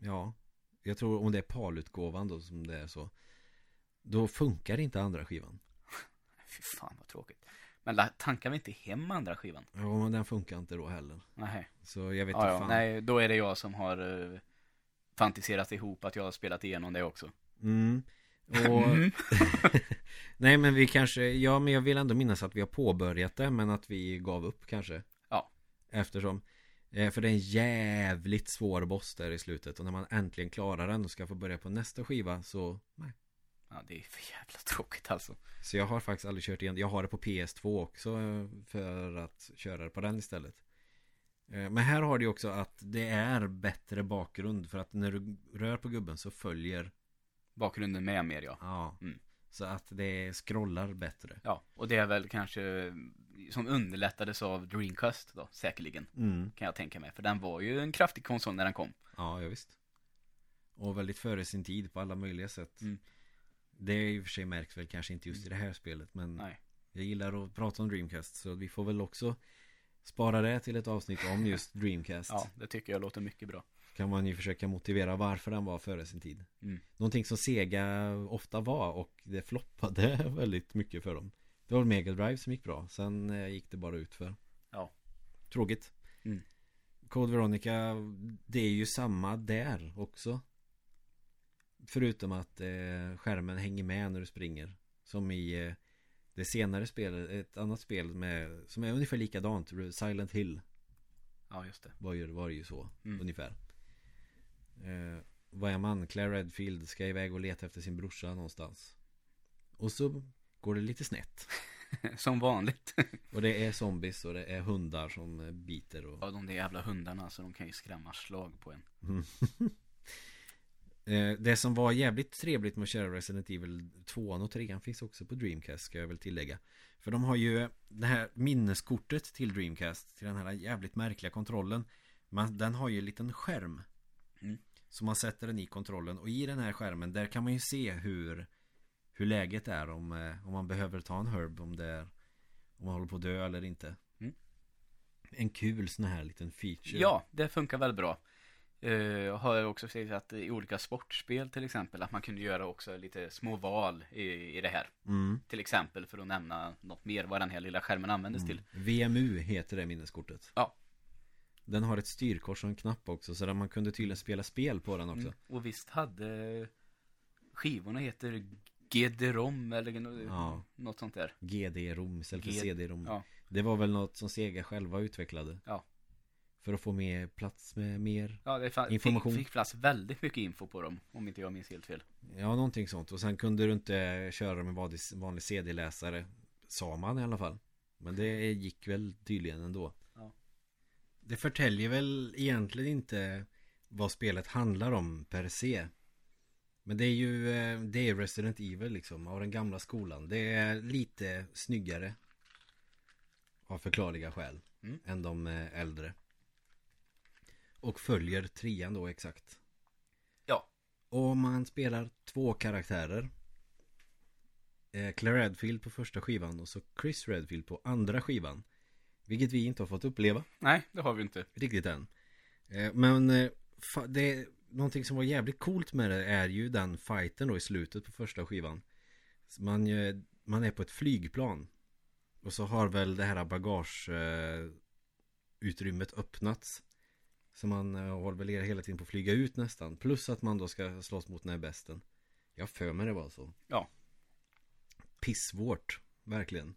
Ja 0.00 0.34
Jag 0.82 0.96
tror 0.96 1.22
om 1.22 1.32
det 1.32 1.38
är 1.38 1.42
palutgåvan 1.42 2.28
då 2.28 2.40
som 2.40 2.66
det 2.66 2.78
är 2.78 2.86
så 2.86 3.10
Då 4.02 4.28
funkar 4.28 4.80
inte 4.80 5.00
andra 5.00 5.24
skivan 5.24 5.58
Fy 6.52 6.62
fan 6.62 6.94
vad 6.98 7.06
tråkigt. 7.06 7.44
Men 7.84 8.00
tankar 8.16 8.50
vi 8.50 8.56
inte 8.56 8.72
hem 8.72 9.10
andra 9.10 9.36
skivan? 9.36 9.66
Ja 9.72 9.98
men 9.98 10.12
den 10.12 10.24
funkar 10.24 10.58
inte 10.58 10.74
då 10.74 10.86
heller 10.86 11.20
Nej. 11.34 11.68
Så 11.82 12.00
jag 12.00 12.26
vet 12.26 12.36
inte 12.36 12.46
ja. 12.46 12.58
fan 12.58 12.68
Nej, 12.68 13.00
då 13.00 13.18
är 13.18 13.28
det 13.28 13.36
jag 13.36 13.58
som 13.58 13.74
har 13.74 14.00
uh, 14.00 14.38
fantiserat 15.16 15.72
ihop 15.72 16.04
att 16.04 16.16
jag 16.16 16.24
har 16.24 16.30
spelat 16.30 16.64
igenom 16.64 16.92
det 16.92 17.02
också. 17.02 17.30
Mm 17.62 18.02
och 18.46 18.82
Mm. 18.92 19.10
Nej 20.36 20.56
men 20.56 20.74
vi 20.74 20.86
kanske, 20.86 21.22
ja 21.22 21.58
men 21.58 21.72
jag 21.72 21.80
vill 21.80 21.96
ändå 21.96 22.14
minnas 22.14 22.42
att 22.42 22.56
vi 22.56 22.60
har 22.60 22.66
påbörjat 22.66 23.36
det 23.36 23.50
men 23.50 23.70
att 23.70 23.90
vi 23.90 24.18
gav 24.18 24.44
upp 24.44 24.66
kanske 24.66 25.02
Ja. 25.28 25.50
Eftersom 25.90 26.42
eh, 26.90 27.10
För 27.10 27.20
det 27.20 27.28
är 27.28 27.32
en 27.32 27.38
jävligt 27.38 28.48
svår 28.48 28.84
boss 28.84 29.14
där 29.14 29.30
i 29.30 29.38
slutet 29.38 29.78
och 29.78 29.84
när 29.84 29.92
man 29.92 30.06
äntligen 30.10 30.50
klarar 30.50 30.88
den 30.88 31.04
och 31.04 31.10
ska 31.10 31.26
få 31.26 31.34
börja 31.34 31.58
på 31.58 31.68
nästa 31.68 32.04
skiva 32.04 32.42
så 32.42 32.80
Nej 32.94 33.12
Ja, 33.74 33.82
det 33.88 33.98
är 33.98 34.02
för 34.02 34.32
jävla 34.32 34.58
tråkigt 34.64 35.10
alltså. 35.10 35.36
Så 35.62 35.76
jag 35.76 35.86
har 35.86 36.00
faktiskt 36.00 36.24
aldrig 36.24 36.44
kört 36.44 36.62
igen, 36.62 36.76
jag 36.76 36.88
har 36.88 37.02
det 37.02 37.08
på 37.08 37.18
PS2 37.18 37.82
också 37.82 38.20
eh, 38.20 38.64
för 38.66 39.16
att 39.16 39.50
köra 39.56 39.84
det 39.84 39.90
på 39.90 40.00
den 40.00 40.18
istället 40.18 40.62
Eh, 41.52 41.70
Men 41.70 41.78
här 41.78 42.02
har 42.02 42.18
du 42.18 42.26
också 42.26 42.48
att 42.48 42.78
det 42.82 43.08
är 43.08 43.46
bättre 43.46 44.02
bakgrund 44.02 44.70
för 44.70 44.78
att 44.78 44.92
när 44.92 45.12
du 45.12 45.36
rör 45.54 45.76
på 45.76 45.88
gubben 45.88 46.18
så 46.18 46.30
följer 46.30 46.90
Bakgrunden 47.54 48.04
med 48.04 48.24
mer 48.24 48.42
ja. 48.42 48.58
Ja 48.60 48.98
Mm. 49.00 49.18
Så 49.50 49.64
att 49.64 49.84
det 49.90 50.32
scrollar 50.32 50.94
bättre 50.94 51.40
Ja, 51.44 51.64
och 51.74 51.88
det 51.88 51.96
är 51.96 52.06
väl 52.06 52.28
kanske 52.28 52.92
som 53.50 53.66
underlättades 53.66 54.42
av 54.42 54.68
Dreamcast 54.68 55.34
då, 55.34 55.48
säkerligen. 55.52 56.06
Mm 56.16 56.50
Kan 56.50 56.66
jag 56.66 56.74
tänka 56.74 57.00
mig. 57.00 57.12
För 57.12 57.22
den 57.22 57.40
var 57.40 57.60
ju 57.60 57.80
en 57.80 57.92
kraftig 57.92 58.24
konsol 58.24 58.54
när 58.54 58.64
den 58.64 58.72
kom. 58.72 58.92
Ja, 59.16 59.42
ja 59.42 59.48
visst 59.48 59.78
Och 60.74 60.98
väldigt 60.98 61.18
före 61.18 61.44
sin 61.44 61.64
tid 61.64 61.92
på 61.92 62.00
alla 62.00 62.14
möjliga 62.14 62.48
sätt 62.48 62.80
Mm. 62.80 62.98
Det 63.84 63.92
är 63.92 64.08
i 64.08 64.20
och 64.20 64.24
för 64.24 64.30
sig 64.30 64.44
märks 64.44 64.76
väl 64.78 64.86
kanske 64.86 65.12
inte 65.12 65.28
just 65.28 65.46
i 65.46 65.48
det 65.48 65.54
här 65.54 65.72
spelet 65.72 66.14
men 66.14 66.36
Nej. 66.36 66.60
Jag 66.92 67.04
gillar 67.04 67.44
att 67.44 67.54
prata 67.54 67.82
om 67.82 67.88
Dreamcast 67.88 68.36
så 68.36 68.54
vi 68.54 68.68
får 68.68 68.84
väl 68.84 69.00
också 69.00 69.36
Spara 70.04 70.42
det 70.42 70.60
till 70.60 70.76
ett 70.76 70.88
avsnitt 70.88 71.18
om 71.32 71.46
just 71.46 71.72
Dreamcast 71.80 72.30
Ja, 72.30 72.48
det 72.54 72.66
tycker 72.66 72.92
jag 72.92 73.00
låter 73.02 73.20
mycket 73.20 73.48
bra. 73.48 73.64
Kan 73.94 74.08
man 74.08 74.26
ju 74.26 74.34
försöka 74.36 74.68
motivera 74.68 75.16
varför 75.16 75.50
den 75.50 75.64
var 75.64 75.78
före 75.78 76.06
sin 76.06 76.20
tid 76.20 76.44
Mm. 76.62 76.78
Någonting 76.96 77.24
som 77.24 77.36
Sega 77.36 78.14
ofta 78.16 78.60
var 78.60 78.92
och 78.92 79.20
det 79.24 79.42
floppade 79.42 80.30
väldigt 80.36 80.74
mycket 80.74 81.02
för 81.02 81.14
dem 81.14 81.30
Det 81.68 81.74
var 81.74 81.84
Mega 81.84 82.12
Drive 82.12 82.36
som 82.36 82.52
gick 82.52 82.64
bra 82.64 82.88
Sen 82.88 83.30
eh, 83.30 83.48
gick 83.48 83.70
det 83.70 83.76
bara 83.76 83.96
ut 83.96 84.14
för 84.14 84.34
Ja. 84.70 84.92
Tråkigt 85.52 85.92
Mm. 86.24 86.40
Code 87.08 87.32
Veronica 87.32 87.94
Det 88.46 88.58
är 88.60 88.70
ju 88.70 88.86
samma 88.86 89.36
där 89.36 89.92
också 89.96 90.40
Förutom 91.86 92.32
att 92.32 92.60
eh, 92.60 93.16
skärmen 93.16 93.58
hänger 93.58 93.84
med 93.84 94.12
när 94.12 94.20
du 94.20 94.26
springer 94.26 94.74
Som 95.04 95.30
i 95.30 95.66
eh, 95.66 95.74
det 96.34 96.44
senare 96.44 96.86
spelet 96.86 97.30
Ett 97.30 97.56
annat 97.56 97.80
spel 97.80 98.14
med 98.14 98.60
Som 98.66 98.84
är 98.84 98.92
ungefär 98.92 99.16
likadant 99.16 99.72
Silent 99.94 100.32
Hill 100.32 100.60
Ja, 101.48 101.66
just 101.66 101.82
det. 101.82 101.92
var 101.98 102.12
ju, 102.12 102.26
var 102.26 102.48
ju 102.48 102.64
så 102.64 102.88
Mm. 103.04 103.20
ungefär 103.20 103.54
eh, 104.84 105.18
Vad 105.50 105.70
är 105.72 105.78
man? 105.78 106.06
Claire 106.06 106.32
Redfield 106.38 106.88
ska 106.88 107.06
iväg 107.06 107.32
och 107.34 107.40
leta 107.40 107.66
efter 107.66 107.80
sin 107.80 107.96
brorsa 107.96 108.34
någonstans 108.34 108.96
Och 109.76 109.92
så 109.92 110.22
går 110.60 110.74
det 110.74 110.80
lite 110.80 111.04
snett 111.04 111.48
Som 112.16 112.38
vanligt. 112.38 112.94
Och 113.32 113.42
det 113.42 113.64
är 113.66 113.72
zombies 113.72 114.24
och 114.24 114.34
det 114.34 114.44
är 114.44 114.60
hundar 114.60 115.08
som 115.08 115.40
eh, 115.40 115.50
biter 115.52 116.06
och 116.06 116.18
Ja, 116.22 116.30
de 116.30 116.46
där 116.46 116.54
jävla 116.54 116.82
hundarna, 116.82 117.30
så 117.30 117.42
de 117.42 117.52
kan 117.52 117.66
ju 117.66 117.72
skrämma 117.72 118.12
slag 118.12 118.60
på 118.60 118.72
en. 118.72 118.82
Eh, 121.04 121.32
Det 121.38 121.56
som 121.56 121.74
var 121.74 121.92
jävligt 121.92 122.32
trevligt 122.32 122.76
med 122.76 122.82
att 122.82 122.88
köra 122.88 123.12
Resident 123.14 123.50
Evil 123.50 123.90
2 124.06 124.28
och 124.30 124.50
3 124.50 124.80
finns 124.80 125.02
också 125.02 125.24
på 125.24 125.34
Dreamcast 125.34 125.84
ska 125.84 125.98
jag 125.98 126.06
väl 126.08 126.18
tillägga 126.18 126.58
För 127.00 127.10
de 127.10 127.24
har 127.24 127.36
ju 127.36 127.68
det 127.88 128.06
här 128.06 128.30
minneskortet 128.34 129.24
till 129.24 129.52
Dreamcast 129.52 130.16
Till 130.16 130.26
den 130.26 130.36
här 130.36 130.52
jävligt 130.52 130.96
märkliga 130.96 131.30
kontrollen 131.30 131.84
man, 132.28 132.58
Den 132.58 132.74
har 132.74 132.88
ju 132.88 132.98
en 132.98 133.04
liten 133.04 133.32
skärm 133.32 133.82
Mm. 134.40 134.58
Så 134.88 135.04
man 135.04 135.16
sätter 135.16 135.46
den 135.46 135.58
i 135.58 135.66
kontrollen 135.66 136.18
och 136.18 136.28
i 136.28 136.46
den 136.46 136.58
här 136.58 136.72
skärmen 136.72 137.12
där 137.12 137.26
kan 137.26 137.44
man 137.44 137.52
ju 137.52 137.58
se 137.58 137.92
hur 137.92 138.46
Hur 139.12 139.26
läget 139.26 139.68
är 139.68 139.90
om, 139.90 140.12
eh, 140.12 140.46
om 140.46 140.52
man 140.52 140.68
behöver 140.68 141.00
ta 141.00 141.20
en 141.20 141.26
herb 141.26 141.60
om 141.60 141.76
det 141.76 141.84
är 141.84 142.02
Om 142.76 142.84
man 142.84 142.94
håller 142.94 143.06
på 143.06 143.16
att 143.16 143.22
dö 143.22 143.44
eller 143.46 143.64
inte 143.64 143.96
Mm. 144.20 144.34
En 145.30 145.50
kul 145.50 145.88
sån 145.88 146.04
här 146.04 146.24
liten 146.24 146.50
feature 146.50 146.98
Ja, 146.98 147.28
det 147.30 147.48
funkar 147.48 147.78
väl 147.78 147.92
bra. 147.92 148.20
Jag 148.90 149.36
har 149.38 149.64
också 149.64 149.88
sett 149.88 150.12
att 150.12 150.32
i 150.32 150.50
olika 150.50 150.78
sportspel 150.78 151.50
till 151.50 151.64
exempel, 151.64 152.02
att 152.02 152.12
man 152.12 152.22
kunde 152.22 152.40
göra 152.40 152.66
också 152.66 152.96
lite 152.96 153.30
små 153.30 153.56
val 153.56 154.04
i, 154.12 154.22
i 154.58 154.60
det 154.60 154.68
här. 154.68 154.88
mm. 155.06 155.40
Till 155.48 155.60
exempel 155.60 156.06
för 156.06 156.18
att 156.18 156.26
nämna 156.26 156.74
något 156.80 157.04
mer 157.04 157.24
vad 157.24 157.40
den 157.40 157.50
här 157.50 157.60
lilla 157.60 157.80
skärmen 157.80 158.10
användes 158.10 158.46
till. 158.46 158.60
VMU 158.72 159.38
heter 159.38 159.76
det 159.76 159.86
minneskortet 159.86 160.52
Ja. 160.54 160.74
Den 161.64 161.82
har 161.84 161.96
ett 161.98 162.06
styrkors 162.06 162.64
och 162.64 162.70
en 162.70 162.76
knapp 162.76 163.08
också 163.08 163.34
Så 163.34 163.46
där 163.46 163.54
man 163.54 163.68
kunde 163.68 163.92
tydligen 163.92 164.16
spela 164.16 164.42
spel 164.42 164.80
på 164.80 164.96
den 164.96 165.08
också 165.08 165.20
Mm. 165.28 165.34
Och 165.46 165.66
visst 165.66 165.90
hade 165.90 166.68
skivorna 167.52 168.00
heter 168.00 168.44
GD-ROM 168.90 169.72
eller 169.72 170.00
nå- 170.00 170.22
Ja. 170.22 170.62
något 170.76 170.98
sånt 170.98 171.14
där. 171.14 171.34
GD-rom 171.40 172.20
istället 172.20 172.44
för 172.44 172.52
CD-rom 172.52 173.04
Ja, 173.08 173.22
Det 173.48 173.62
var 173.62 173.76
väl 173.76 173.90
något 173.90 174.16
som 174.16 174.28
Sega 174.28 174.62
själva 174.62 175.00
utvecklade 175.00 175.58
Ja. 175.64 175.84
För 176.62 176.72
att 176.72 176.80
få 176.80 176.92
mer 176.92 177.26
plats 177.26 177.76
med 177.76 178.00
mer 178.00 178.40
ja 178.44 178.58
det 178.58 178.68
fa- 178.68 178.90
Information. 178.90 179.32
Fick, 179.32 179.40
fick 179.46 179.52
plats 179.52 179.74
väldigt 179.74 180.22
mycket 180.22 180.38
info 180.38 180.66
på 180.66 180.82
dem, 180.82 181.00
om 181.12 181.28
inte 181.28 181.40
jag 181.40 181.52
minns 181.52 181.70
helt 181.70 181.86
fel. 181.86 182.02
Ja, 182.36 182.54
någonting 182.56 182.88
sånt 182.88 183.12
Och 183.12 183.20
sen 183.20 183.36
kunde 183.36 183.66
du 183.66 183.72
inte 183.72 184.28
köra 184.32 184.62
med 184.62 184.74
vanlig, 184.74 185.00
vanlig 185.14 185.42
CD-läsare 185.42 186.24
Sa 186.68 186.96
man 186.96 187.18
i 187.18 187.22
alla 187.22 187.38
fall 187.38 187.58
Men 187.98 188.16
det 188.16 188.52
gick 188.52 188.88
väl 188.88 189.14
tydligen 189.24 189.62
ändå 189.62 189.92
Ja. 190.14 190.32
Det 191.20 191.36
förtäljer 191.36 191.88
väl 191.88 192.34
egentligen 192.36 192.90
inte 192.92 193.44
Vad 193.88 194.12
spelet 194.12 194.46
handlar 194.46 194.92
om 194.92 195.24
per 195.24 195.48
se 195.48 195.86
Men 196.82 196.96
det 196.96 197.04
är 197.04 197.14
ju 197.14 197.50
eh, 197.50 197.80
Det 197.80 198.08
är 198.08 198.14
Resident 198.14 198.60
Evil 198.60 198.92
liksom 198.92 199.26
Av 199.26 199.40
den 199.40 199.50
gamla 199.50 199.78
skolan 199.78 200.28
Det 200.28 200.52
är 200.52 200.74
lite 200.82 201.44
snyggare 201.52 202.14
Av 203.66 203.78
förklarliga 203.78 204.32
skäl 204.32 204.60
Mm. 204.84 204.98
Än 205.04 205.22
de 205.22 205.46
eh, 205.46 205.80
äldre 205.80 206.14
Och 207.82 208.00
följer 208.00 208.42
trean 208.42 208.94
då 208.94 209.06
exakt. 209.06 209.58
Ja. 210.46 210.68
Och 211.08 211.36
man 211.36 211.66
spelar 211.66 212.10
två 212.24 212.54
karaktärer. 212.54 213.28
Eh, 214.92 215.12
Claire 215.12 215.44
Redfield 215.44 215.82
på 215.82 215.90
första 215.90 216.20
skivan 216.20 216.60
och 216.60 216.68
så 216.68 216.80
Chris 217.00 217.28
Redfield 217.28 217.66
på 217.66 217.80
andra 217.84 218.20
skivan. 218.20 218.62
Vilket 219.26 219.52
vi 219.52 219.64
inte 219.64 219.82
har 219.82 219.88
fått 219.88 220.04
uppleva. 220.04 220.44
Nej, 220.58 220.82
det 220.92 221.00
har 221.00 221.14
vi 221.14 221.22
inte. 221.22 221.44
riktigt 221.54 221.86
än. 221.86 222.06
Eh, 222.68 222.92
Men 222.94 223.30
eh, 223.30 223.50
det 224.08 224.46
Någonting 224.68 225.04
som 225.04 225.16
var 225.16 225.24
jävligt 225.24 225.58
coolt 225.58 225.92
med 225.92 226.10
det 226.10 226.24
är 226.24 226.48
ju 226.48 226.68
den 226.68 226.98
fighten 226.98 227.48
då 227.48 227.56
i 227.56 227.60
slutet 227.60 228.04
på 228.04 228.12
första 228.12 228.46
skivan. 228.46 228.82
Man, 229.58 229.86
eh, 229.86 230.16
man 230.44 230.64
är 230.64 230.70
på 230.70 230.82
ett 230.82 230.90
flygplan. 230.90 231.68
Och 232.40 232.52
så 232.52 232.64
har 232.64 232.88
väl 232.88 233.16
det 233.16 233.24
här 233.24 233.44
bagage 233.44 234.08
eh, 234.08 234.70
Utrymmet 235.60 236.12
öppnats 236.12 236.82
Så 237.54 237.66
man 237.66 237.94
eh, 237.94 238.02
håller 238.02 238.38
väl 238.38 238.48
hela 238.48 238.82
tiden 238.82 238.98
på 238.98 239.02
att 239.02 239.08
flyga 239.08 239.32
ut 239.32 239.56
nästan. 239.56 239.96
Plus 239.96 240.28
att 240.28 240.42
man 240.42 240.58
då 240.58 240.68
ska 240.68 241.02
slåss 241.02 241.28
mot 241.28 241.42
den 241.42 241.50
här 241.50 241.58
besten. 241.58 242.02
Jag 242.54 242.70
för 242.70 242.92
mig 242.92 243.06
det 243.06 243.12
var 243.12 243.28
så. 243.28 243.52
Ja. 243.66 243.90
Pissvårt 245.20 246.00
Verkligen. 246.24 246.74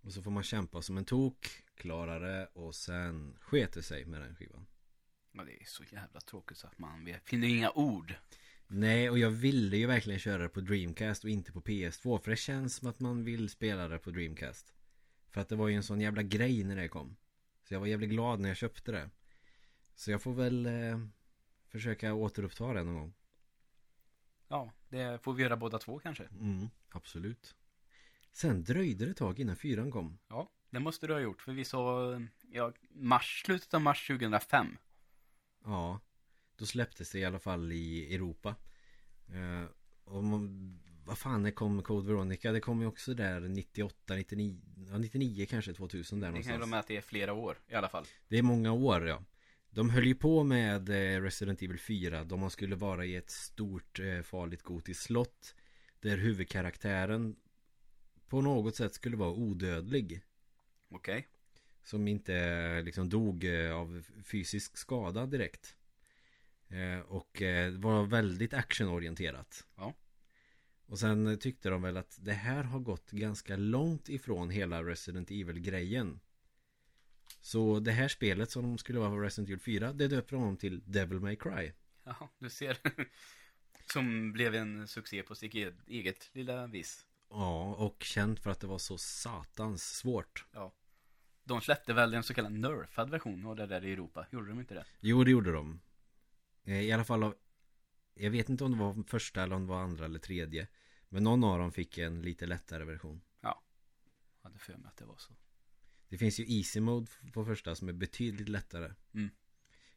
Och 0.00 0.12
så 0.12 0.22
får 0.22 0.30
man 0.30 0.42
kämpa 0.42 0.82
som 0.82 0.98
en 0.98 1.04
tok 1.04 1.64
Klara 1.74 2.18
det 2.18 2.46
och 2.46 2.74
sen 2.74 3.36
sketer 3.40 3.80
sig 3.80 4.04
med 4.04 4.20
den 4.20 4.36
skivan. 4.36 4.66
Ja, 5.32 5.44
det 5.44 5.62
är 5.62 5.64
så 5.64 5.84
jävla 5.84 6.20
tråkigt 6.20 6.58
så 6.58 6.66
att 6.66 6.78
man 6.78 7.14
finner 7.24 7.48
inga 7.48 7.70
ord. 7.70 8.14
Nej, 8.66 9.10
och 9.10 9.18
jag 9.18 9.30
ville 9.30 9.76
ju 9.76 9.86
verkligen 9.86 10.20
köra 10.20 10.42
det 10.42 10.48
på 10.48 10.60
Dreamcast 10.60 11.24
och 11.24 11.30
inte 11.30 11.52
på 11.52 11.60
PS2 11.60 12.18
För 12.18 12.30
det 12.30 12.36
känns 12.36 12.74
som 12.74 12.88
att 12.88 13.00
man 13.00 13.24
vill 13.24 13.48
spela 13.48 13.88
det 13.88 13.98
på 13.98 14.10
Dreamcast. 14.10 14.74
För 15.28 15.40
att 15.40 15.48
det 15.48 15.56
var 15.56 15.68
ju 15.68 15.74
en 15.74 15.82
sån 15.82 16.00
jävla 16.00 16.22
grej 16.22 16.64
när 16.64 16.76
det 16.76 16.88
kom. 16.88 17.16
Så 17.64 17.74
jag 17.74 17.80
var 17.80 17.86
jävligt 17.86 18.10
glad 18.10 18.40
när 18.40 18.48
jag 18.48 18.56
köpte 18.56 18.92
det 18.92 19.10
Så 20.00 20.10
jag 20.10 20.22
får 20.22 20.32
väl 20.32 20.66
eh, 20.66 21.00
försöka 21.68 22.14
återuppta 22.14 22.72
det 22.72 22.84
någon 22.84 22.94
gång 22.94 23.12
Ja, 24.48 24.72
det 24.88 25.22
får 25.22 25.32
vi 25.32 25.42
göra 25.42 25.56
båda 25.56 25.78
två 25.78 25.98
kanske. 25.98 26.24
mm, 26.24 26.68
Absolut 26.88 27.56
Sen 28.32 28.64
dröjde 28.64 29.04
det 29.04 29.10
ett 29.10 29.16
tag 29.16 29.38
innan 29.38 29.56
fyran 29.56 29.90
kom 29.90 30.18
Ja, 30.28 30.50
det 30.70 30.80
måste 30.80 31.06
du 31.06 31.12
ha 31.12 31.20
gjort. 31.20 31.42
För 31.42 31.52
vi 31.52 31.64
sa, 31.64 32.12
ja, 32.52 32.72
mars, 32.90 33.42
slutet 33.46 33.74
av 33.74 33.80
mars 33.80 34.06
2005. 34.06 34.76
Ja 35.64 36.00
Då 36.56 36.66
släpptes 36.66 37.12
det 37.12 37.18
i 37.18 37.24
alla 37.24 37.38
fall 37.38 37.72
i 37.72 38.14
Europa 38.14 38.54
eh, 39.28 39.64
Och 40.04 40.24
man, 40.24 40.78
vad 41.04 41.18
fan 41.18 41.42
det 41.42 41.52
kom 41.52 41.82
Code 41.82 42.06
Veronica 42.06 42.52
Det 42.52 42.60
kom 42.60 42.80
ju 42.80 42.86
också 42.86 43.14
där 43.14 43.40
98, 43.40 44.14
99 44.14 44.60
Ja 44.90 44.98
99 44.98 45.46
kanske 45.50 45.72
2000 45.72 46.20
där 46.20 46.26
Det 46.26 46.32
kan 46.32 46.42
ju 46.42 46.48
någonstans 46.48 46.60
vara 46.60 46.70
med 46.70 46.80
att 46.80 46.86
det 46.86 46.96
är 46.96 47.00
flera 47.00 47.32
år 47.32 47.58
i 47.68 47.74
alla 47.74 47.88
fall. 47.88 48.04
Det 48.28 48.38
är 48.38 48.42
många 48.42 48.72
år 48.72 49.06
ja 49.08 49.22
De 49.70 49.90
höll 49.90 50.06
ju 50.06 50.14
på 50.14 50.44
med 50.44 50.88
eh, 50.88 51.22
Resident 51.22 51.62
Evil 51.62 51.78
4 51.78 52.24
Då 52.24 52.36
man 52.36 52.50
skulle 52.50 52.76
vara 52.76 53.04
i 53.04 53.16
ett 53.16 53.30
stort 53.30 54.00
eh, 54.00 54.22
farligt 54.22 54.62
gotiskt 54.62 55.02
slott 55.02 55.54
Där 56.00 56.16
huvudkaraktären 56.16 57.36
På 58.28 58.40
något 58.40 58.76
sätt 58.76 58.94
skulle 58.94 59.16
vara 59.16 59.30
odödlig 59.30 60.22
Okej. 60.88 61.28
Som 61.82 62.08
inte 62.08 62.34
eh, 62.34 62.82
liksom 62.82 63.08
dog 63.08 63.46
av 63.74 64.04
fysisk 64.24 64.76
skada 64.76 65.26
direkt 65.26 65.76
Och 67.06 67.42
var 67.78 68.06
väldigt 68.06 68.54
actionorienterat 68.54 69.66
Ja. 69.76 69.94
Och 70.86 70.98
sen 70.98 71.38
tyckte 71.38 71.68
de 71.68 71.82
väl 71.82 71.96
att 71.96 72.18
det 72.20 72.32
här 72.32 72.62
har 72.62 72.80
gått 72.80 73.10
ganska 73.10 73.56
långt 73.56 74.08
ifrån 74.08 74.50
hela 74.50 74.82
Resident 74.82 75.30
Evil-grejen 75.30 76.20
Så 77.40 77.80
det 77.80 77.92
här 77.92 78.08
spelet 78.08 78.50
som 78.50 78.78
skulle 78.78 78.98
vara 78.98 79.24
Resident 79.24 79.48
Evil 79.48 79.60
4 79.60 79.92
Det 79.92 80.08
döpte 80.08 80.34
de 80.34 80.44
om 80.44 80.56
till 80.56 80.82
Devil 80.84 81.20
May 81.20 81.36
Cry 81.36 81.72
Jaha, 82.04 82.28
du 82.38 82.50
ser. 82.50 82.78
Som 83.92 84.32
blev 84.32 84.54
en 84.54 84.88
succé 84.88 85.22
på 85.22 85.34
sitt 85.34 85.54
eget, 85.54 85.74
eget 85.86 86.30
lilla 86.32 86.66
vis. 86.66 87.06
Ja, 87.30 87.74
och 87.74 88.02
känt 88.02 88.40
för 88.40 88.50
att 88.50 88.60
det 88.60 88.66
var 88.66 88.78
så 88.78 88.98
satans 88.98 89.96
svårt 89.96 90.44
De 91.44 91.60
släppte 91.60 91.92
väl 91.92 92.14
en 92.14 92.22
så 92.22 92.34
kallad 92.34 92.52
nerfad 92.52 93.10
version 93.10 93.46
av 93.46 93.56
det 93.56 93.66
där 93.66 93.84
i 93.84 93.92
Europa. 93.92 94.26
Gjorde 94.30 94.48
de 94.48 94.60
inte 94.60 94.74
det? 94.74 94.84
Jo, 95.00 95.24
det 95.24 95.30
gjorde 95.30 95.52
de 95.52 95.80
Eh, 96.64 96.80
I 96.80 96.92
alla 96.92 97.04
fall 97.04 97.22
av 97.22 97.34
Jag 98.14 98.30
vet 98.30 98.48
inte 98.48 98.64
om 98.64 98.70
det 98.70 98.78
var 98.78 99.04
första 99.06 99.42
eller 99.42 99.56
om 99.56 99.62
det 99.62 99.68
var 99.68 99.80
andra 99.80 100.04
eller 100.04 100.18
tredje 100.18 100.68
Men 101.08 101.24
någon 101.24 101.44
av 101.44 101.58
dem 101.58 101.72
fick 101.72 101.98
en 101.98 102.22
lite 102.22 102.46
lättare 102.46 102.84
version 102.84 103.20
Jag 103.40 103.58
hade 104.42 104.58
för 104.58 104.76
mig 104.76 104.88
att 104.88 104.96
det 104.96 105.04
var 105.04 105.16
så. 105.16 105.32
Det 106.10 106.18
finns 106.18 106.40
ju 106.40 106.58
Easy 106.58 106.80
Mode 106.80 107.10
på 107.32 107.44
första 107.44 107.74
som 107.74 107.88
är 107.88 107.92
betydligt 107.92 108.48
lättare 108.48 108.94
Mm. 109.14 109.30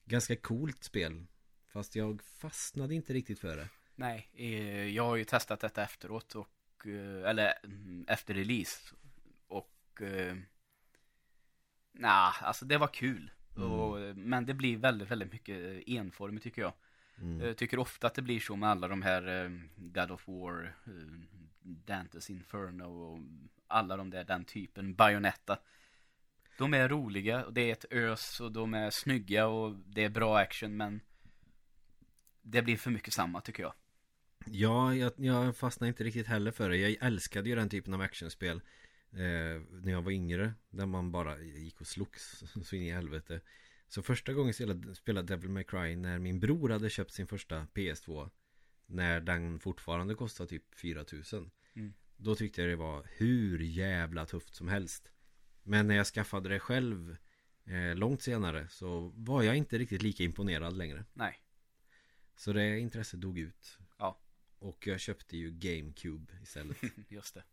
Ganska 0.06 0.36
coolt 0.36 0.84
spel 0.84 1.26
Fast 1.74 1.96
jag 1.96 2.22
fastnade 2.24 2.96
inte 2.96 3.14
riktigt 3.14 3.40
för 3.40 3.58
det. 3.58 3.70
Nej, 3.96 4.30
eh, 4.34 4.88
jag 4.88 5.04
har 5.04 5.16
ju 5.16 5.24
testat 5.24 5.60
detta 5.60 5.84
efteråt 5.84 6.36
och, 6.36 6.88
eh, 6.88 7.30
eller 7.30 7.54
mm, 7.64 8.06
efter 8.08 8.34
release. 8.34 8.96
Och, 9.48 10.02
eh, 10.02 10.38
nah, 11.92 12.44
alltså 12.44 12.66
det 12.66 12.78
var 12.78 12.88
kul. 12.88 13.32
Mm. 13.58 13.72
Och, 13.72 14.18
men 14.18 14.46
det 14.46 14.54
blir 14.54 14.78
väldigt, 14.78 15.12
väldigt 15.12 15.32
mycket 15.32 15.84
enformigt 15.88 16.44
tycker 16.44 16.62
jag. 16.62 16.74
Mm. 17.18 17.42
Jag 17.42 17.58
tycker 17.58 17.80
ofta 17.80 18.08
att 18.08 18.16
det 18.16 18.22
blir 18.22 18.40
så 18.40 18.56
med 18.56 18.70
alla 18.70 18.88
de 18.88 19.02
här 19.02 19.52
God 19.76 20.12
of 20.12 20.28
War, 20.28 20.76
Dantes 21.62 22.30
Inferno 22.30 22.84
och 22.84 23.20
alla 23.68 23.98
de 23.98 24.10
där, 24.10 24.24
den 24.24 24.46
typen, 24.46 24.96
Bayonetta. 24.96 25.58
De 26.58 26.74
är 26.74 26.90
roliga 26.90 27.46
och 27.46 27.54
det 27.54 27.62
är 27.62 27.72
ett 27.72 27.86
ös 27.92 28.40
och 28.40 28.52
de 28.52 28.74
är 28.74 28.90
snygga 28.90 29.48
och 29.48 29.76
det 29.76 30.04
är 30.04 30.10
bra 30.10 30.38
action 30.38 30.78
men 30.78 31.02
det 32.42 32.62
blir 32.62 32.78
för 32.78 32.92
mycket 32.92 33.14
samma 33.14 33.42
tycker 33.42 33.64
jag. 33.64 33.74
Ja, 34.46 34.96
jag, 34.96 35.12
jag 35.16 35.58
fastnade 35.58 35.88
inte 35.88 36.04
riktigt 36.04 36.28
heller 36.28 36.52
för 36.52 36.70
det. 36.70 36.78
Jag 36.78 37.08
älskade 37.08 37.50
ju 37.50 37.56
den 37.56 37.70
typen 37.70 37.94
av 37.94 38.02
actionspel 38.02 38.62
eh, 39.12 39.62
när 39.72 39.92
jag 39.92 40.02
var 40.02 40.12
yngre. 40.12 40.54
Där 40.70 40.86
man 40.86 41.12
bara 41.12 41.40
gick 41.40 41.82
och 41.82 41.88
slogs 41.88 42.44
så 42.64 42.76
in 42.76 42.84
i 42.84 42.92
helvete. 42.92 43.42
Så 43.88 44.02
första 44.02 44.34
gången 44.34 44.48
jag 44.48 44.56
spelade, 44.56 44.96
spelade 44.96 45.28
Devil 45.28 45.50
May 45.50 45.64
Cry 45.64 45.96
när 45.96 46.20
min 46.20 46.40
bror 46.40 46.70
hade 46.70 46.90
köpt 46.90 47.12
sin 47.12 47.28
första 47.28 47.68
PS2. 47.74 48.30
När 48.86 49.22
den 49.22 49.60
fortfarande 49.60 50.16
kostade 50.16 50.50
typ 50.50 50.76
4000. 50.76 51.52
Mm. 51.76 51.94
Då 52.18 52.36
tyckte 52.36 52.62
jag 52.62 52.70
det 52.70 52.76
var 52.76 53.08
hur 53.18 53.60
jävla 53.60 54.26
tufft 54.26 54.56
som 54.56 54.68
helst. 54.68 55.13
Men 55.64 55.88
när 55.88 55.96
jag 55.96 56.08
skaffade 56.08 56.50
det 56.50 56.60
själv 56.60 57.18
eh, 57.66 57.96
långt 57.96 58.22
senare 58.22 58.68
så 58.70 59.12
var 59.16 59.44
jag 59.44 59.56
inte 59.58 59.78
riktigt 59.78 60.02
lika 60.02 60.24
imponerad 60.24 60.78
längre. 60.78 61.06
Nej. 61.14 61.40
Så 62.36 62.54
det 62.54 62.80
intresset 62.80 63.22
dog 63.22 63.40
ut. 63.40 63.78
Ja. 63.98 64.20
Och 64.60 64.88
jag 64.88 65.00
köpte 65.00 65.38
ju 65.38 65.52
GameCube 65.52 66.34
istället. 66.44 66.78
Just 67.10 67.34
det. 67.34 67.44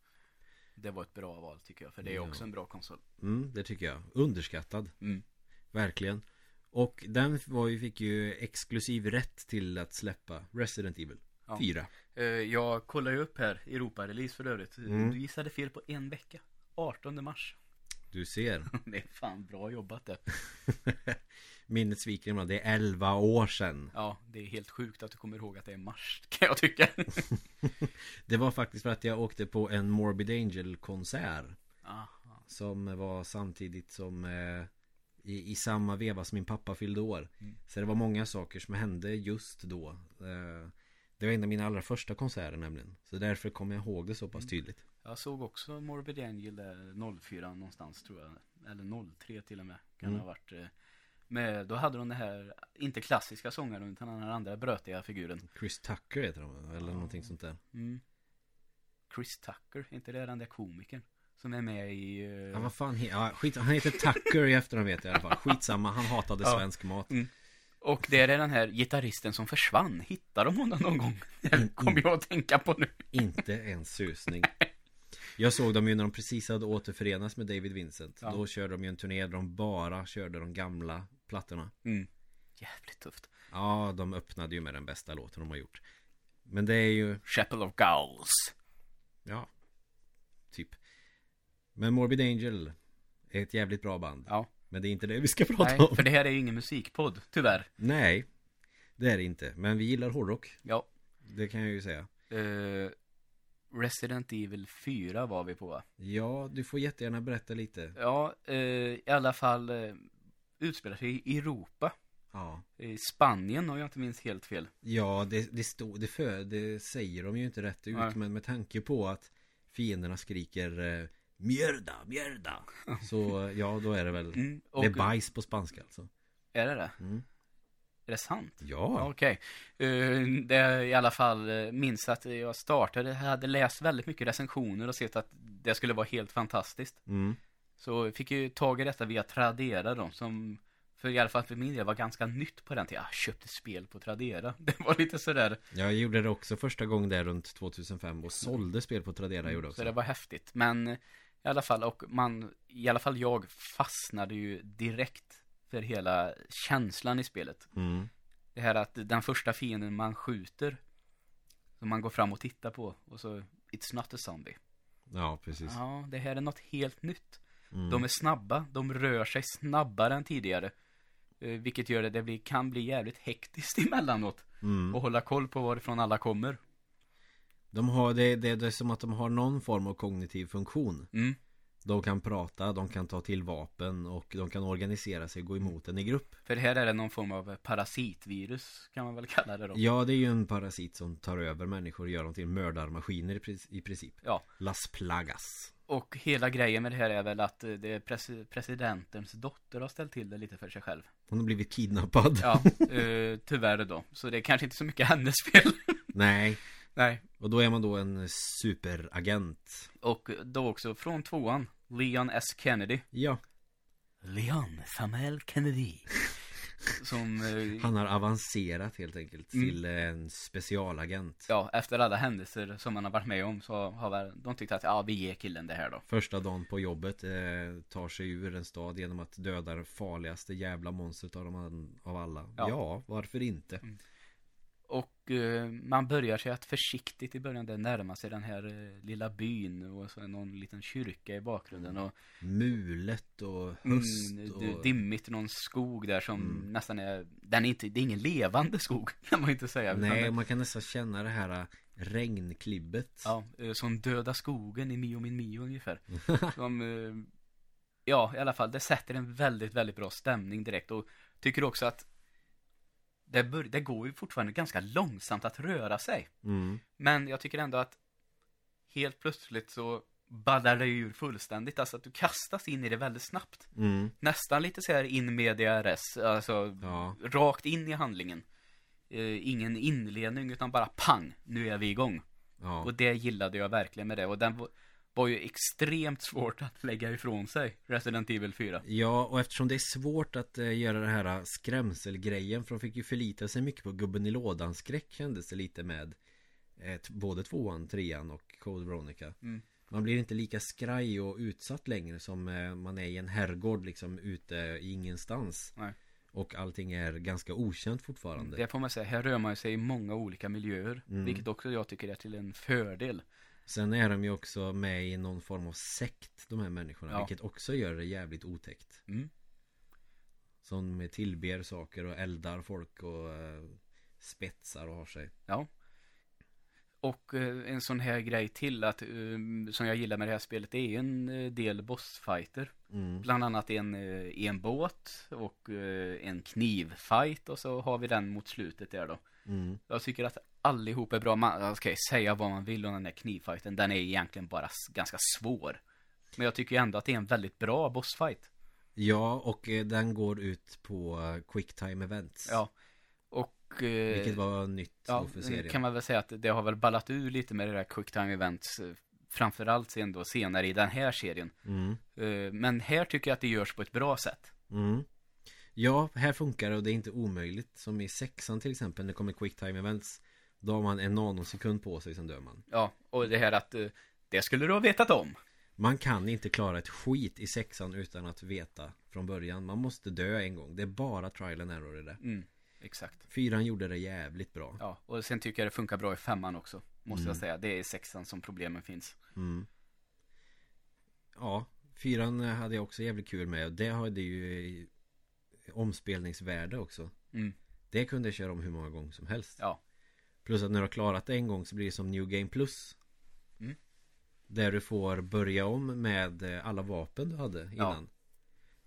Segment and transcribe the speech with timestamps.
[0.75, 2.29] Det var ett bra val tycker jag, för det är Ja.
[2.29, 2.99] också en bra konsol.
[3.23, 4.03] Mm, det tycker jag.
[4.15, 4.91] Underskattad.
[5.01, 5.23] Mm.
[5.71, 6.23] Verkligen.
[6.71, 11.59] Och den var ju, fick ju exklusiv rätt till att släppa Resident Evil Ja.
[11.59, 11.87] 4.
[12.15, 14.79] Eh, Jag kollar ju upp här, Europa-release för övrigt.
[14.79, 15.11] Mm.
[15.11, 16.41] Du gissade fel på en vecka.
[16.75, 17.57] 18 mars.
[18.11, 18.65] Du ser.
[18.85, 20.19] Det är fan bra jobbat det.
[21.67, 22.47] Minnet sviker mig.
[22.47, 23.91] Det är 11 år sedan.
[23.95, 26.57] Ja, det är helt sjukt att du kommer ihåg att det är mars, kan jag
[26.57, 26.89] tycka.
[28.27, 31.45] Det var faktiskt för att jag åkte på en Morbid Angel konsert.
[31.85, 32.09] Aha.
[32.47, 34.65] Som var samtidigt som eh,
[35.23, 37.29] i, i samma veva som min pappa fyllde år.
[37.41, 37.55] Mm.
[37.67, 39.89] Så det var många saker som hände just då.
[40.21, 40.69] Eh,
[41.19, 42.97] det var en av mina allra första konserter nämligen.
[43.05, 44.49] Så därför kommer jag ihåg det så pass Mm.
[44.49, 44.79] tydligt.
[45.03, 48.33] Jag såg också Morbid Angel där 04 någonstans tror jag.
[48.71, 49.77] Eller 03 till och med.
[49.97, 50.21] Kan Mm.
[50.21, 50.53] ha varit.
[50.53, 50.65] eh,
[51.33, 55.49] Med, då hade de det här, inte klassiska sångaren utan den här andra brötiga figuren.
[55.59, 56.95] Chris Tucker heter han eller Ja.
[56.95, 57.57] någonting sånt där.
[57.75, 58.01] Mm.
[59.15, 61.03] Chris Tucker, inte det den där komikern?
[61.37, 62.21] Som är med i...
[62.25, 65.15] eh, Ja, vad fan he- ja, skit, Han heter Tucker i efterhand vet jag i
[65.15, 65.37] alla fall.
[65.37, 66.59] Skitsamma, han hatade Ja.
[66.59, 67.09] svensk mat.
[67.79, 70.01] Och det är den här gitarristen som försvann.
[70.01, 71.21] Hittar de honom någon gång?
[71.41, 72.87] Det kommer jag att tänka på nu.
[73.11, 74.43] Inte en susning.
[75.41, 78.19] Jag såg dem ju när de precis hade återförenats med David Vincent.
[78.23, 78.31] Ja.
[78.31, 81.71] Då körde de ju en turné där de bara körde de gamla plattorna.
[81.85, 82.07] Mm.
[82.57, 83.31] Jävligt tufft.
[83.53, 85.83] Ja, de öppnade ju med den bästa låten de har gjort.
[86.43, 88.55] Men det är ju, Chapel of Gowls.
[89.23, 89.49] ja,
[90.51, 90.69] typ.
[91.73, 92.73] Men Morbid Angel
[93.31, 94.27] är ett jävligt bra band.
[94.29, 94.47] Ja.
[94.69, 95.97] Men det är inte det vi ska prata Nej, om.
[95.97, 97.69] för det här är ju ingen musikpodd, tyvärr.
[97.77, 98.27] Nej,
[98.97, 99.53] det är det inte.
[99.57, 100.59] Men vi gillar hårdrock.
[100.63, 100.87] Ja.
[101.19, 102.07] Det kan jag ju säga.
[102.31, 102.91] Eh,
[103.73, 105.83] Resident Evil 4 var vi på va?
[105.97, 107.93] Ja, du får jättegärna berätta lite.
[107.97, 109.95] Ja, eh, i alla fall eh,
[110.59, 111.93] utspelar sig i Europa.
[112.33, 114.69] Ja, I Spanien om jag inte minns helt fel.
[114.81, 117.97] ja det, det, stod, det, för, det säger de ju inte rätt ut.
[117.97, 118.13] Nej.
[118.17, 119.33] Men med tanke på att
[119.73, 122.65] fienderna skriker eh, Mierda, mierda.
[123.03, 126.09] Så ja, då är det väl Mm, och, Det är bajs på spanska alltså.
[126.53, 126.91] Är det det?
[127.01, 127.23] Mm.
[128.11, 128.55] Är det sant?
[128.59, 129.09] Ja.
[129.11, 129.41] Okej.
[129.79, 129.89] Eh,
[130.45, 134.89] det är i alla fall uh, minns att jag startade, hade läst väldigt mycket recensioner
[134.89, 137.07] och sett att det skulle vara helt fantastiskt.
[137.07, 137.37] Mm.
[137.77, 140.59] Så fick ju tag i detta via Tradera då, som
[140.97, 143.05] för i alla fall för min del var ganska nytt på den tiden.
[143.05, 144.55] Jag köpte spel på Tradera.
[144.59, 145.57] Det var lite sådär.
[145.75, 149.67] Jag gjorde det också första gången där runt 2005 och sålde spel på Tradera gjorde
[149.67, 149.85] jag Så också.
[149.85, 150.51] det var häftigt.
[150.53, 150.95] Men eh,
[151.45, 155.30] i alla fall, och man, i alla fall jag fastnade ju direkt
[155.71, 156.35] för hela
[156.69, 157.69] känslan i spelet.
[157.77, 158.09] Mm.
[158.55, 160.77] Det här att den första fienden man skjuter,
[161.79, 163.37] som man går fram och tittar på, och så,
[163.73, 164.57] it's not a zombie.
[165.13, 165.73] Ja, precis.
[165.75, 167.41] Ja, det här är något helt nytt.
[167.73, 167.91] Mm.
[167.91, 170.71] De är snabba, de rör sig snabbare än tidigare.
[171.41, 174.45] Eh, Vilket gör det, det blir, kan bli jävligt hektiskt emellanåt.
[174.63, 174.95] Mm.
[174.95, 176.59] Och hålla koll på varifrån alla kommer.
[177.71, 181.09] De har, det, det, det är som att de har någon form av kognitiv funktion.
[181.13, 181.35] Mm.
[181.85, 185.57] De kan prata, de kan ta till vapen och de kan organisera sig och gå
[185.57, 186.35] emot en i grupp.
[186.45, 189.75] För här är det någon form av parasitvirus, kan man väl kalla det då.
[189.77, 193.41] Ja, det är ju en parasit som tar över människor och gör dem till mördarmaskiner
[193.71, 194.15] i princip.
[194.25, 194.43] Ja.
[194.59, 195.73] Las Plagas.
[195.87, 199.89] Och hela grejen med det här är väl att det är pres- presidentens dotter har
[199.89, 201.03] ställt till det lite för sig själv.
[201.29, 202.39] Hon har blivit kidnappad.
[202.43, 204.05] Ja, eh, tyvärr då.
[204.13, 205.73] Så det är kanske inte så mycket hennes fel.
[206.07, 206.59] Nej.
[206.95, 207.23] Nej.
[207.39, 209.91] Och då är man då en superagent.
[210.01, 212.45] Och då också från tvåan, Leon S.
[212.59, 213.01] Kennedy.
[213.11, 213.39] Ja,
[214.23, 215.95] Leon Samuel Kennedy.
[217.05, 219.69] Som, eh, han har avancerat helt enkelt Mm.
[219.69, 221.47] till en specialagent.
[221.49, 224.73] ja, efter alla händelser som han har varit med om så har väl de tyckt
[224.73, 226.03] att ja, vi ger killen det här då.
[226.07, 227.31] Första dagen på jobbet eh,
[227.89, 232.17] tar sig ur en stad genom att döda det farligaste jävla monstret av, dem, av
[232.17, 232.41] alla.
[232.57, 232.69] Ja.
[232.69, 233.03] Ja.
[233.07, 233.81] varför inte?
[234.91, 239.05] Och eh, man börjar sig att försiktigt i början där närma sig den här eh,
[239.05, 244.53] lilla byn och så är någon liten kyrka i bakgrunden och Mulet och höst mm,
[244.55, 244.83] och...
[244.83, 246.73] dimmigt någon skog där som Mm.
[246.73, 249.91] nästan är, den är inte, det är ingen levande skog kan man inte säga.
[249.91, 253.23] utan Nej, det- man kan nästan känna det här äh, regnklibbet.
[253.25, 256.01] Ja, eh, som döda skogen i Mio min Mio ungefär.
[256.55, 257.15] Som, eh,
[258.05, 261.07] ja, i alla fall, det sätter en väldigt, väldigt bra stämning direkt och
[261.41, 262.07] tycker också att
[263.31, 266.29] det, bör, det går ju fortfarande ganska långsamt att röra sig.
[266.45, 266.81] Mm.
[266.97, 267.99] Men jag tycker ändå att
[268.95, 271.79] helt plötsligt så ballar det ur fullständigt.
[271.79, 273.69] Alltså att du kastas in i det väldigt snabbt.
[273.77, 274.11] Mm.
[274.21, 277.17] Nästan lite så här in media res, alltså Ja.
[277.23, 278.43] rakt in i handlingen.
[279.09, 282.23] Eh, ingen inledning utan bara pang, nu är vi igång.
[282.63, 282.83] Ja.
[282.85, 284.27] Och det gillade jag verkligen med det.
[284.27, 284.61] Och den
[285.15, 288.83] var, ju extremt svårt att lägga ifrån sig, Resident Evil 4.
[288.87, 292.81] Ja, och eftersom det är svårt att eh, göra den här eh, skrämselgrejen För de
[292.81, 296.15] fick ju förlita sig mycket på gubben i lådan skräck kändes det lite med
[296.81, 299.63] eh, Både tvåan, trean och Code Veronica Mm.
[299.93, 303.87] Man blir inte lika skraj och utsatt längre som eh, man är i en herrgård
[303.87, 305.93] liksom ute i ingenstans Nej.
[306.33, 309.77] Och allting är ganska okänt fortfarande Det får man säga, här rör man sig i
[309.77, 311.03] många olika miljöer.
[311.11, 311.25] Mm.
[311.25, 313.23] Vilket också jag tycker är till en fördel.
[313.71, 317.19] Sen är de ju också med i någon form av sekt De här människorna Ja.
[317.19, 319.31] Vilket också gör det jävligt otäckt Mm.
[320.61, 323.65] Som tillber saker och eldar folk och eh,
[324.19, 325.67] spetsar och har sig Ja.
[327.01, 329.09] Och eh, en sån här grej till att, eh,
[329.73, 332.73] som jag gillar med det här spelet, det är en del bossfighter.
[332.93, 333.23] mm.
[333.23, 335.69] Bland annat en, en båt och
[336.21, 339.19] en knivfight och så har vi den mot slutet där då.
[339.47, 339.79] Mm.
[339.87, 341.37] Jag tycker att allihop är bra.
[341.37, 343.77] Man ska säga vad man vill om den där knivfighten.
[343.77, 345.81] Den är egentligen bara ganska svår.
[346.37, 348.51] Men jag tycker ju ändå att det är en väldigt bra bossfight.
[348.95, 352.71] Ja, och eh, den går ut på eh, quick time events Ja.
[353.29, 353.83] Och...
[353.83, 356.77] Eh, Vilket var nytt ja, för serien kan man väl säga att det har väl
[356.77, 358.81] ballat ur lite med det där quick time events.
[359.31, 361.51] Framförallt sen då senare i den här serien.
[361.65, 361.97] mm.
[362.61, 364.53] Men här tycker jag att det görs på ett bra sätt.
[364.71, 365.05] Mm.
[365.75, 369.13] Ja, här funkar det och det är inte omöjligt Som i sexan till exempel, när
[369.13, 370.21] det kommer quick time events
[370.61, 373.75] Då har man en nanosekund på sig, sen dör man Ja, och det här att
[373.75, 373.87] eh,
[374.29, 375.35] det skulle du ha vetat om.
[375.75, 380.11] Man kan inte klara ett skit i sexan utan att veta från början Man måste
[380.11, 382.45] dö en gång, det är bara trial and error i det Mm,
[382.81, 383.17] exakt.
[383.29, 386.57] Fyran gjorde det jävligt bra Ja, och sen tycker jag det funkar bra i femman
[386.57, 386.83] också.
[387.03, 387.29] Måste Mm.
[387.29, 387.59] jag säga.
[387.59, 389.17] Det är i sexan som problemen finns.
[389.37, 389.67] Mm.
[391.35, 394.87] Ja, fyran hade jag också jävligt kul med och det hade ju
[395.73, 397.11] omspelningsvärde också.
[397.33, 397.53] Mm.
[397.91, 399.57] Det kunde jag köra om hur många gånger som helst.
[399.61, 399.81] Ja.
[400.51, 402.49] Plus att när du har klarat det en gång så blir det som New Game
[402.49, 402.97] Plus.
[403.61, 403.75] Mm.
[404.47, 407.73] Där du får börja om med eh, alla vapen du hade Ja.
[407.73, 408.09] innan.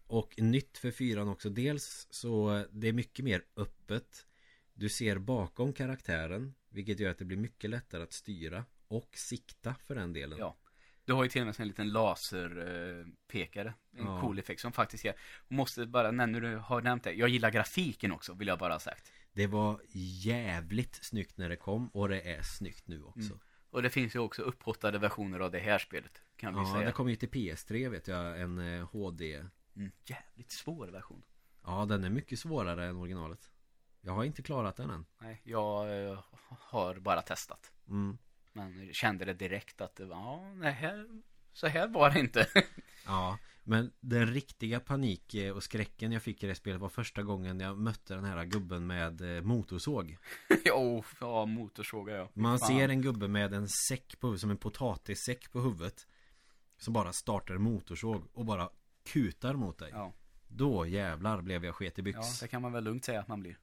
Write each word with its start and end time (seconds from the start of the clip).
Och 0.07 0.33
nytt 0.37 0.77
för 0.77 0.91
fyran 0.91 1.27
också. 1.27 1.49
Dels 1.49 2.07
så 2.09 2.65
det 2.71 2.87
är 2.87 2.93
mycket 2.93 3.25
mer 3.25 3.43
öppet. 3.55 4.25
Du 4.73 4.89
ser 4.89 5.17
bakom 5.17 5.73
karaktären. 5.73 6.53
Vilket 6.69 6.99
gör 6.99 7.11
att 7.11 7.17
det 7.17 7.25
blir 7.25 7.37
mycket 7.37 7.69
lättare 7.69 8.03
att 8.03 8.13
styra. 8.13 8.65
Och 8.87 9.09
sikta 9.17 9.75
för 9.87 9.95
den 9.95 10.13
delen. 10.13 10.39
Ja. 10.39 10.57
Du 11.05 11.13
har 11.13 11.23
ju 11.23 11.29
till 11.29 11.41
och 11.41 11.45
med 11.45 11.59
en 11.59 11.67
liten 11.67 11.89
laserpekare. 11.91 13.73
En 13.97 14.05
Ja. 14.05 14.21
cool 14.21 14.39
effekt 14.39 14.61
som 14.61 14.71
faktiskt 14.71 15.05
är, 15.05 15.13
måste 15.47 15.85
bara, 15.85 16.11
när 16.11 16.41
du 16.41 16.55
har 16.57 16.81
nämnt 16.81 17.03
det, 17.03 17.11
jag 17.13 17.29
gillar 17.29 17.51
grafiken 17.51 18.11
också, 18.11 18.33
vill 18.33 18.47
jag 18.47 18.59
bara 18.59 18.73
ha 18.73 18.79
sagt. 18.79 19.11
Det 19.33 19.47
var 19.47 19.81
jävligt 20.25 20.95
snyggt 20.95 21.37
när 21.37 21.49
det 21.49 21.55
kom 21.55 21.87
och 21.87 22.09
det 22.09 22.21
är 22.21 22.41
snyggt 22.41 22.87
nu 22.87 23.03
också. 23.03 23.19
Mm. 23.33 23.39
Och 23.69 23.81
det 23.81 23.89
finns 23.89 24.15
ju 24.15 24.19
också 24.19 24.41
upphottade 24.41 24.99
versioner 24.99 25.39
av 25.39 25.51
det 25.51 25.59
här 25.59 25.79
spelet, 25.79 26.21
kan 26.37 26.53
vi 26.53 26.59
Ja, 26.59 26.73
säga. 26.73 26.85
det 26.85 26.91
kom 26.91 27.09
ju 27.09 27.15
till 27.15 27.29
PS3 27.29 27.89
vet 27.89 28.07
jag, 28.07 28.41
en 28.41 28.59
eh, 28.59 28.85
HD. 28.89 29.35
Mm, 29.75 29.91
jävligt 30.05 30.51
svår 30.51 30.87
version. 30.87 31.23
Ja, 31.65 31.85
den 31.85 32.03
är 32.03 32.09
mycket 32.09 32.39
svårare 32.39 32.85
än 32.85 32.97
originalet. 32.97 33.51
Jag 34.01 34.13
har 34.13 34.23
inte 34.23 34.41
klarat 34.43 34.75
den 34.75 34.89
än. 34.89 35.05
Nej, 35.19 35.41
jag 35.43 36.03
eh, 36.09 36.23
har 36.49 36.95
bara 36.95 37.21
testat. 37.21 37.71
Mm. 37.89 38.17
Men 38.53 38.93
kände 38.93 39.25
det 39.25 39.33
direkt 39.33 39.81
att 39.81 39.95
det 39.95 40.05
var, 40.05 40.15
ja, 40.17 40.53
det 40.61 40.71
här, 40.71 41.21
så 41.53 41.67
här 41.67 41.87
var 41.87 42.09
det 42.09 42.19
inte. 42.19 42.47
Ja, 43.05 43.37
men 43.63 43.91
den 43.99 44.27
riktiga 44.27 44.79
panik 44.79 45.33
eh, 45.33 45.51
och 45.55 45.63
skräcken 45.63 46.11
jag 46.11 46.21
fick 46.21 46.43
i 46.43 46.47
det 46.47 46.55
spelet 46.55 46.81
var 46.81 46.89
första 46.89 47.23
gången 47.23 47.59
jag 47.59 47.77
mötte 47.77 48.15
den 48.15 48.23
här 48.25 48.45
gubben 48.45 48.87
med 48.87 49.37
eh, 49.37 49.43
motorsåg. 49.43 50.17
jo, 50.65 51.03
ja, 51.19 51.45
motorsågar 51.45 52.15
ja. 52.15 52.29
Man 52.33 52.59
Fan. 52.59 52.67
ser 52.67 52.89
en 52.89 53.01
gubbe 53.01 53.27
med 53.27 53.53
en 53.53 53.67
säck 53.69 54.19
på 54.19 54.27
huvudet, 54.27 54.41
som 54.41 54.49
en 54.51 54.57
potatissäck 54.57 55.51
på 55.51 55.59
huvudet. 55.61 56.07
Som 56.77 56.93
bara 56.93 57.13
startar 57.13 57.57
motorsåg 57.57 58.23
och 58.33 58.45
bara 58.45 58.69
kutar 59.13 59.53
mot 59.53 59.77
dig. 59.77 59.89
Ja, 59.93 60.13
Då 60.47 60.85
jävlar 60.85 61.41
blev 61.41 61.65
jag 61.65 61.75
sket 61.75 61.99
i 61.99 62.01
byx. 62.01 62.17
ja, 62.21 62.25
det 62.41 62.47
kan 62.47 62.61
man 62.61 62.71
väl 62.73 62.83
lugnt 62.83 63.05
säga 63.05 63.19
att 63.19 63.27
man 63.27 63.39
blir. 63.39 63.57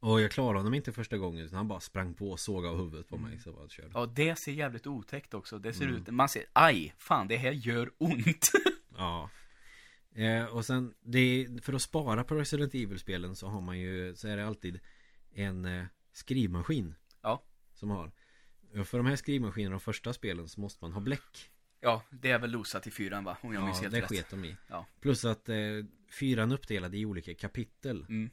Och 0.00 0.20
jag 0.20 0.30
klarade 0.30 0.58
honom 0.58 0.74
inte 0.74 0.92
första 0.92 1.18
gången 1.18 1.44
utan 1.44 1.56
han 1.56 1.68
bara 1.68 1.80
sprang 1.80 2.14
på 2.14 2.30
och 2.30 2.40
sågade 2.40 2.74
av 2.74 2.78
huvudet 2.80 3.08
på 3.08 3.16
mig 3.16 3.38
så 3.38 3.48
jag 3.48 3.56
bara 3.56 3.68
körde. 3.68 3.90
Ja, 3.94 4.06
det 4.06 4.36
ser 4.38 4.52
jävligt 4.52 4.86
otäckt 4.86 5.34
också. 5.34 5.58
Det 5.58 5.72
ser 5.72 5.84
Mm. 5.84 5.96
ut, 5.96 6.08
man 6.08 6.28
ser, 6.28 6.44
aj, 6.52 6.94
fan 6.98 7.28
det 7.28 7.36
här 7.36 7.52
gör 7.52 7.90
ont. 7.98 8.50
Ja. 8.96 9.30
Eh, 10.14 10.44
och 10.44 10.64
sen 10.64 10.94
det, 11.02 11.48
för 11.62 11.72
att 11.72 11.82
spara 11.82 12.24
på 12.24 12.34
Resident 12.34 12.74
Evil-spelen 12.74 13.36
så 13.36 13.46
har 13.48 13.60
man 13.60 13.78
ju 13.78 14.14
så 14.16 14.28
är 14.28 14.36
det 14.36 14.46
alltid 14.46 14.80
en 15.34 15.64
eh, 15.64 15.84
skrivmaskin. 16.12 16.94
Ja. 17.22 17.42
Som 17.74 17.90
har. 17.90 18.12
Och 18.78 18.88
för 18.88 18.98
de 18.98 19.06
här 19.06 19.16
skrivmaskinerna 19.16 19.70
de 19.70 19.80
första 19.80 20.12
spelen 20.12 20.48
så 20.48 20.60
måste 20.60 20.84
man 20.84 20.92
ha 20.92 21.00
bläck. 21.00 21.50
ja, 21.80 22.02
det 22.10 22.30
är 22.30 22.38
väl 22.38 22.50
losat 22.50 22.86
i 22.86 22.90
fyran 22.90 23.24
va? 23.24 23.36
Om 23.40 23.52
jag 23.54 23.64
minns 23.64 23.76
Ja, 23.76 23.82
helt 23.82 23.94
det 23.94 24.00
rätt. 24.00 24.08
sket 24.08 24.30
de 24.30 24.44
i. 24.44 24.56
Ja. 24.68 24.86
Plus 25.00 25.24
att 25.24 25.48
eh, 25.48 25.56
fyran 26.10 26.52
uppdelade 26.52 26.96
i 26.98 27.04
olika 27.06 27.34
kapitel. 27.34 28.06
Mm. 28.08 28.30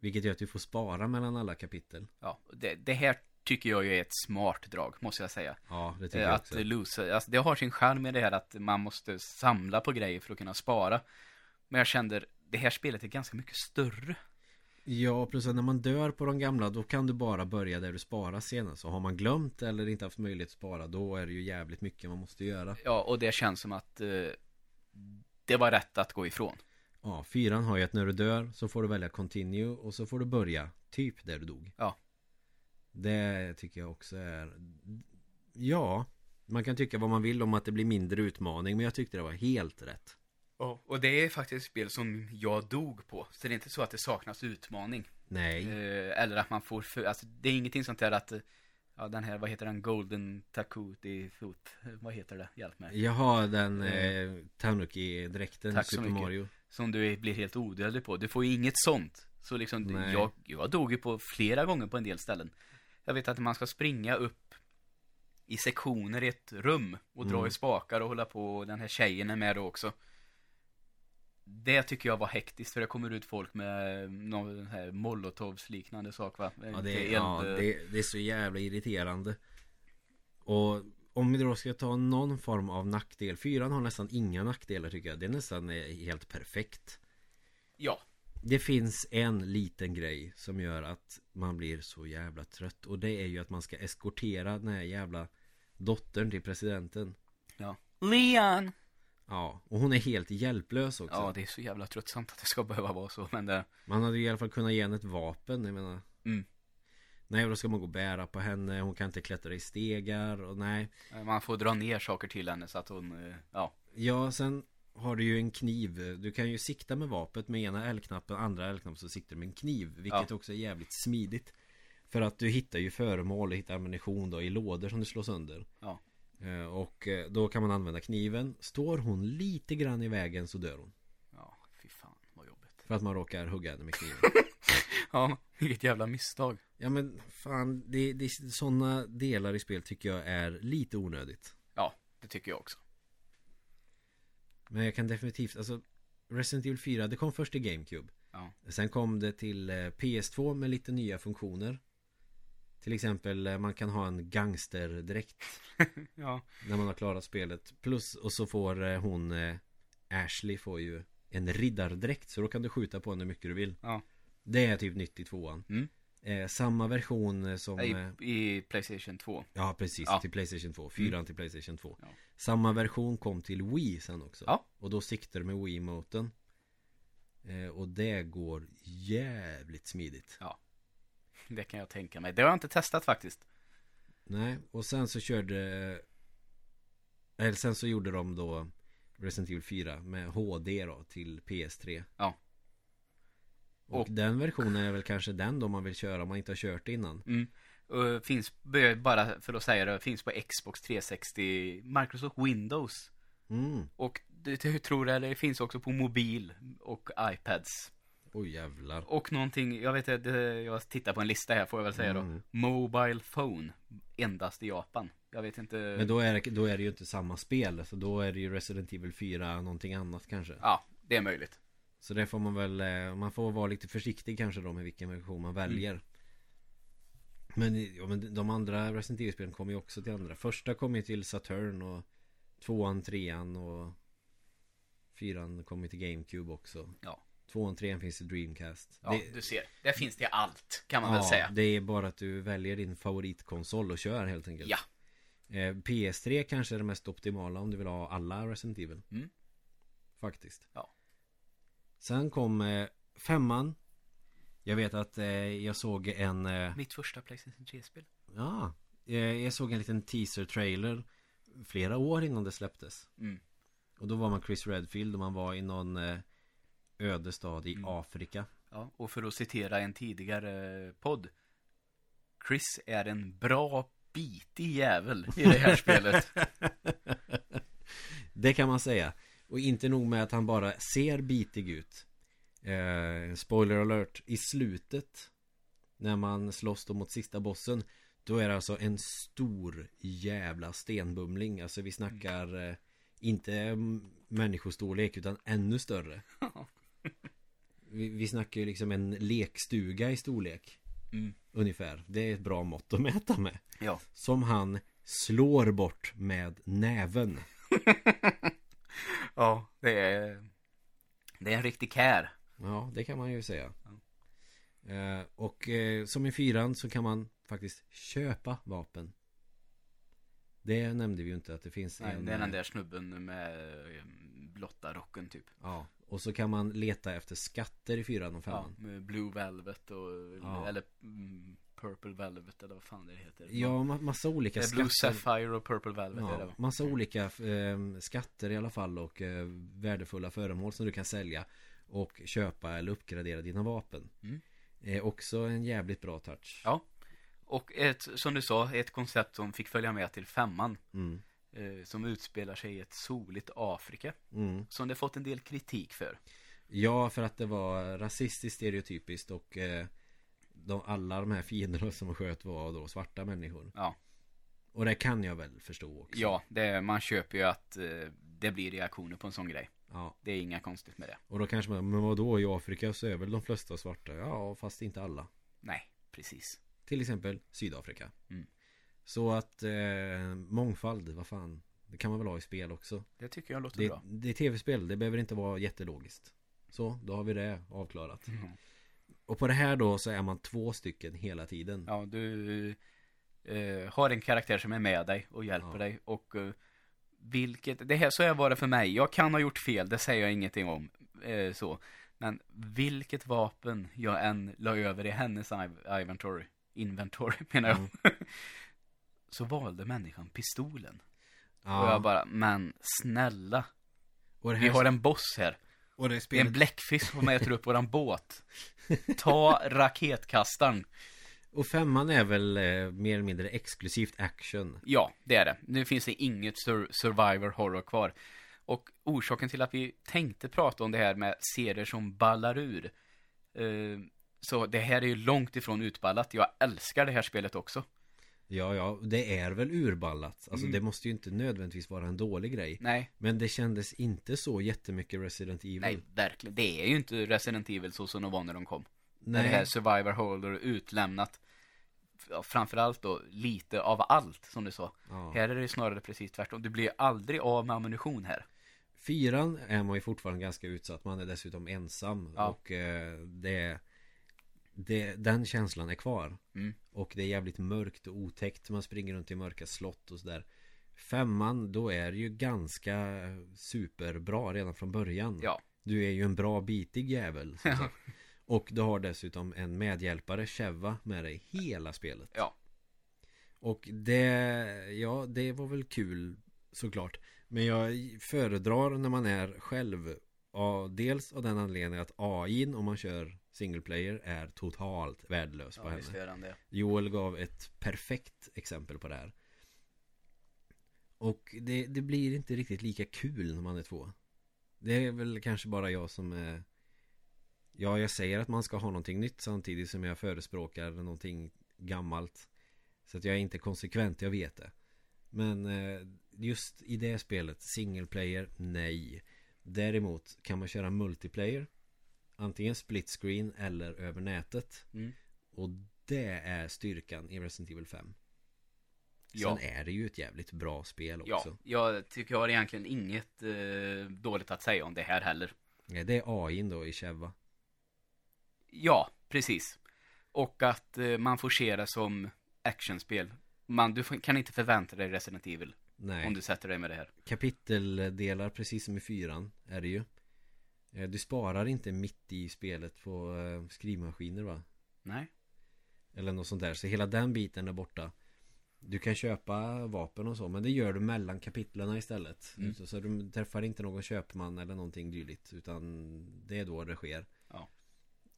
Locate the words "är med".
69.30-69.56, 394.72-395.06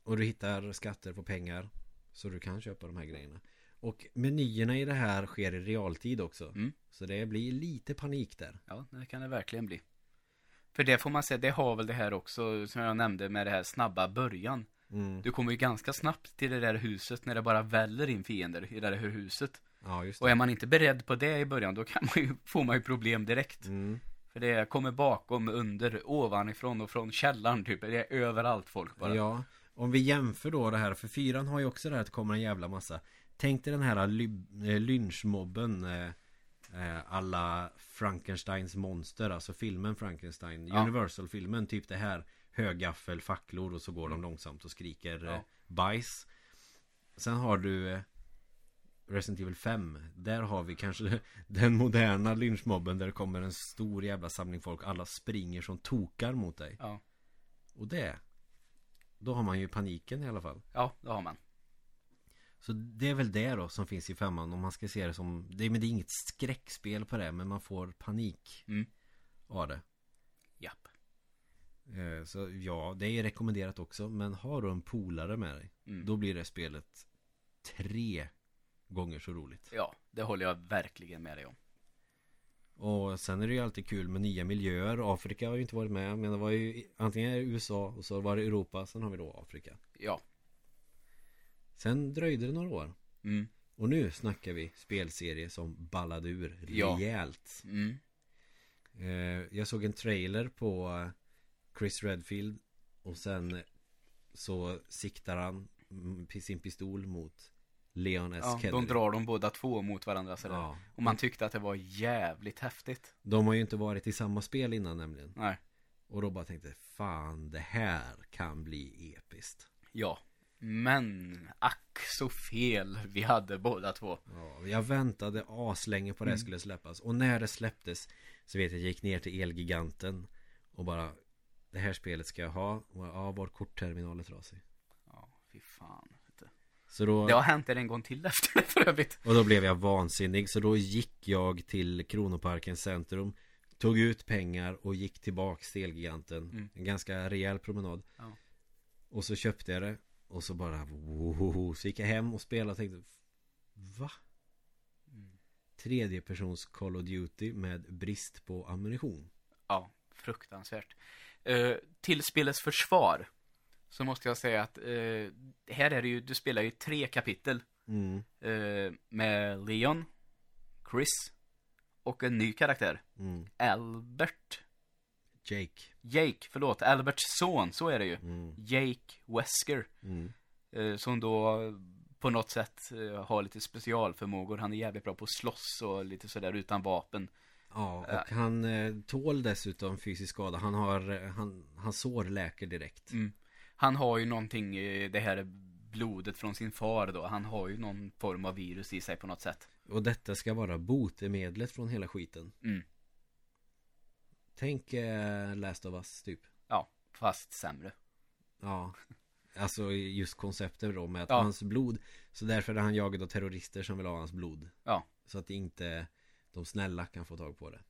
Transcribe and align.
Och 0.03 0.17
du 0.17 0.25
hittar 0.25 0.73
skatter 0.73 1.13
på 1.13 1.23
pengar. 1.23 1.69
Så 2.13 2.29
du 2.29 2.41
kan 2.41 2.61
köpa 2.61 2.87
de 2.87 2.97
här 2.97 3.05
grejerna. 3.05 3.41
Och 3.81 4.07
menyerna 4.15 4.79
i 4.79 4.85
det 4.85 4.95
här 4.95 5.27
sker 5.27 5.55
i 5.55 5.61
realtid 5.61 6.21
också. 6.21 6.49
Mm. 6.49 6.73
Så 6.91 7.07
det 7.07 7.27
blir 7.27 7.53
lite 7.53 7.95
panik 7.95 8.39
där. 8.39 8.59
Ja, 8.67 8.87
det 8.91 9.07
kan 9.07 9.23
det 9.23 9.29
verkligen 9.29 9.67
bli. 9.67 9.81
För 10.77 10.85
det 10.85 10.99
får 10.99 11.11
man 11.11 11.23
säga, 11.23 11.39
det 11.39 11.51
har 11.51 11.77
väl 11.77 11.87
det 11.87 11.93
här 11.93 12.13
också, 12.13 12.67
som 12.67 12.83
jag 12.83 12.97
nämnde 12.97 13.29
med 13.29 13.47
det 13.47 13.51
här 13.51 13.63
snabba 13.63 14.09
början. 14.09 14.67
Mm. 14.93 15.23
Du 15.23 15.31
kommer 15.31 15.51
ju 15.51 15.57
ganska 15.57 15.93
snabbt 15.93 16.37
till 16.37 16.51
det 16.51 16.61
där 16.61 16.75
huset 16.75 17.27
när 17.27 17.35
det 17.35 17.43
bara 17.43 17.63
väller 17.63 18.11
in 18.11 18.25
fiender 18.25 18.73
i 18.73 18.81
det 18.81 18.91
där 18.91 18.97
huset. 18.97 19.61
Ja 19.85 20.05
just 20.05 20.21
Och 20.21 20.29
det. 20.29 20.33
är 20.33 20.35
man 20.35 20.51
inte 20.51 20.67
beredd 20.67 21.07
på 21.07 21.15
det 21.15 21.39
i 21.39 21.45
början, 21.45 21.75
då 21.75 21.85
kan 21.85 22.03
man 22.03 22.25
ju, 22.25 22.35
får 22.45 22.65
man 22.65 22.77
ju 22.77 22.83
problem 22.83 23.25
direkt. 23.25 23.65
Mm. 23.65 24.01
För 24.33 24.41
det 24.41 24.69
kommer 24.69 24.91
bakom, 24.91 25.49
under, 25.49 26.01
ovanifrån 26.05 26.81
och 26.81 26.91
från 26.91 27.13
källaren 27.13 27.65
typ. 27.65 27.81
Det 27.81 28.13
är 28.13 28.13
överallt 28.13 28.69
folk 28.69 28.97
bara. 28.97 29.15
Ja, 29.15 29.45
om 29.75 29.91
vi 29.91 29.99
jämför 29.99 30.51
då 30.51 30.71
det 30.71 30.79
här, 30.79 30.95
för 30.95 31.09
fyran 31.09 31.49
har 31.49 31.59
ju 31.59 31.67
också 31.67 31.89
det 31.89 31.95
här 31.95 32.01
att 32.01 32.07
det 32.07 32.13
kommer 32.13 32.35
en 32.35 32.41
jävla 32.41 32.69
massa 32.69 33.01
Tänk 33.37 33.65
dig 33.65 33.71
den 33.71 33.83
här 33.83 33.97
eh, 33.97 34.81
lynchmobben 34.81 35.85
eh, 35.85 36.11
alla 37.07 37.73
Frankensteins 37.77 38.75
monster, 38.77 39.31
alltså 39.31 39.53
filmen 39.53 39.97
Frankenstein 39.97 40.67
Ja. 40.69 40.81
Universal-filmen, 40.83 41.67
typ 41.67 41.89
det 41.89 41.97
här 41.97 42.27
Högaffel, 42.51 43.21
facklor 43.21 43.75
och 43.75 43.83
så 43.83 43.93
går 43.93 44.09
de 44.09 44.23
långsamt 44.23 44.65
och 44.65 44.71
skriker 44.71 45.25
Ja. 45.25 45.35
eh, 45.35 45.41
bajs. 45.67 46.27
Sen 47.17 47.35
har 47.35 47.59
du 47.59 47.93
eh, 47.93 48.01
Resident 49.09 49.41
Evil 49.41 49.55
5 49.57 49.99
Där 50.15 50.43
har 50.43 50.63
vi 50.63 50.75
kanske 50.77 51.21
den 51.47 51.75
moderna 51.77 52.35
lynchmobben 52.35 52.99
där 52.99 53.07
det 53.07 53.13
kommer 53.13 53.43
en 53.43 53.53
stor 53.53 54.05
jävla 54.05 54.29
samling 54.31 54.61
folk. 54.61 54.81
Alla 54.85 55.07
springer 55.07 55.63
som 55.63 55.79
tokar 55.79 56.33
mot 56.33 56.57
dig. 56.57 56.77
Ja, 56.81 57.01
Och 57.75 57.87
det 57.89 58.17
Då 59.19 59.35
har 59.35 59.43
man 59.43 59.59
ju 59.61 59.69
paniken 59.69 60.23
i 60.23 60.29
alla 60.29 60.41
fall. 60.41 60.63
Ja 60.73 60.97
det 61.01 61.09
har 61.09 61.23
man. 61.23 61.37
Så 62.67 62.73
det 62.73 63.09
är 63.11 63.15
väl 63.15 63.33
det 63.33 63.51
då 63.55 63.69
som 63.69 63.87
finns 63.87 64.11
i 64.11 64.15
femman 64.15 64.53
om 64.53 64.61
man 64.61 64.73
ska 64.73 64.89
se 64.89 65.07
det 65.07 65.15
som 65.15 65.49
det, 65.51 65.71
Men 65.71 65.81
det 65.81 65.87
är 65.87 65.89
inget 65.89 66.11
skräckspel 66.11 67.05
på 67.05 67.17
det 67.17 67.33
men 67.33 67.49
man 67.49 67.61
får 67.61 67.87
panik 67.99 68.65
Mm. 68.69 68.87
av 69.47 69.69
det 69.69 69.81
Japp. 70.59 70.89
Eh, 71.89 72.25
Så 72.25 72.51
ja, 72.51 72.95
det 72.99 73.07
är 73.07 73.23
rekommenderat 73.23 73.79
också 73.79 74.09
Men 74.09 74.35
har 74.35 74.63
du 74.63 74.71
en 74.71 74.83
polare 74.83 75.37
med 75.37 75.57
dig 75.57 75.73
Mm. 75.87 76.07
Då 76.07 76.17
blir 76.17 76.35
det 76.35 76.45
spelet 76.45 77.07
tre 77.77 78.29
gånger 78.89 79.19
så 79.19 79.33
roligt 79.33 79.71
Ja, 79.73 79.95
det 80.11 80.23
håller 80.23 80.47
jag 80.47 80.55
verkligen 80.55 81.23
med 81.23 81.37
dig 81.39 81.47
om. 81.47 81.57
Och 82.79 83.21
sen 83.21 83.43
är 83.43 83.49
det 83.49 83.55
ju 83.55 83.61
alltid 83.61 83.87
kul 83.87 84.09
med 84.09 84.21
nya 84.21 84.45
miljöer 84.45 85.15
Afrika 85.15 85.49
har 85.49 85.57
ju 85.57 85.63
inte 85.63 85.77
varit 85.77 85.91
med 85.93 86.19
Men 86.19 86.31
det 86.31 86.37
var 86.37 86.51
ju 86.51 86.85
antingen 86.97 87.33
USA 87.35 87.87
och 87.89 88.05
så 88.05 88.21
var 88.21 88.37
det 88.37 88.43
Europa 88.43 88.87
Sen 88.87 89.03
har 89.03 89.11
vi 89.11 89.17
då 89.17 89.31
Afrika 89.31 89.77
Ja. 89.99 90.21
Sen 91.77 92.15
dröjde 92.15 92.47
det 92.47 92.53
några 92.53 92.69
år 92.69 92.95
Mm. 93.23 93.49
Och 93.77 93.89
nu 93.89 94.11
snackar 94.11 94.53
vi 94.53 94.73
spelserie 94.77 95.51
som 95.51 95.77
ballade 95.89 96.29
ur 96.29 96.65
Ja. 96.69 96.97
rejält 97.01 97.63
Mm. 97.65 97.97
Eh, 98.99 99.57
Jag 99.59 99.67
såg 99.67 99.85
en 99.85 99.93
trailer 99.93 100.49
på 100.49 101.11
Chris 101.79 102.03
Redfield 102.03 102.59
Och 103.03 103.17
sen 103.19 103.63
så 104.35 104.81
siktar 104.89 105.37
han 105.37 105.69
sin 106.43 106.59
pistol 106.59 107.07
mot 107.07 107.53
Leon 107.93 108.33
S. 108.33 108.41
Ja, 108.45 108.59
Kennedy 108.63 108.87
de 108.87 108.87
drar 108.87 109.11
de 109.11 109.25
båda 109.27 109.51
två 109.51 109.83
mot 109.83 110.07
varandra 110.07 110.37
sådär. 110.37 110.55
Ja. 110.55 110.79
Och 110.95 111.03
man 111.03 111.17
tyckte 111.17 111.47
att 111.47 111.53
det 111.53 111.59
var 111.59 111.75
jävligt 111.75 112.59
häftigt. 112.59 113.15
De 113.23 113.47
har 113.47 113.55
ju 113.55 113.61
inte 113.61 113.77
varit 113.77 114.07
i 114.07 114.13
samma 114.13 114.43
spel 114.43 114.73
innan 114.75 114.97
nämligen 114.97 115.33
Nej. 115.37 115.59
Och 116.09 116.23
då 116.23 116.31
bara 116.31 116.45
tänkte 116.45 116.75
Fan 116.79 117.51
det 117.51 117.59
här 117.59 118.15
kan 118.31 118.65
bli 118.65 119.15
episkt 119.19 119.67
Ja. 119.93 120.19
Men 120.59 121.39
ack 121.59 121.99
så 122.19 122.29
fel 122.29 122.99
vi 123.09 123.23
hade 123.23 123.59
båda 123.59 123.93
två. 123.93 124.19
Ja, 124.33 124.67
jag 124.67 124.83
väntade 124.83 125.45
aslänge 125.49 126.15
på 126.15 126.25
det 126.25 126.31
Mm. 126.31 126.39
skulle 126.39 126.59
släppas 126.59 127.01
Och 127.01 127.15
när 127.15 127.41
det 127.41 127.47
släpptes 127.49 128.09
Så 128.47 128.59
vet 128.59 128.73
jag, 128.73 128.81
jag 128.81 128.87
gick 128.89 129.03
ner 129.03 129.19
till 129.19 129.41
Elgiganten 129.41 130.27
Och 130.73 130.85
bara 130.85 131.13
Det 131.71 131.79
här 131.79 131.93
spelet 131.93 132.27
ska 132.27 132.43
jag 132.43 132.51
ha 132.51 132.75
Och 132.77 133.07
ja, 133.07 133.33
vår 133.33 133.47
kortterminal 133.47 134.21
är 134.21 134.25
trasig 134.25 134.59
Ja, 135.07 135.29
fy 135.53 135.61
fan. 135.61 136.09
Så 136.89 137.07
då 137.07 137.27
Det 137.27 137.33
har 137.35 137.43
hänt 137.43 137.69
en 137.69 137.87
gång 137.87 138.03
till 138.03 138.27
efter 138.27 138.61
det 138.61 138.67
för 138.67 138.89
övrigt. 138.89 139.19
Och 139.25 139.35
då 139.35 139.45
blev 139.45 139.65
jag 139.65 139.75
vansinnig 139.75 140.51
Så 140.51 140.61
då 140.61 140.77
gick 140.77 141.29
jag 141.29 141.67
till 141.67 142.07
Kronoparkens 142.09 142.81
centrum 142.83 143.33
Tog 143.79 143.99
ut 143.99 144.27
pengar 144.27 144.87
och 144.87 144.95
gick 144.95 145.21
tillbaks 145.21 145.73
till 145.73 145.85
Elgiganten 145.85 146.51
Mm. 146.51 146.69
En 146.75 146.85
ganska 146.85 147.31
rejäl 147.31 147.59
promenad 147.59 148.03
Ja. 148.19 148.37
Och 149.09 149.25
så 149.25 149.35
köpte 149.35 149.73
jag 149.73 149.83
det 149.83 149.97
Och 150.29 150.45
så 150.45 150.55
bara 150.55 150.85
wohoho. 150.85 151.75
Så 151.75 151.89
gick 151.89 151.99
jag 151.99 152.07
hem 152.07 152.35
och 152.35 152.41
spelade 152.41 152.71
och 152.71 152.77
tänkte 152.77 153.03
Va? 153.99 154.11
Mm. 155.13 155.39
Tredje 155.77 156.21
persons 156.21 156.65
Call 156.65 156.97
of 156.97 157.03
Duty 157.03 157.53
med 157.53 157.95
brist 157.95 158.45
på 158.45 158.67
ammunition 158.67 159.31
Ja, 159.67 159.91
fruktansvärt. 160.15 160.97
Eh, 161.45 161.77
till 162.01 162.23
spelets 162.23 162.61
försvar 162.61 163.29
så 163.89 164.05
måste 164.05 164.29
jag 164.29 164.37
säga 164.37 164.63
att 164.63 164.79
eh, 164.79 164.85
här 165.67 165.91
är 165.91 166.03
det 166.03 166.09
ju, 166.09 166.21
du 166.21 166.35
spelar 166.35 166.63
ju 166.63 166.71
tre 166.71 167.07
kapitel 167.07 167.63
mm. 167.89 168.23
eh, 168.41 168.93
med 169.09 169.67
Leon, 169.69 170.05
Chris 170.91 171.33
och 172.03 172.23
en 172.23 172.39
ny 172.39 172.53
karaktär, 172.53 173.03
Mm. 173.19 173.47
Albert. 173.57 174.66
Jake 175.51 175.83
Jake, 176.01 176.47
förlåt, 176.51 176.83
Alberts 176.83 177.23
son, 177.39 177.73
så 177.73 177.89
är 177.89 177.99
det 177.99 178.05
ju. 178.05 178.15
mm. 178.15 178.55
Jake 178.59 179.15
Wesker. 179.27 179.87
Mm. 180.03 180.33
Eh, 180.73 180.97
som 180.97 181.21
då 181.21 181.59
på 182.19 182.31
något 182.31 182.51
sätt 182.51 182.93
eh, 182.93 183.25
har 183.25 183.43
lite 183.43 183.61
specialförmågor. 183.61 184.59
Han 184.59 184.73
är 184.73 184.77
jävligt 184.77 185.05
bra 185.05 185.15
på 185.15 185.25
att 185.25 185.31
slåss 185.31 185.83
och 185.83 186.05
lite 186.05 186.29
sådär 186.29 186.53
utan 186.53 186.83
vapen. 186.83 187.29
Ja, 187.75 188.07
och 188.23 188.37
han 188.37 188.65
eh, 188.65 188.95
tål 189.07 189.43
dessutom 189.43 189.99
fysisk 189.99 190.31
skada 190.31 190.59
Han 190.59 190.75
har, 190.75 191.11
eh, 191.11 191.31
han, 191.31 191.65
han 191.77 191.93
sår 191.93 192.25
läker 192.25 192.67
direkt 192.67 193.13
Mm. 193.13 193.33
Han 193.77 193.97
har 193.97 194.19
ju 194.19 194.25
någonting, 194.27 194.77
eh, 194.77 195.11
det 195.11 195.21
här 195.21 195.45
blodet 195.93 196.39
från 196.39 196.55
sin 196.55 196.73
far 196.73 197.07
då. 197.13 197.27
Han 197.27 197.45
har 197.45 197.69
ju 197.69 197.79
någon 197.79 198.11
form 198.19 198.45
av 198.45 198.55
virus 198.55 198.93
i 198.93 199.01
sig 199.01 199.17
på 199.17 199.27
något 199.27 199.41
sätt. 199.41 199.69
Och 199.89 200.03
detta 200.03 200.35
ska 200.35 200.55
vara 200.55 200.79
botemedlet 200.79 201.73
från 201.73 201.89
hela 201.89 202.09
skiten 202.09 202.53
Mm. 202.65 202.83
Tänk 204.59 204.93
eh, 204.93 205.57
Last 205.57 205.87
of 205.87 205.95
Us 205.95 206.23
typ 206.23 206.41
Ja, 206.69 206.91
fast 207.13 207.53
sämre. 207.53 207.93
Ja 208.61 208.95
Alltså 209.57 209.93
just 209.93 210.35
konceptet 210.35 210.95
då 210.95 211.07
med 211.07 211.23
att 211.23 211.29
Ja. 211.31 211.43
hans 211.43 211.63
blod 211.63 211.99
Så 212.33 212.45
därför 212.45 212.75
är 212.75 212.81
han 212.81 212.95
jagad 212.95 213.23
av 213.23 213.27
terrorister 213.27 213.83
som 213.83 213.97
vill 213.97 214.07
ha 214.07 214.19
hans 214.19 214.33
blod 214.33 214.71
Ja. 214.85 215.07
Så 215.27 215.39
att 215.39 215.51
inte 215.51 216.07
de 216.53 216.65
snälla 216.65 217.07
kan 217.07 217.27
få 217.27 217.37
tag 217.37 217.59
på 217.59 217.71
det 217.71 217.83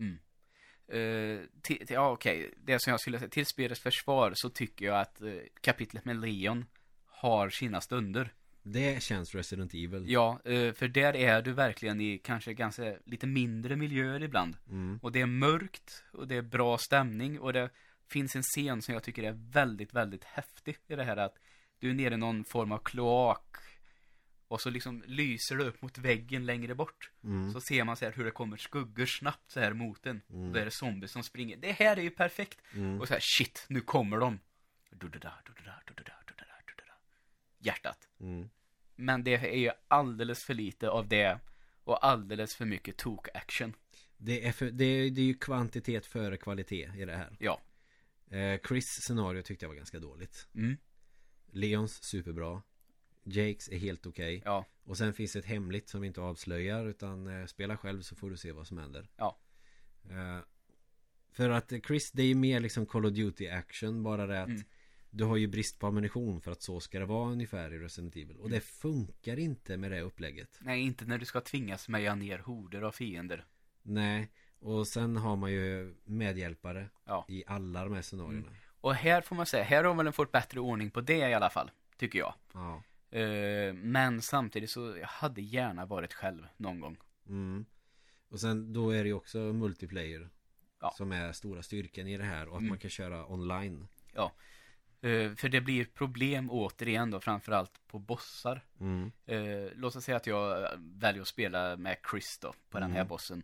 till, 1.62 1.86
till, 1.86 1.86
ja, 1.90 2.10
okej. 2.10 2.54
Det 2.56 2.78
som 2.78 2.90
jag 2.90 3.00
skulle 3.00 3.18
säga, 3.18 3.28
till 3.28 3.46
spelets 3.46 3.80
försvar 3.80 4.32
så 4.34 4.50
tycker 4.50 4.86
jag 4.86 5.00
att 5.00 5.20
eh, 5.20 5.34
kapitlet 5.60 6.04
med 6.04 6.16
Leon 6.20 6.64
har 7.04 7.50
sina 7.50 7.80
stunder. 7.80 8.34
Det 8.68 9.02
känns 9.02 9.34
Resident 9.34 9.74
Evil 9.74 10.04
Ja, 10.06 10.40
eh, 10.44 10.72
för 10.72 10.88
där 10.88 11.16
är 11.16 11.42
du 11.42 11.52
verkligen 11.52 12.00
i 12.00 12.18
kanske 12.18 12.54
ganska 12.54 12.96
lite 13.04 13.26
mindre 13.26 13.76
miljöer 13.76 14.22
ibland. 14.22 14.56
mm. 14.68 14.98
Och 15.02 15.12
det 15.12 15.20
är 15.20 15.26
mörkt 15.26 16.04
och 16.12 16.28
det 16.28 16.36
är 16.36 16.42
bra 16.42 16.78
stämning 16.78 17.40
och 17.40 17.52
det 17.52 17.70
finns 18.08 18.36
en 18.36 18.42
scen 18.42 18.82
som 18.82 18.94
jag 18.94 19.02
tycker 19.02 19.22
är 19.22 19.32
väldigt, 19.32 19.94
väldigt 19.94 20.24
häftig 20.24 20.76
i 20.86 20.96
det 20.96 21.04
här 21.04 21.16
att 21.16 21.38
du 21.78 21.90
är 21.90 21.94
nere 21.94 22.14
i 22.14 22.16
någon 22.16 22.44
form 22.44 22.72
av 22.72 22.78
kloak 22.78 23.56
och 24.48 24.60
så 24.60 24.70
liksom 24.70 25.02
lyser 25.06 25.56
det 25.56 25.64
upp 25.64 25.82
mot 25.82 25.98
väggen 25.98 26.46
längre 26.46 26.74
bort. 26.74 27.10
Mm. 27.24 27.52
Så 27.52 27.60
ser 27.60 27.84
man 27.84 27.96
så 27.96 28.04
här 28.04 28.12
hur 28.12 28.24
det 28.24 28.30
kommer 28.30 28.56
skuggor 28.56 29.06
snabbt 29.06 29.50
så 29.50 29.60
här 29.60 29.72
mot 29.72 30.06
en. 30.06 30.22
Mm. 30.30 30.52
Då 30.52 30.58
är 30.58 30.64
det 30.64 30.70
zombies 30.70 31.12
som 31.12 31.22
springer. 31.22 31.56
Det 31.56 31.72
här 31.72 31.96
är 31.96 32.02
ju 32.02 32.10
perfekt! 32.10 32.58
Mm. 32.74 33.00
Och 33.00 33.08
så 33.08 33.14
här, 33.14 33.20
shit, 33.22 33.66
nu 33.68 33.80
kommer 33.80 34.18
de! 34.18 34.38
Hjärtat. 37.58 38.08
Mm. 38.20 38.48
Men 38.96 39.24
det 39.24 39.34
är 39.34 39.56
ju 39.58 39.70
alldeles 39.88 40.44
för 40.44 40.54
lite 40.54 40.90
av 40.90 41.08
det 41.08 41.38
och 41.84 42.06
alldeles 42.06 42.54
för 42.54 42.64
mycket 42.64 42.96
tok-action. 42.96 43.72
Det, 44.16 44.46
är 44.46 44.52
för, 44.52 44.70
det, 44.70 44.84
är, 44.84 45.10
det 45.10 45.20
är 45.20 45.24
ju 45.24 45.34
kvantitet 45.34 46.06
före 46.06 46.36
kvalitet 46.36 46.90
i 46.98 47.04
det 47.04 47.16
här 47.16 47.36
Ja. 47.40 47.60
eh, 48.30 48.60
Chris 48.68 48.86
scenario 48.86 49.42
tyckte 49.42 49.64
jag 49.64 49.68
var 49.68 49.76
ganska 49.76 49.98
dåligt 49.98 50.48
Mm. 50.54 50.76
Leons 51.52 52.02
superbra 52.04 52.62
Jakes 53.24 53.68
är 53.68 53.78
helt 53.78 54.06
okej 54.06 54.42
Ja. 54.44 54.64
Och 54.84 54.98
sen 54.98 55.12
finns 55.14 55.36
ett 55.36 55.44
hemligt 55.44 55.88
som 55.88 56.00
vi 56.00 56.06
inte 56.06 56.20
avslöjar 56.20 56.86
utan 56.86 57.26
eh, 57.40 57.46
spela 57.46 57.76
själv 57.76 58.02
så 58.02 58.16
får 58.16 58.30
du 58.30 58.36
se 58.36 58.52
vad 58.52 58.66
som 58.66 58.78
händer 58.78 59.08
Ja. 59.16 59.38
eh, 60.10 60.38
För 61.32 61.50
att 61.50 61.72
Chris 61.86 62.12
det 62.12 62.22
är 62.22 62.26
ju 62.26 62.34
mer 62.34 62.60
liksom 62.60 62.86
Call 62.86 63.06
of 63.06 63.12
Duty 63.12 63.48
action 63.48 64.02
Bara 64.02 64.26
det 64.26 64.42
att 64.42 64.48
Mm. 64.48 64.62
Du 65.16 65.24
har 65.24 65.36
ju 65.36 65.46
brist 65.46 65.78
på 65.78 65.86
ammunition 65.86 66.40
för 66.40 66.50
att 66.52 66.62
så 66.62 66.80
ska 66.80 66.98
det 66.98 67.04
vara 67.06 67.30
ungefär 67.32 67.72
i 67.74 67.78
Resident 67.78 68.16
Evil 68.16 68.30
Mm. 68.30 68.42
Och 68.42 68.50
det 68.50 68.60
funkar 68.60 69.38
inte 69.38 69.76
med 69.76 69.90
det 69.90 70.00
upplägget 70.00 70.58
Nej, 70.60 70.80
inte 70.82 71.04
när 71.04 71.18
du 71.18 71.24
ska 71.24 71.40
tvingas 71.40 71.88
meja 71.88 72.14
ner 72.14 72.38
horder 72.38 72.82
av 72.82 72.92
fiender. 72.92 73.44
Nej 73.82 74.30
Och 74.58 74.88
sen 74.88 75.16
har 75.16 75.36
man 75.36 75.52
ju 75.52 75.94
medhjälpare 76.04 76.88
Ja. 77.04 77.24
I 77.28 77.44
alla 77.46 77.84
de 77.84 77.92
här 77.94 78.02
scenarierna 78.02 78.52
Och 78.80 78.94
här 78.94 79.20
får 79.20 79.36
man 79.36 79.46
säga, 79.46 79.64
här 79.64 79.84
har 79.84 79.94
man 79.94 80.12
fått 80.12 80.32
bättre 80.32 80.60
ordning 80.60 80.90
på 80.90 81.00
det 81.00 81.16
i 81.28 81.34
alla 81.34 81.50
fall. 81.50 81.70
Tycker 81.96 82.18
jag. 82.18 82.34
Ja 82.52 82.82
Eh, 83.10 83.72
men 83.74 84.22
samtidigt 84.22 84.70
så, 84.70 84.96
jag 84.96 85.06
hade 85.06 85.40
gärna 85.42 85.86
varit 85.86 86.12
själv 86.12 86.46
någon 86.56 86.80
gång. 86.80 86.96
mm. 87.28 87.66
Och 88.28 88.40
sen 88.40 88.72
då 88.72 88.90
är 88.90 89.02
det 89.02 89.08
ju 89.08 89.14
också 89.14 89.38
multiplayer 89.38 90.30
Ja. 90.80 90.92
Som 90.96 91.12
är 91.12 91.32
stora 91.32 91.62
styrkan 91.62 92.06
i 92.08 92.16
det 92.16 92.24
här 92.24 92.48
och 92.48 92.54
att 92.54 92.60
Mm. 92.60 92.68
man 92.68 92.78
kan 92.78 92.90
köra 92.90 93.26
online 93.32 93.88
Eh, 95.06 95.34
för 95.34 95.48
det 95.48 95.60
blir 95.60 95.84
problem 95.84 96.50
återigen 96.50 97.10
då, 97.10 97.20
framförallt 97.20 97.86
på 97.88 97.98
bossar. 97.98 98.64
mm. 98.80 99.12
Eh, 99.26 99.70
låt 99.74 99.96
oss 99.96 100.04
säga 100.04 100.16
att 100.16 100.26
jag 100.26 100.68
väljer 100.78 101.22
att 101.22 101.28
spela 101.28 101.76
med 101.76 101.96
Chris 102.10 102.38
då, 102.42 102.54
på 102.70 102.78
den 102.78 102.90
här 102.90 102.98
Mm. 103.00 103.08
bossen. 103.08 103.42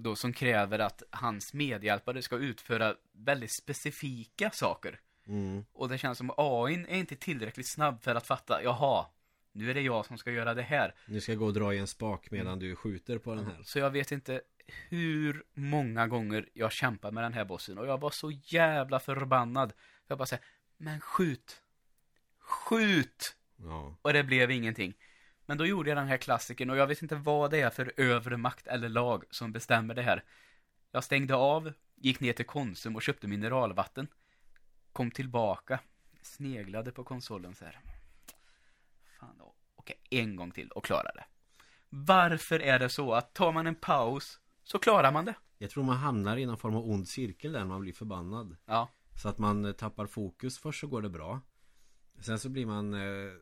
Då 0.00 0.16
som 0.16 0.32
kräver 0.32 0.78
att 0.78 1.02
hans 1.10 1.54
medhjälpare 1.54 2.22
ska 2.22 2.36
utföra 2.36 2.94
väldigt 3.12 3.52
specifika 3.52 4.50
saker. 4.50 5.00
Mm. 5.26 5.64
Och 5.72 5.88
det 5.88 5.98
känns 5.98 6.18
som 6.18 6.30
AIn 6.36 6.86
är 6.86 6.98
inte 6.98 7.16
tillräckligt 7.16 7.68
snabb 7.68 8.02
för 8.02 8.14
att 8.14 8.26
fatta, 8.26 8.62
jaha, 8.62 9.06
nu 9.52 9.70
är 9.70 9.74
det 9.74 9.80
jag 9.80 10.06
som 10.06 10.18
ska 10.18 10.30
göra 10.30 10.54
det 10.54 10.62
här. 10.62 10.94
Nu 11.06 11.20
ska 11.20 11.32
jag 11.32 11.38
gå 11.38 11.46
och 11.46 11.52
dra 11.54 11.74
i 11.74 11.78
en 11.78 11.86
spak 11.86 12.30
medan 12.30 12.46
Mm. 12.46 12.58
du 12.58 12.76
skjuter 12.76 13.18
på 13.18 13.34
den 13.34 13.44
här 13.46 13.58
Så 13.64 13.78
jag 13.78 13.90
vet 13.90 14.12
inte 14.12 14.40
hur 14.88 15.44
många 15.54 16.06
gånger 16.06 16.48
jag 16.52 16.72
kämpar 16.72 17.10
med 17.10 17.24
den 17.24 17.32
här 17.32 17.44
bossen 17.44 17.78
och 17.78 17.86
jag 17.86 18.00
var 18.00 18.10
så 18.10 18.30
jävla 18.30 19.00
förbannad. 19.00 19.72
Jag 20.06 20.18
bara 20.18 20.26
säger, 20.26 20.44
men 20.80 21.00
skjut! 21.00 21.62
Skjut! 22.38 23.36
Ja 23.56 23.96
Och 24.02 24.12
det 24.12 24.24
blev 24.24 24.50
ingenting. 24.50 24.94
Men 25.46 25.58
då 25.58 25.66
gjorde 25.66 25.90
jag 25.90 25.98
den 25.98 26.08
här 26.08 26.16
klassiken 26.16 26.70
och 26.70 26.76
jag 26.76 26.86
vet 26.86 27.02
inte 27.02 27.14
vad 27.14 27.50
det 27.50 27.60
är 27.60 27.70
för 27.70 27.92
övre 27.96 28.36
makt 28.36 28.66
eller 28.66 28.88
lag 28.88 29.24
som 29.30 29.52
bestämmer 29.52 29.94
det 29.94 30.02
här. 30.02 30.24
Jag 30.90 31.04
stängde 31.04 31.34
av, 31.34 31.72
gick 31.94 32.20
ner 32.20 32.32
till 32.32 32.46
Konsum 32.46 32.96
och 32.96 33.02
köpte 33.02 33.28
mineralvatten. 33.28 34.08
Kom 34.92 35.10
tillbaka, 35.10 35.80
sneglade 36.22 36.92
på 36.92 37.04
konsolen 37.04 37.54
så 37.54 37.64
här. 37.64 37.80
Fan, 39.18 39.40
okej 39.76 39.90
försöka 39.90 40.16
en 40.16 40.36
gång 40.36 40.50
till 40.50 40.70
och 40.70 40.84
klara 40.84 41.12
det. 41.14 41.24
Varför 41.88 42.60
är 42.60 42.78
det 42.78 42.88
så 42.88 43.14
att 43.14 43.34
tar 43.34 43.52
man 43.52 43.66
en 43.66 43.74
paus 43.74 44.40
så 44.64 44.78
klarar 44.78 45.12
man 45.12 45.24
det? 45.24 45.34
Jag 45.58 45.70
tror 45.70 45.84
man 45.84 45.96
hamnar 45.96 46.36
i 46.36 46.46
någon 46.46 46.58
form 46.58 46.76
av 46.76 46.90
ond 46.90 47.08
cirkel 47.08 47.52
där 47.52 47.60
när 47.60 47.66
man 47.66 47.80
blir 47.80 47.92
förbannad. 47.92 48.56
Ja, 48.66 48.88
Så 49.20 49.28
att 49.28 49.38
man 49.38 49.64
eh, 49.64 49.72
tappar 49.72 50.06
fokus. 50.06 50.58
Först 50.58 50.80
så 50.80 50.86
går 50.86 51.02
det 51.02 51.08
bra. 51.10 51.40
Sen 52.20 52.38
så 52.38 52.48
blir 52.48 52.66
man 52.66 52.94
eh, 52.94 53.32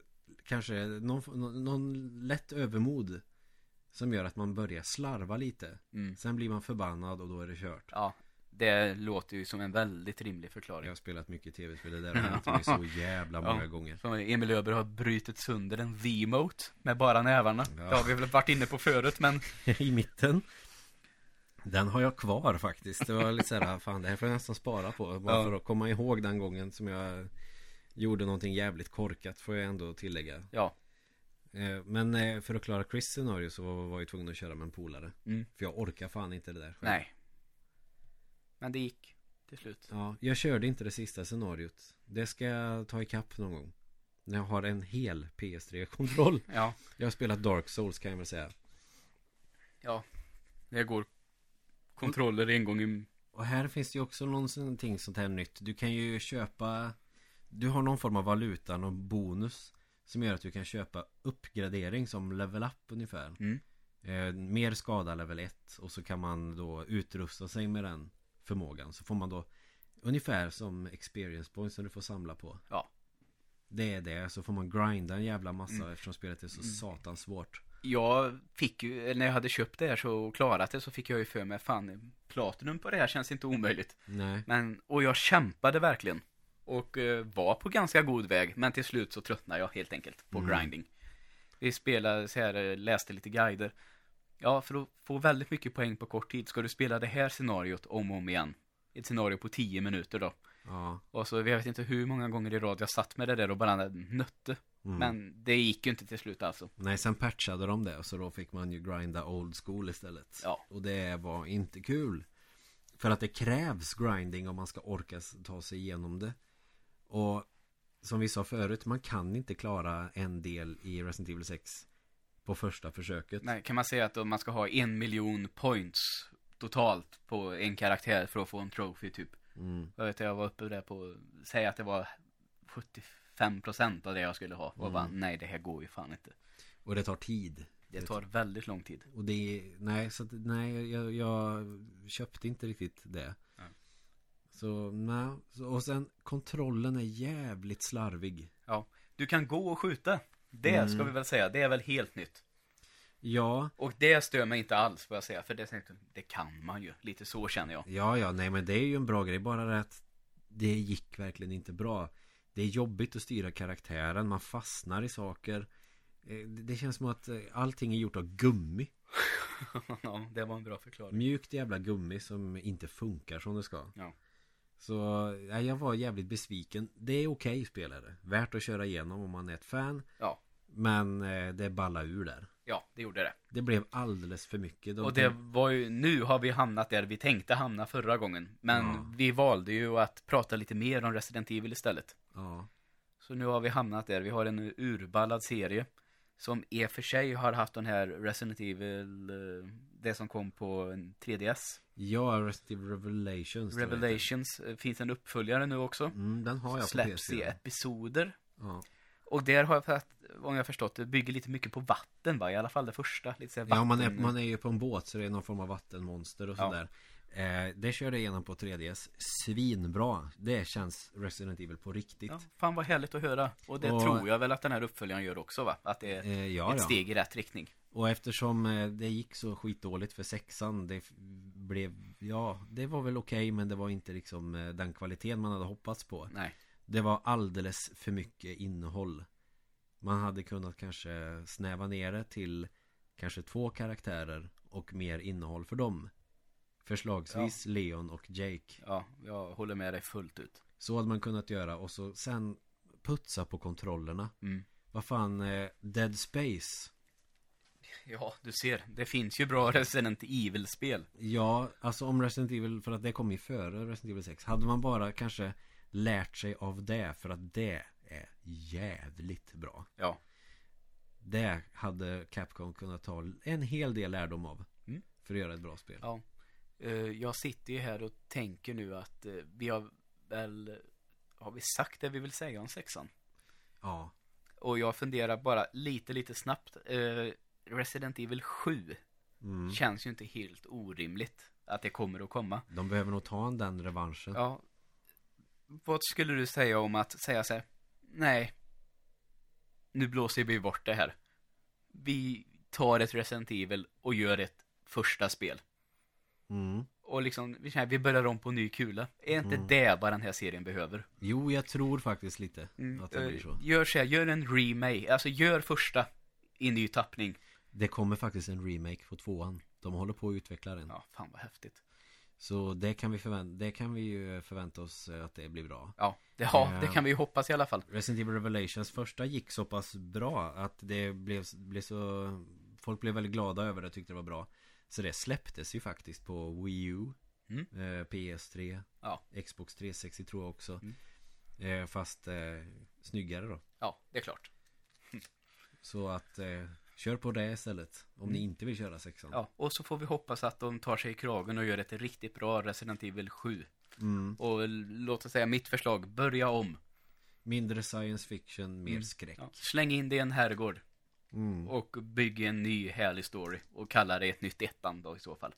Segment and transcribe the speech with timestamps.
[0.44, 3.20] kanske någon, någon, någon lätt övermod.
[3.90, 5.78] Som gör att man börjar slarva lite.
[5.92, 6.16] Mm.
[6.16, 7.90] Sen blir man förbannad och då är det kört.
[7.92, 8.14] ja.
[8.50, 10.88] Det låter ju som en väldigt rimlig Jag förklaring.
[10.88, 11.92] har spelat mycket tv-spel.
[11.92, 13.96] Det där har hänt mig så jävla många gånger.
[13.96, 17.64] Som Emil Öberg har brutit sönder en V-mote med bara nävarna.
[17.76, 17.82] Ja.
[17.84, 19.40] Det har vi väl varit inne på förut, men
[19.78, 20.42] I mitten.
[21.70, 23.06] Den har jag kvar faktiskt.
[23.06, 25.20] Det var lite såhär, fan det här får jag nästan spara på.
[25.20, 25.44] Bara Ja.
[25.44, 27.28] för att komma ihåg den gången som jag
[27.94, 30.42] gjorde någonting jävligt korkat får jag ändå tillägga.
[30.50, 30.74] ja.
[31.52, 34.54] Eh, Men eh, för att klara Chris scenario så var var jag tvungen att köra
[34.54, 35.12] med en polare.
[35.26, 35.46] Mm.
[35.56, 36.90] För jag orkar fan inte det där själv.
[36.90, 37.14] Nej.
[38.58, 39.16] Men det gick
[39.48, 39.88] till slut.
[39.90, 41.94] Ja, jag körde inte det sista scenariot.
[42.06, 43.72] Det ska jag ta ikapp någon gång.
[44.24, 46.40] När jag har en hel PS3-kontroll.
[46.54, 48.50] Ja, Jag har spelat Dark Souls kan jag väl säga.
[49.80, 50.04] ja.
[50.68, 51.04] Det går
[51.98, 53.04] kontroller en gång i...
[53.30, 55.58] Och här finns det ju också någonting sånt här nytt.
[55.60, 56.92] Du kan ju köpa
[57.48, 62.06] Du har någon form av valuta, någon bonus Som gör att du kan köpa uppgradering
[62.06, 63.60] som level up ungefär Mm.
[64.02, 68.10] eh, Mer skada level 1 Och så kan man då utrusta sig med den
[68.44, 69.44] förmågan Så får man då
[70.02, 72.90] Ungefär som experience points som du får samla på Ja.
[73.68, 75.88] Det är det, så får man grinda en jävla massa Mm.
[75.92, 79.96] eftersom spelet är så satans svårt Jag fick ju, när jag hade köpt det här
[79.96, 83.06] så och klarat det så fick jag ju för mig, fan, Platinum på det här
[83.06, 83.96] känns inte omöjligt.
[84.04, 86.20] Nej Men, och jag kämpade verkligen.
[86.64, 90.30] Och eh, var på ganska god väg, men till slut så tröttnade jag helt enkelt
[90.30, 90.50] på Mm.
[90.50, 90.84] grinding.
[91.58, 93.72] Vi spelade så här, eh, läste lite guider.
[94.38, 97.28] Ja, för att få väldigt mycket poäng på kort tid ska du spela det här
[97.28, 98.54] scenariot om och om igen.
[98.94, 100.32] Ett scenario på 10 minuter då.
[100.64, 103.34] Ja Och så, jag vet inte hur många gånger i rad jag satt med det
[103.34, 104.56] där och bara nötte.
[104.88, 104.98] Mm.
[104.98, 106.68] Men det gick ju inte till slut alltså.
[106.74, 110.40] Nej, sen patchade de det och så då fick man ju grinda old school istället.
[110.44, 110.66] Ja.
[110.68, 112.24] Och det var inte kul.
[112.96, 116.34] För att det krävs grinding om man ska orka ta sig igenom det.
[117.06, 117.44] Och
[118.00, 121.86] som vi sa förut, man kan inte klara en del i Resident Evil 6
[122.44, 123.42] på första försöket.
[123.44, 128.26] Nej, kan man säga att man ska ha en miljon points totalt på en karaktär
[128.26, 129.30] för att få en trophy typ.
[129.56, 129.92] Mm.
[129.96, 132.08] Jag vet jag var uppe där på, säg att det var
[133.38, 134.68] 75% av det jag skulle ha.
[134.68, 134.92] Och Mm.
[134.92, 136.30] bara, nej det här går ju fan inte.
[136.82, 137.66] Och det tar tid.
[137.90, 139.00] Det tar väldigt lång tid.
[139.14, 141.64] Och det är, nej, så att, nej, jag, jag
[142.06, 143.34] köpte inte riktigt det.
[143.56, 143.68] Nej.
[144.50, 145.36] Så, nej.
[145.66, 148.50] Och sen kontrollen är jävligt slarvig.
[149.16, 150.20] Du kan gå och skjuta.
[150.50, 150.88] Det Mm.
[150.88, 152.44] ska vi väl säga, det är väl helt nytt.
[153.20, 155.72] Ja, Och det stör mig inte alls får jag säga, för det,
[156.12, 156.92] det kan man ju.
[157.00, 157.84] Lite så känner jag.
[157.88, 159.38] Ja, ja, nej men det är ju en bra grej.
[159.38, 160.02] Bara det att
[160.48, 162.10] det gick verkligen inte bra.
[162.58, 164.28] Det är jobbigt att styra karaktären.
[164.28, 165.66] Man fastnar i saker.
[166.26, 168.90] Eh, Det känns som att eh, allting är gjort av gummi.
[170.02, 171.18] ja, det var en bra förklaring.
[171.18, 173.92] Mjukt jävla gummi som inte funkar som det ska.
[173.94, 174.14] Ja.
[174.76, 174.94] Så
[175.50, 176.88] ja, jag var jävligt besviken.
[176.94, 178.14] Det är okej spelare.
[178.22, 180.02] Värt att köra igenom om man är ett fan.
[180.18, 180.40] Ja.
[180.66, 182.46] Men eh, det balla ur där.
[182.68, 183.32] Ja, det gjorde det.
[183.50, 184.96] Det blev alldeles för mycket.
[184.96, 188.48] De Och det var ju, nu har vi hamnat där vi tänkte hamna förra gången.
[188.60, 189.12] Men Ja.
[189.16, 192.16] vi valde ju att prata lite mer om Resident Evil istället.
[192.34, 192.68] Ja.
[193.20, 194.20] Så nu har vi hamnat där.
[194.20, 195.86] Vi har en urballad serie.
[196.38, 199.70] Som i och för sig har haft den här Resident Evil, eh,
[200.00, 201.80] det som kom på en 3DS.
[201.94, 203.76] Ja, Resident Evil Revelations.
[203.76, 204.60] Revelations.
[204.60, 206.04] eh, Finns en uppföljare nu också.
[206.04, 207.42] Mm, den har jag på Släpps i PC.
[207.48, 208.36] episoder.
[208.60, 208.82] Ja.
[209.24, 210.06] Och där har jag att,
[210.42, 212.52] om jag förstått det, bygger lite mycket på vatten va?
[212.52, 213.34] I alla fall det första.
[213.38, 215.24] Lite så här Ja, man är, vatten- man är ju på en båt så det
[215.24, 216.66] är någon form av vattenmonster och Ja.
[216.70, 216.88] sådär.
[217.30, 219.08] Eh, det körde jag igenom på 3DS.
[219.18, 220.30] Svinbra.
[220.36, 222.30] Det känns Resident Evil på riktigt.
[222.30, 223.50] Ja, fan vad härligt att höra.
[223.66, 225.76] Och det Och- tror jag väl att den här uppföljaren gör också va?
[225.82, 226.84] Att det är Eh, ja, ett ja.
[226.84, 227.74] steg i rätt riktning.
[227.92, 231.04] Och eftersom eh, det gick så skitdåligt för sexan Det
[231.54, 235.52] blev Ja, det var väl okej men det var inte liksom eh, den kvaliteten man
[235.52, 236.54] hade hoppats på Nej.
[236.86, 239.24] Det var alldeles för mycket innehåll
[240.00, 242.68] Man hade kunnat kanske snäva ner det till
[243.16, 246.10] Kanske två karaktärer och mer innehåll för dem
[246.84, 250.62] Förslagsvis Leon och Jake Ja, jag håller med dig fullt ut.
[250.78, 252.56] Så hade man kunnat göra och så sen
[253.02, 254.64] Putsa på kontrollerna Mm.
[254.92, 256.90] Vad fan, eh, Dead Space
[258.04, 258.84] Ja, du ser.
[258.88, 261.06] Det finns ju bra Resident Evil-spel.
[261.18, 264.66] Ja, alltså om Resident Evil, för att det kom ju före Resident Evil 6 Hade
[264.66, 265.54] man bara kanske
[265.90, 270.18] lärt sig av det för att det är jävligt bra Ja.
[271.18, 275.02] Det hade Capcom kunnat ta en hel del lärdom av Mm.
[275.22, 276.20] För att göra ett bra spel Ja.
[276.78, 279.90] Eh, Jag sitter ju här och tänker nu att eh, vi har
[280.28, 280.78] väl...
[281.34, 283.08] Har vi sagt det vi vill säga om sexan?
[283.80, 284.10] Ja,
[284.54, 286.76] Och jag funderar bara lite, lite snabbt.
[286.86, 287.32] Eh,
[287.64, 288.96] Resident Evil 7
[289.42, 289.72] Mm.
[289.72, 292.62] känns ju inte helt orimligt att det kommer att komma.
[292.68, 294.34] De behöver nog ta en den revanschen.
[294.34, 294.62] Ja.
[295.66, 297.62] Vad skulle du säga om att säga så här,
[298.12, 298.52] nej,
[299.92, 301.16] nu blåser vi bort det här.
[301.92, 305.60] Vi tar ett Resident Evil och gör ett första spel.
[306.50, 306.84] Mm.
[307.02, 307.56] Och liksom,
[307.88, 309.06] vi börjar om på ny kula.
[309.18, 309.66] Är inte Mm.
[309.66, 311.06] det vad den här serien behöver?
[311.18, 312.62] Jo, jag tror faktiskt lite
[313.02, 313.58] att det Eh, blir så.
[313.62, 316.06] Gör så här, gör en remake, alltså gör första
[316.58, 317.38] i ny tappning.
[317.70, 319.62] Det kommer faktiskt en remake på tvåan.
[319.80, 320.88] De håller på att utveckla den.
[320.88, 321.82] Ja, fan vad häftigt.
[322.40, 325.64] Så det kan, vi förvänta, det kan vi ju förvänta oss eh, att det blir
[325.64, 325.92] bra.
[325.98, 326.80] Ja, det, ja, Eh.
[326.80, 327.82] det kan vi ju hoppas i alla fall.
[327.88, 332.28] Resident Evil Revelations första gick så pass bra att det blev, blev så
[332.76, 334.46] Folk blev väldigt glada över det och tyckte det var bra
[334.88, 337.12] Så det släpptes ju faktiskt på Wii U
[337.50, 337.66] Mm.
[337.72, 339.22] eh, PS3 Ja.
[339.46, 341.80] Xbox 360 tror jag också Mm.
[341.82, 342.34] eh, Fast eh,
[343.00, 344.50] snyggare då Ja, det är klart.
[345.80, 346.64] Så att eh,
[346.98, 350.06] Kör på det istället Om ni inte vill köra sexan Ja, och så får vi
[350.06, 353.64] hoppas att de tar sig i kragen och gör ett riktigt bra Resident Evil 7.
[354.00, 354.36] mm.
[354.38, 356.78] Och låt oss säga mitt förslag, börja om.
[357.42, 359.02] Mindre science fiction, mer Mm.
[359.02, 360.80] skräck Ja, släng in det i en herrgård
[361.32, 361.68] mm.
[361.68, 363.58] och bygg en ny härlig story.
[363.72, 365.54] Och kalla det ett nytt ettan då i så fall.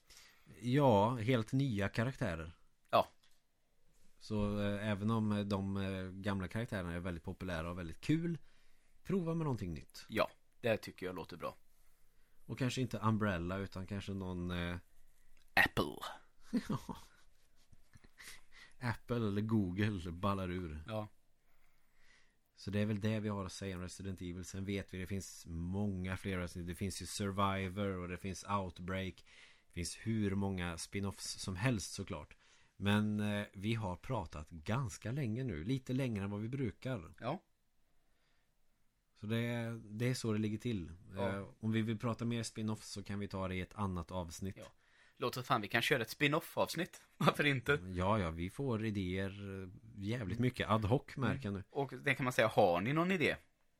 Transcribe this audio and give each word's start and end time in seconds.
Ja, 0.60 1.16
helt 1.16 1.52
nya 1.52 1.88
karaktärer 1.88 2.52
Ja. 2.90 3.08
Så 4.18 4.60
eh, 4.60 4.88
även 4.88 5.10
om 5.10 5.48
de 5.48 5.76
eh, 5.76 6.02
gamla 6.04 6.48
karaktärerna 6.48 6.92
är 6.92 7.00
väldigt 7.00 7.24
populära 7.24 7.70
och 7.70 7.78
väldigt 7.78 8.00
kul 8.00 8.38
Prova 9.02 9.34
med 9.34 9.44
någonting 9.44 9.74
nytt 9.74 10.06
Ja, 10.08 10.30
det 10.60 10.76
tycker 10.76 11.06
jag 11.06 11.14
låter 11.14 11.36
bra. 11.36 11.56
Och 12.46 12.58
kanske 12.58 12.80
inte 12.80 12.98
Umbrella 12.98 13.58
utan 13.58 13.86
kanske 13.86 14.12
någon 14.12 14.50
eh, 14.50 14.76
Apple. 15.54 15.96
Apple 18.80 19.16
eller 19.16 19.40
Google 19.40 20.10
ballar 20.10 20.50
ur. 20.50 20.82
Ja, 20.86 21.08
Så 22.56 22.70
det 22.70 22.80
är 22.80 22.86
väl 22.86 23.00
det 23.00 23.20
vi 23.20 23.28
har 23.28 23.44
att 23.44 23.52
säga 23.52 23.76
om 23.76 23.82
Resident 23.82 24.20
Evil. 24.20 24.44
Sen 24.44 24.64
vet 24.64 24.94
vi 24.94 24.98
det 24.98 25.06
finns 25.06 25.46
många 25.48 26.16
fler 26.16 26.38
Resident 26.38 26.64
Evil 26.64 26.74
Det 26.74 26.78
finns 26.78 27.02
ju 27.02 27.06
Survivor 27.06 27.98
och 27.98 28.08
det 28.08 28.18
finns 28.18 28.44
Outbreak. 28.44 29.24
Det 29.66 29.72
finns 29.72 29.96
hur 29.96 30.34
många 30.34 30.76
spin-offs 30.76 31.38
som 31.38 31.56
helst 31.56 31.92
såklart. 31.92 32.36
Men 32.76 33.20
eh, 33.20 33.46
vi 33.52 33.74
har 33.74 33.96
pratat 33.96 34.50
ganska 34.50 35.12
länge 35.12 35.44
nu. 35.44 35.64
Lite 35.64 35.92
längre 35.92 36.24
än 36.24 36.30
vad 36.30 36.40
vi 36.40 36.48
brukar. 36.48 37.14
Ja, 37.20 37.42
Så 39.20 39.26
det, 39.26 39.80
det 39.84 40.08
är 40.08 40.14
så 40.14 40.32
det 40.32 40.38
ligger 40.38 40.58
till 40.58 40.92
Ja. 41.16 41.28
eh, 41.28 41.44
Om 41.60 41.72
vi 41.72 41.82
vill 41.82 41.98
prata 41.98 42.24
mer 42.24 42.42
spin-offs 42.42 42.82
så 42.92 43.02
kan 43.02 43.18
vi 43.18 43.28
ta 43.28 43.48
det 43.48 43.54
i 43.54 43.60
ett 43.60 43.74
annat 43.74 44.10
avsnitt 44.10 44.54
Ja. 44.58 44.64
låt 45.18 45.36
oss 45.36 45.46
fan, 45.46 45.60
vi 45.60 45.68
kan 45.68 45.82
köra 45.82 46.02
ett 46.02 46.10
spin-off 46.10 46.58
avsnitt. 46.58 47.00
Varför 47.18 47.44
inte? 47.46 47.78
Ja, 47.94 48.18
ja, 48.18 48.30
vi 48.30 48.50
får 48.50 48.84
idéer 48.84 49.62
eh, 49.62 49.68
jävligt 49.96 50.38
mycket 50.38 50.68
ad 50.70 50.86
hoc 50.88 51.02
märker 51.16 51.44
jag 51.44 51.54
nu 51.54 51.62
Och 51.70 51.92
det 52.04 52.14
kan 52.14 52.24
man 52.24 52.32
säga, 52.32 52.48
har 52.48 52.80
ni 52.80 52.92
någon 52.92 53.10
idé? 53.12 53.36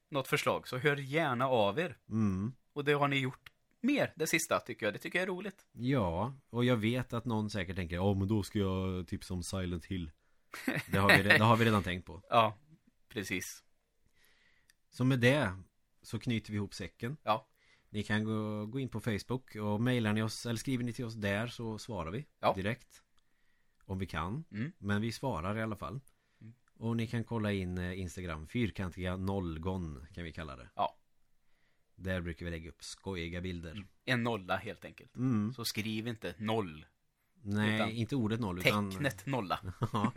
Något 0.08 0.28
förslag, 0.28 0.68
så 0.68 0.78
hör 0.78 0.96
gärna 0.96 1.48
av 1.48 1.78
er. 1.78 1.96
mm. 2.08 2.52
Och 2.72 2.84
det 2.84 2.92
har 2.92 3.08
ni 3.08 3.18
gjort 3.18 3.50
mer 3.80 4.12
det 4.16 4.26
sista 4.26 4.60
tycker 4.60 4.86
jag. 4.86 4.94
Det 4.94 4.98
tycker 4.98 5.18
jag 5.18 5.22
är 5.22 5.32
roligt. 5.32 5.66
Ja, 5.72 6.34
och 6.50 6.64
jag 6.64 6.76
vet 6.76 7.12
att 7.12 7.24
någon 7.24 7.50
säkert 7.50 7.76
tänker 7.76 7.96
Ja, 7.96 8.14
men 8.14 8.28
då 8.28 8.42
ska 8.42 8.58
jag 8.58 9.06
tipsa 9.08 9.34
om 9.34 9.42
Silent 9.42 9.84
Hill 9.84 10.10
Det 10.92 10.98
har 10.98 11.16
vi, 11.16 11.22
det 11.22 11.38
har 11.44 11.56
vi 11.56 11.64
redan 11.64 11.82
tänkt 11.82 12.06
på 12.06 12.22
Ja, 12.30 12.58
precis. 13.08 13.64
Så 14.90 15.04
med 15.04 15.20
det 15.20 15.52
så 16.02 16.18
knyter 16.18 16.50
vi 16.50 16.56
ihop 16.56 16.74
säcken 16.74 17.16
Ja. 17.22 17.46
Ni 17.90 18.02
kan 18.02 18.24
gå, 18.24 18.66
gå 18.66 18.80
in 18.80 18.88
på 18.88 19.00
Facebook 19.00 19.54
och 19.56 19.80
mejlar 19.80 20.12
ni 20.12 20.22
oss 20.22 20.46
eller 20.46 20.56
skriver 20.58 20.84
ni 20.84 20.92
till 20.92 21.04
oss 21.04 21.14
där 21.14 21.46
så 21.46 21.78
svarar 21.78 22.10
vi 22.10 22.26
Ja. 22.40 22.54
direkt 22.54 23.02
Om 23.84 23.98
vi 23.98 24.06
kan 24.06 24.44
Mm. 24.50 24.72
Men 24.78 25.00
vi 25.00 25.12
svarar 25.12 25.56
i 25.58 25.62
alla 25.62 25.76
fall 25.76 26.00
Mm. 26.40 26.54
Och 26.74 26.96
ni 26.96 27.06
kan 27.06 27.24
kolla 27.24 27.52
in 27.52 27.78
eh, 27.78 28.00
Instagram 28.00 28.46
Fyrkantiga 28.48 29.16
nollgon 29.16 30.06
kan 30.14 30.24
vi 30.24 30.32
kalla 30.32 30.56
det 30.56 30.70
Ja. 30.76 30.96
Där 31.94 32.20
brukar 32.20 32.44
vi 32.44 32.50
lägga 32.50 32.68
upp 32.70 32.82
skojiga 32.84 33.40
bilder 33.40 33.86
En 34.04 34.22
nolla 34.22 34.56
helt 34.56 34.84
enkelt. 34.84 35.16
mm. 35.16 35.52
Så 35.54 35.64
skriv 35.64 36.08
inte 36.08 36.34
noll. 36.38 36.86
Nej, 37.42 37.74
Utan 37.74 37.90
inte 37.90 38.16
ordet 38.16 38.40
noll 38.40 38.58
utan 38.58 38.90
Tecknet 38.90 39.26
nolla. 39.26 39.58
Ja, 39.92 40.12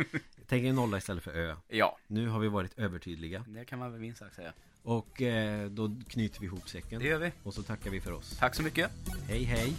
Tänk 0.48 0.66
en 0.66 0.76
nolla 0.76 0.98
istället 0.98 1.24
för 1.24 1.32
ö 1.32 1.56
Ja, 1.68 1.98
Nu 2.08 2.28
har 2.28 2.40
vi 2.40 2.48
varit 2.48 2.80
övertydliga 2.80 3.46
det 3.48 3.66
kan 3.66 3.80
man 3.80 3.92
väl 3.92 4.02
minst 4.02 4.20
sagt 4.20 4.36
säga. 4.36 4.54
Och 4.84 5.22
eh, 5.22 5.70
då 5.70 5.96
knyter 6.08 6.40
vi 6.40 6.46
ihop 6.46 6.70
säcken 6.70 7.00
Det 7.00 7.08
gör 7.08 7.20
vi. 7.20 7.32
Och 7.44 7.54
så 7.54 7.64
tackar 7.64 7.92
vi 7.92 8.02
för 8.02 8.12
oss 8.12 8.38
Tack 8.40 8.56
så 8.56 8.64
mycket. 8.64 8.92
Hej 9.28 9.44
hej 9.44 9.74